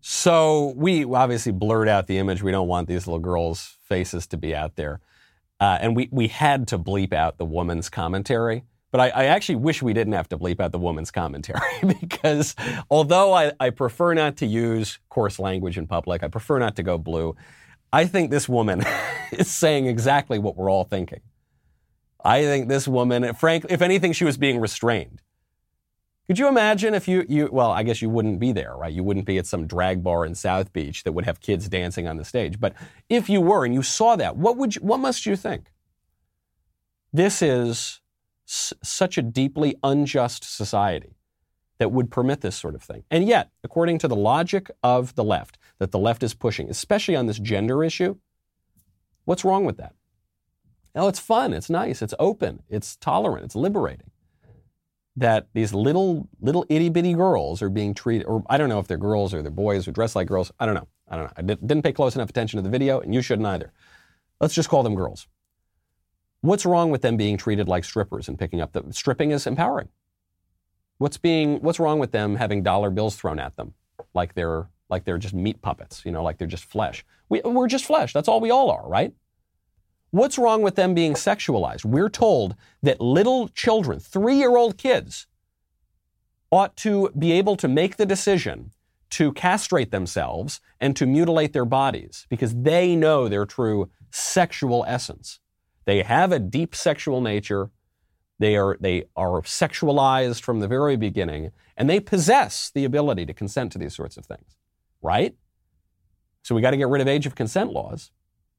So 0.00 0.72
we 0.76 1.04
obviously 1.04 1.52
blurred 1.52 1.88
out 1.88 2.06
the 2.06 2.18
image. 2.18 2.42
We 2.42 2.52
don't 2.52 2.68
want 2.68 2.88
these 2.88 3.06
little 3.06 3.18
girls' 3.18 3.76
faces 3.88 4.26
to 4.28 4.36
be 4.36 4.54
out 4.54 4.76
there. 4.76 5.00
Uh, 5.60 5.78
and 5.80 5.96
we, 5.96 6.08
we 6.12 6.28
had 6.28 6.68
to 6.68 6.78
bleep 6.78 7.12
out 7.12 7.38
the 7.38 7.44
woman's 7.44 7.88
commentary. 7.88 8.64
But 8.90 9.00
I, 9.00 9.08
I, 9.08 9.24
actually 9.24 9.56
wish 9.56 9.82
we 9.82 9.92
didn't 9.92 10.14
have 10.14 10.28
to 10.30 10.38
bleep 10.38 10.60
out 10.60 10.72
the 10.72 10.78
woman's 10.78 11.10
commentary 11.10 11.60
because 12.00 12.54
although 12.90 13.34
I, 13.34 13.52
I 13.60 13.70
prefer 13.70 14.14
not 14.14 14.38
to 14.38 14.46
use 14.46 14.98
coarse 15.10 15.38
language 15.38 15.76
in 15.76 15.86
public, 15.86 16.22
I 16.22 16.28
prefer 16.28 16.58
not 16.58 16.76
to 16.76 16.82
go 16.82 16.96
blue, 16.96 17.36
I 17.92 18.06
think 18.06 18.30
this 18.30 18.48
woman 18.48 18.84
is 19.32 19.48
saying 19.48 19.86
exactly 19.86 20.38
what 20.38 20.56
we're 20.56 20.70
all 20.70 20.84
thinking. 20.84 21.20
I 22.24 22.42
think 22.42 22.68
this 22.68 22.88
woman, 22.88 23.34
frankly, 23.34 23.72
if 23.72 23.82
anything, 23.82 24.12
she 24.12 24.24
was 24.24 24.38
being 24.38 24.58
restrained. 24.58 25.22
Could 26.28 26.38
you 26.38 26.46
imagine 26.46 26.92
if 26.92 27.08
you, 27.08 27.24
you, 27.26 27.48
well, 27.50 27.70
I 27.70 27.82
guess 27.82 28.02
you 28.02 28.10
wouldn't 28.10 28.38
be 28.38 28.52
there, 28.52 28.76
right? 28.76 28.92
You 28.92 29.02
wouldn't 29.02 29.24
be 29.24 29.38
at 29.38 29.46
some 29.46 29.66
drag 29.66 30.04
bar 30.04 30.26
in 30.26 30.34
South 30.34 30.74
Beach 30.74 31.04
that 31.04 31.12
would 31.12 31.24
have 31.24 31.40
kids 31.40 31.70
dancing 31.70 32.06
on 32.06 32.18
the 32.18 32.24
stage. 32.24 32.60
But 32.60 32.74
if 33.08 33.30
you 33.30 33.40
were 33.40 33.64
and 33.64 33.72
you 33.72 33.82
saw 33.82 34.14
that, 34.16 34.36
what 34.36 34.58
would 34.58 34.76
you, 34.76 34.82
what 34.82 35.00
must 35.00 35.24
you 35.24 35.36
think? 35.36 35.72
This 37.14 37.40
is 37.40 38.00
s- 38.46 38.74
such 38.82 39.16
a 39.16 39.22
deeply 39.22 39.76
unjust 39.82 40.44
society 40.44 41.16
that 41.78 41.92
would 41.92 42.10
permit 42.10 42.42
this 42.42 42.56
sort 42.56 42.74
of 42.74 42.82
thing. 42.82 43.04
And 43.10 43.26
yet, 43.26 43.50
according 43.64 43.98
to 44.00 44.08
the 44.08 44.16
logic 44.16 44.70
of 44.82 45.14
the 45.14 45.24
left, 45.24 45.56
that 45.78 45.92
the 45.92 45.98
left 45.98 46.22
is 46.22 46.34
pushing, 46.34 46.68
especially 46.68 47.16
on 47.16 47.24
this 47.24 47.38
gender 47.38 47.82
issue, 47.82 48.16
what's 49.24 49.46
wrong 49.46 49.64
with 49.64 49.78
that? 49.78 49.94
Oh, 50.94 51.08
it's 51.08 51.20
fun, 51.20 51.54
it's 51.54 51.70
nice, 51.70 52.02
it's 52.02 52.14
open, 52.18 52.64
it's 52.68 52.96
tolerant, 52.96 53.46
it's 53.46 53.56
liberating. 53.56 54.10
That 55.18 55.48
these 55.52 55.74
little 55.74 56.28
little 56.40 56.64
itty 56.68 56.88
bitty 56.90 57.14
girls 57.14 57.60
are 57.62 57.68
being 57.68 57.94
treated, 57.94 58.26
or 58.26 58.42
I 58.48 58.56
don't 58.56 58.68
know 58.68 58.78
if 58.78 58.86
they're 58.86 58.96
girls 58.96 59.34
or 59.34 59.42
they're 59.42 59.50
boys 59.50 59.84
who 59.84 59.92
dress 59.92 60.14
like 60.14 60.28
girls. 60.28 60.52
I 60.60 60.66
don't 60.66 60.74
know. 60.74 60.88
I 61.08 61.16
don't 61.16 61.24
know. 61.24 61.32
I 61.36 61.42
didn't 61.42 61.82
pay 61.82 61.92
close 61.92 62.14
enough 62.14 62.30
attention 62.30 62.58
to 62.58 62.62
the 62.62 62.70
video, 62.70 63.00
and 63.00 63.14
you 63.14 63.22
shouldn't 63.22 63.46
either. 63.46 63.72
Let's 64.40 64.54
just 64.54 64.68
call 64.68 64.82
them 64.82 64.94
girls. 64.94 65.26
What's 66.40 66.64
wrong 66.64 66.90
with 66.90 67.02
them 67.02 67.16
being 67.16 67.36
treated 67.36 67.68
like 67.68 67.84
strippers 67.84 68.28
and 68.28 68.38
picking 68.38 68.60
up 68.60 68.72
the 68.72 68.84
stripping 68.92 69.32
is 69.32 69.46
empowering. 69.46 69.88
What's 70.98 71.18
being 71.18 71.60
what's 71.62 71.80
wrong 71.80 71.98
with 71.98 72.12
them 72.12 72.36
having 72.36 72.62
dollar 72.62 72.90
bills 72.90 73.16
thrown 73.16 73.38
at 73.40 73.56
them 73.56 73.74
like 74.14 74.34
they're 74.34 74.68
like 74.88 75.04
they're 75.04 75.18
just 75.18 75.34
meat 75.34 75.60
puppets, 75.60 76.02
you 76.04 76.12
know, 76.12 76.22
like 76.22 76.38
they're 76.38 76.46
just 76.46 76.64
flesh. 76.64 77.04
We, 77.28 77.40
we're 77.44 77.68
just 77.68 77.84
flesh. 77.84 78.12
That's 78.12 78.28
all 78.28 78.40
we 78.40 78.50
all 78.50 78.70
are, 78.70 78.88
right? 78.88 79.12
What's 80.10 80.38
wrong 80.38 80.62
with 80.62 80.74
them 80.74 80.94
being 80.94 81.14
sexualized? 81.14 81.84
We're 81.84 82.08
told 82.08 82.56
that 82.82 83.00
little 83.00 83.48
children, 83.48 84.00
three 84.00 84.36
year 84.36 84.56
old 84.56 84.78
kids, 84.78 85.26
ought 86.50 86.76
to 86.76 87.10
be 87.18 87.32
able 87.32 87.56
to 87.56 87.68
make 87.68 87.96
the 87.96 88.06
decision 88.06 88.70
to 89.10 89.32
castrate 89.32 89.90
themselves 89.90 90.60
and 90.80 90.96
to 90.96 91.06
mutilate 91.06 91.52
their 91.52 91.64
bodies 91.64 92.26
because 92.28 92.54
they 92.54 92.96
know 92.96 93.28
their 93.28 93.44
true 93.44 93.90
sexual 94.10 94.84
essence. 94.86 95.40
They 95.84 96.02
have 96.02 96.32
a 96.32 96.38
deep 96.38 96.74
sexual 96.74 97.20
nature. 97.20 97.70
They 98.38 98.56
are, 98.56 98.76
they 98.80 99.04
are 99.16 99.42
sexualized 99.42 100.42
from 100.42 100.60
the 100.60 100.68
very 100.68 100.96
beginning, 100.96 101.50
and 101.76 101.88
they 101.88 102.00
possess 102.00 102.70
the 102.70 102.84
ability 102.84 103.26
to 103.26 103.34
consent 103.34 103.72
to 103.72 103.78
these 103.78 103.94
sorts 103.94 104.16
of 104.16 104.24
things, 104.24 104.56
right? 105.02 105.34
So 106.42 106.54
we 106.54 106.62
got 106.62 106.70
to 106.70 106.76
get 106.76 106.88
rid 106.88 107.02
of 107.02 107.08
age 107.08 107.26
of 107.26 107.34
consent 107.34 107.72
laws. 107.72 108.10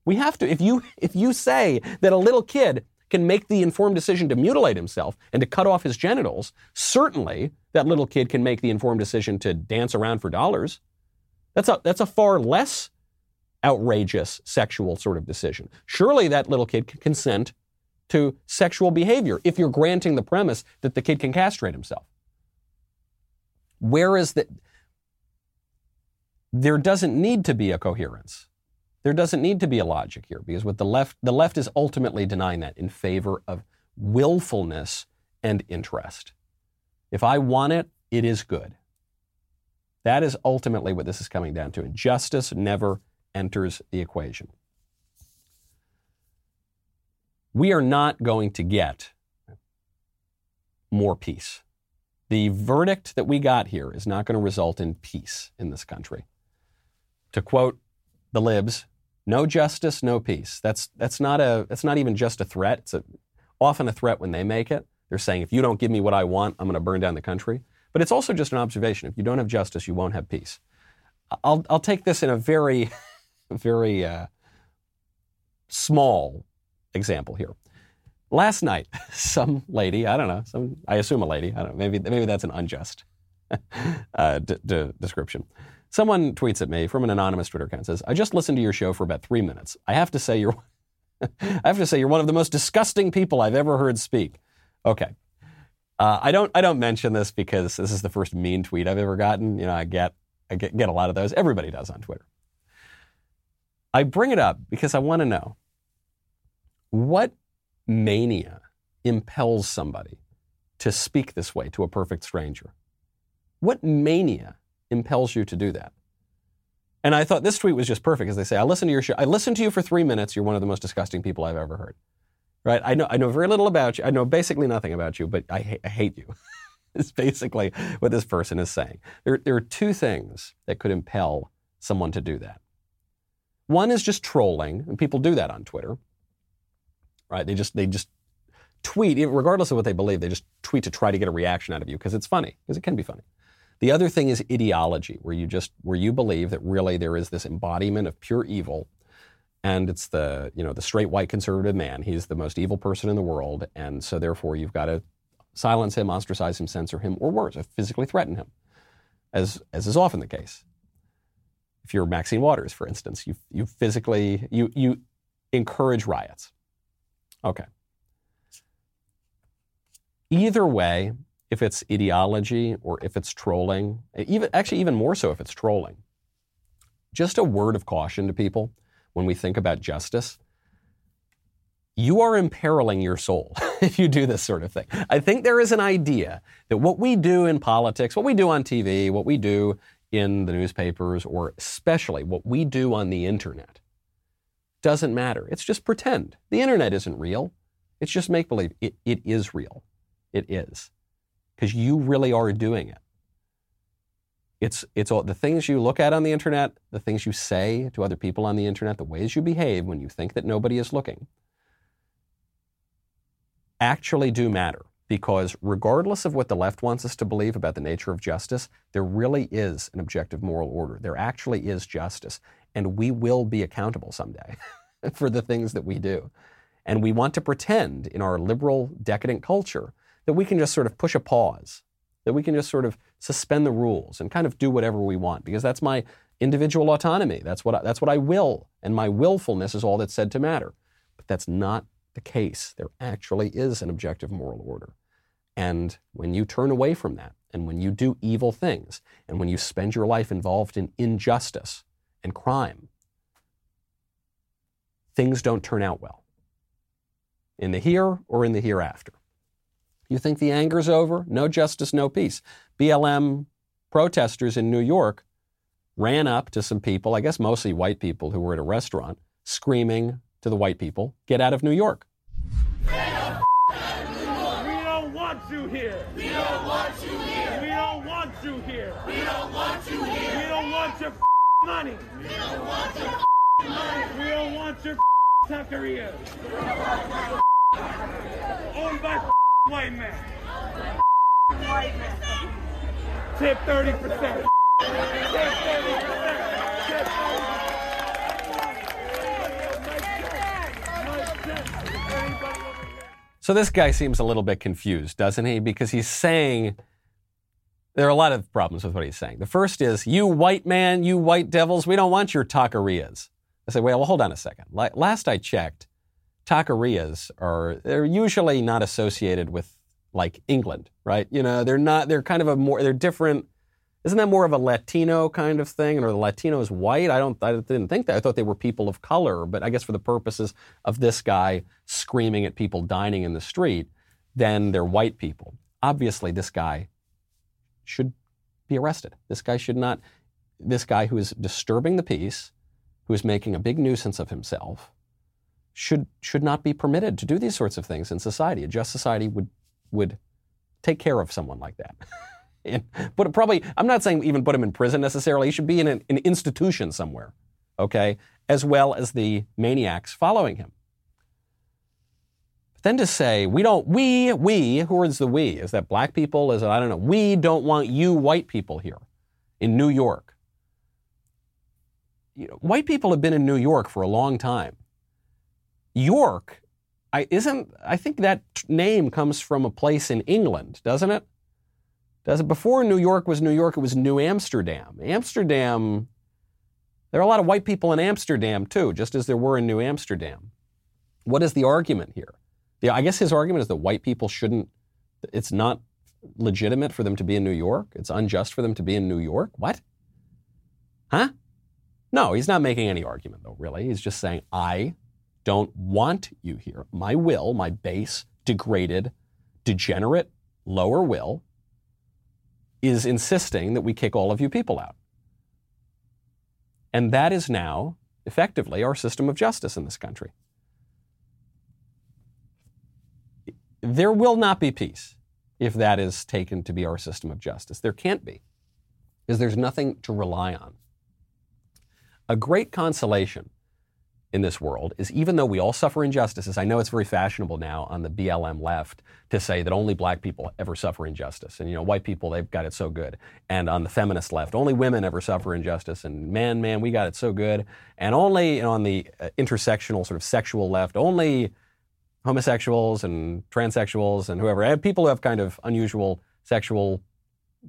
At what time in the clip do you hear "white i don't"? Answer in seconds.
326.72-327.38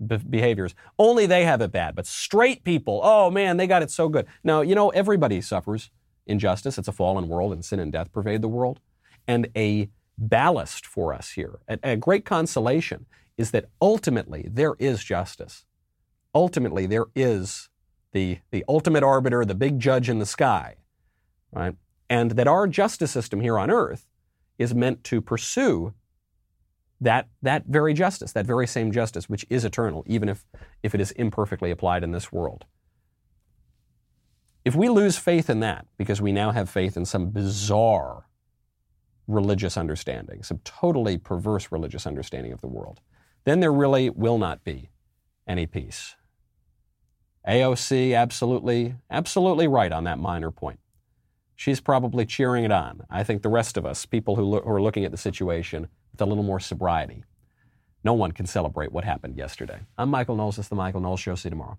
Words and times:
be- 0.07 0.19
behaviors, 0.19 0.75
only 0.99 1.25
they 1.25 1.45
have 1.45 1.63
it 1.63 1.73
bad. 1.73 1.95
But 1.95 2.07
straight 2.07 2.65
people, 2.65 3.01
oh 3.03 3.31
man, 3.31 3.57
they 3.57 3.67
got 3.67 3.83
it 3.83 3.91
so 3.91 4.11
good. 4.11 4.27
Now, 4.45 4.61
you 4.61 4.75
know, 4.75 4.91
everybody 4.91 5.41
suffers 5.41 5.91
injustice. 6.31 6.79
It's 6.79 6.89
a 6.89 6.93
fallen 6.93 7.29
world, 7.29 7.53
and 7.53 7.65
sin 7.65 7.81
and 7.81 7.93
death 7.93 8.13
pervade 8.13 8.43
the 8.43 8.49
world. 8.49 8.81
And 9.27 9.49
a 9.57 9.91
ballast 10.17 10.87
for 10.87 11.13
us 11.13 11.33
here, 11.33 11.61
a, 11.69 11.79
a 11.83 11.97
great 11.97 12.25
consolation, 12.25 13.07
is 13.37 13.51
that 13.51 13.69
ultimately 13.81 14.49
there 14.51 14.75
is 14.79 15.03
justice. 15.03 15.65
Ultimately, 16.35 16.87
there 16.87 17.07
is 17.15 17.69
the, 18.13 18.39
the 18.51 18.65
ultimate 18.69 19.03
arbiter, 19.03 19.45
the 19.45 19.55
big 19.55 19.81
judge 19.81 20.09
in 20.09 20.19
the 20.19 20.27
sky, 20.27 20.77
right? 21.53 21.75
And 22.09 22.33
that 22.33 22.49
our 22.49 22.67
justice 22.67 23.11
system 23.11 23.41
here 23.41 23.59
on 23.59 23.71
earth 23.71 24.07
is 24.59 24.75
meant 24.75 25.03
to 25.05 25.21
pursue 25.21 25.95
that, 27.01 27.29
that 27.41 27.65
very 27.67 27.95
justice, 27.95 28.33
that 28.33 28.47
very 28.47 28.67
same 28.67 28.93
justice, 28.93 29.29
which 29.29 29.47
is 29.49 29.65
eternal, 29.65 30.05
even 30.07 30.29
if, 30.29 30.45
if 30.83 30.95
it 30.95 31.01
is 31.01 31.13
imperfectly 31.13 31.71
applied 31.71 32.05
in 32.05 32.13
this 32.13 32.31
world. 32.31 32.65
If 34.65 34.75
we 34.75 34.89
lose 34.89 35.17
faith 35.17 35.49
in 35.49 35.61
that 35.61 35.87
because 35.97 36.21
we 36.21 36.33
now 36.33 36.53
have 36.53 36.69
faith 36.69 36.97
in 36.97 37.05
some 37.05 37.31
bizarre 37.31 38.27
religious 39.27 39.77
understanding, 39.77 40.43
some 40.43 40.61
totally 40.65 41.17
perverse 41.17 41.73
religious 41.73 42.07
understanding 42.07 42.53
of 42.53 42.61
the 42.61 42.67
world, 42.67 43.01
then 43.45 43.61
there 43.61 43.73
really 43.73 44.11
will 44.11 44.39
not 44.39 44.63
be 44.65 44.91
any 45.47 45.67
peace. 45.67 46.17
AOC, 47.49 48.15
absolutely, 48.15 48.97
absolutely 49.11 49.67
right 49.67 49.93
on 49.93 50.05
that 50.05 50.19
minor 50.19 50.51
point. 50.51 50.79
She's 51.57 51.81
probably 51.81 52.27
cheering 52.27 52.65
it 52.65 52.73
on. 52.73 53.03
I 53.11 53.25
think 53.25 53.43
the 53.43 53.49
rest 53.49 53.77
of 53.77 53.87
us, 53.87 54.05
people 54.05 54.37
who, 54.37 54.43
lo- 54.43 54.63
who 54.63 54.71
are 54.71 54.83
looking 54.83 55.05
at 55.05 55.11
the 55.11 55.17
situation 55.17 55.89
with 56.13 56.21
a 56.21 56.27
little 56.27 56.45
more 56.45 56.61
sobriety, 56.61 57.25
no 58.05 58.13
one 58.15 58.33
can 58.33 58.47
celebrate 58.47 58.93
what 58.93 59.05
happened 59.05 59.37
yesterday. 59.37 59.81
I'm 59.97 60.11
Michael 60.11 60.37
Knowles. 60.37 60.57
This 60.57 60.67
is 60.67 60.71
The 60.71 60.75
Michael 60.75 61.01
Knowles 61.01 61.21
Show. 61.21 61.35
See 61.35 61.49
you 61.49 61.51
tomorrow. 61.51 61.79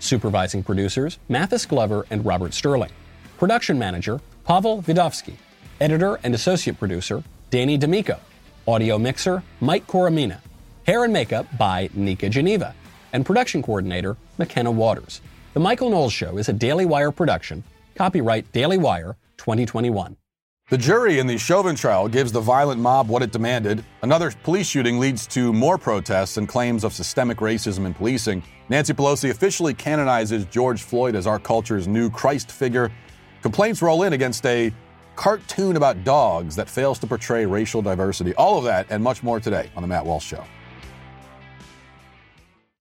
Supervising 0.00 0.62
producers, 0.62 1.18
Mathis 1.28 1.66
Glover 1.66 2.06
and 2.10 2.24
Robert 2.24 2.54
Sterling. 2.54 2.90
Production 3.38 3.78
manager, 3.78 4.20
Pavel 4.44 4.82
Vidovsky. 4.82 5.34
Editor 5.80 6.18
and 6.22 6.34
associate 6.34 6.78
producer, 6.78 7.22
Danny 7.50 7.76
D'Amico. 7.76 8.18
Audio 8.66 8.98
mixer, 8.98 9.42
Mike 9.60 9.86
Coromina. 9.86 10.40
Hair 10.86 11.04
and 11.04 11.12
makeup 11.12 11.46
by 11.58 11.90
Nika 11.94 12.28
Geneva. 12.28 12.74
And 13.12 13.24
production 13.24 13.62
coordinator, 13.62 14.16
McKenna 14.38 14.70
Waters. 14.70 15.20
The 15.54 15.60
Michael 15.60 15.90
Knowles 15.90 16.12
Show 16.12 16.38
is 16.38 16.48
a 16.48 16.52
Daily 16.52 16.84
Wire 16.84 17.10
production. 17.10 17.64
Copyright 17.94 18.50
Daily 18.52 18.78
Wire 18.78 19.16
2021. 19.38 20.16
The 20.70 20.76
jury 20.76 21.18
in 21.18 21.26
the 21.26 21.38
Chauvin 21.38 21.76
trial 21.76 22.08
gives 22.08 22.30
the 22.30 22.42
violent 22.42 22.78
mob 22.78 23.08
what 23.08 23.22
it 23.22 23.32
demanded. 23.32 23.82
Another 24.02 24.30
police 24.42 24.66
shooting 24.66 24.98
leads 24.98 25.26
to 25.28 25.50
more 25.50 25.78
protests 25.78 26.36
and 26.36 26.46
claims 26.46 26.84
of 26.84 26.92
systemic 26.92 27.38
racism 27.38 27.86
in 27.86 27.94
policing. 27.94 28.42
Nancy 28.68 28.92
Pelosi 28.92 29.30
officially 29.30 29.72
canonizes 29.72 30.44
George 30.44 30.82
Floyd 30.82 31.14
as 31.14 31.26
our 31.26 31.38
culture's 31.38 31.88
new 31.88 32.10
Christ 32.10 32.52
figure. 32.52 32.92
Complaints 33.40 33.80
roll 33.80 34.02
in 34.02 34.12
against 34.12 34.44
a 34.44 34.70
cartoon 35.16 35.76
about 35.76 36.04
dogs 36.04 36.54
that 36.56 36.68
fails 36.68 36.98
to 36.98 37.06
portray 37.06 37.46
racial 37.46 37.80
diversity. 37.80 38.34
All 38.34 38.58
of 38.58 38.64
that 38.64 38.88
and 38.90 39.02
much 39.02 39.22
more 39.22 39.40
today 39.40 39.70
on 39.74 39.80
The 39.80 39.88
Matt 39.88 40.04
Walsh 40.04 40.26
Show. 40.26 40.44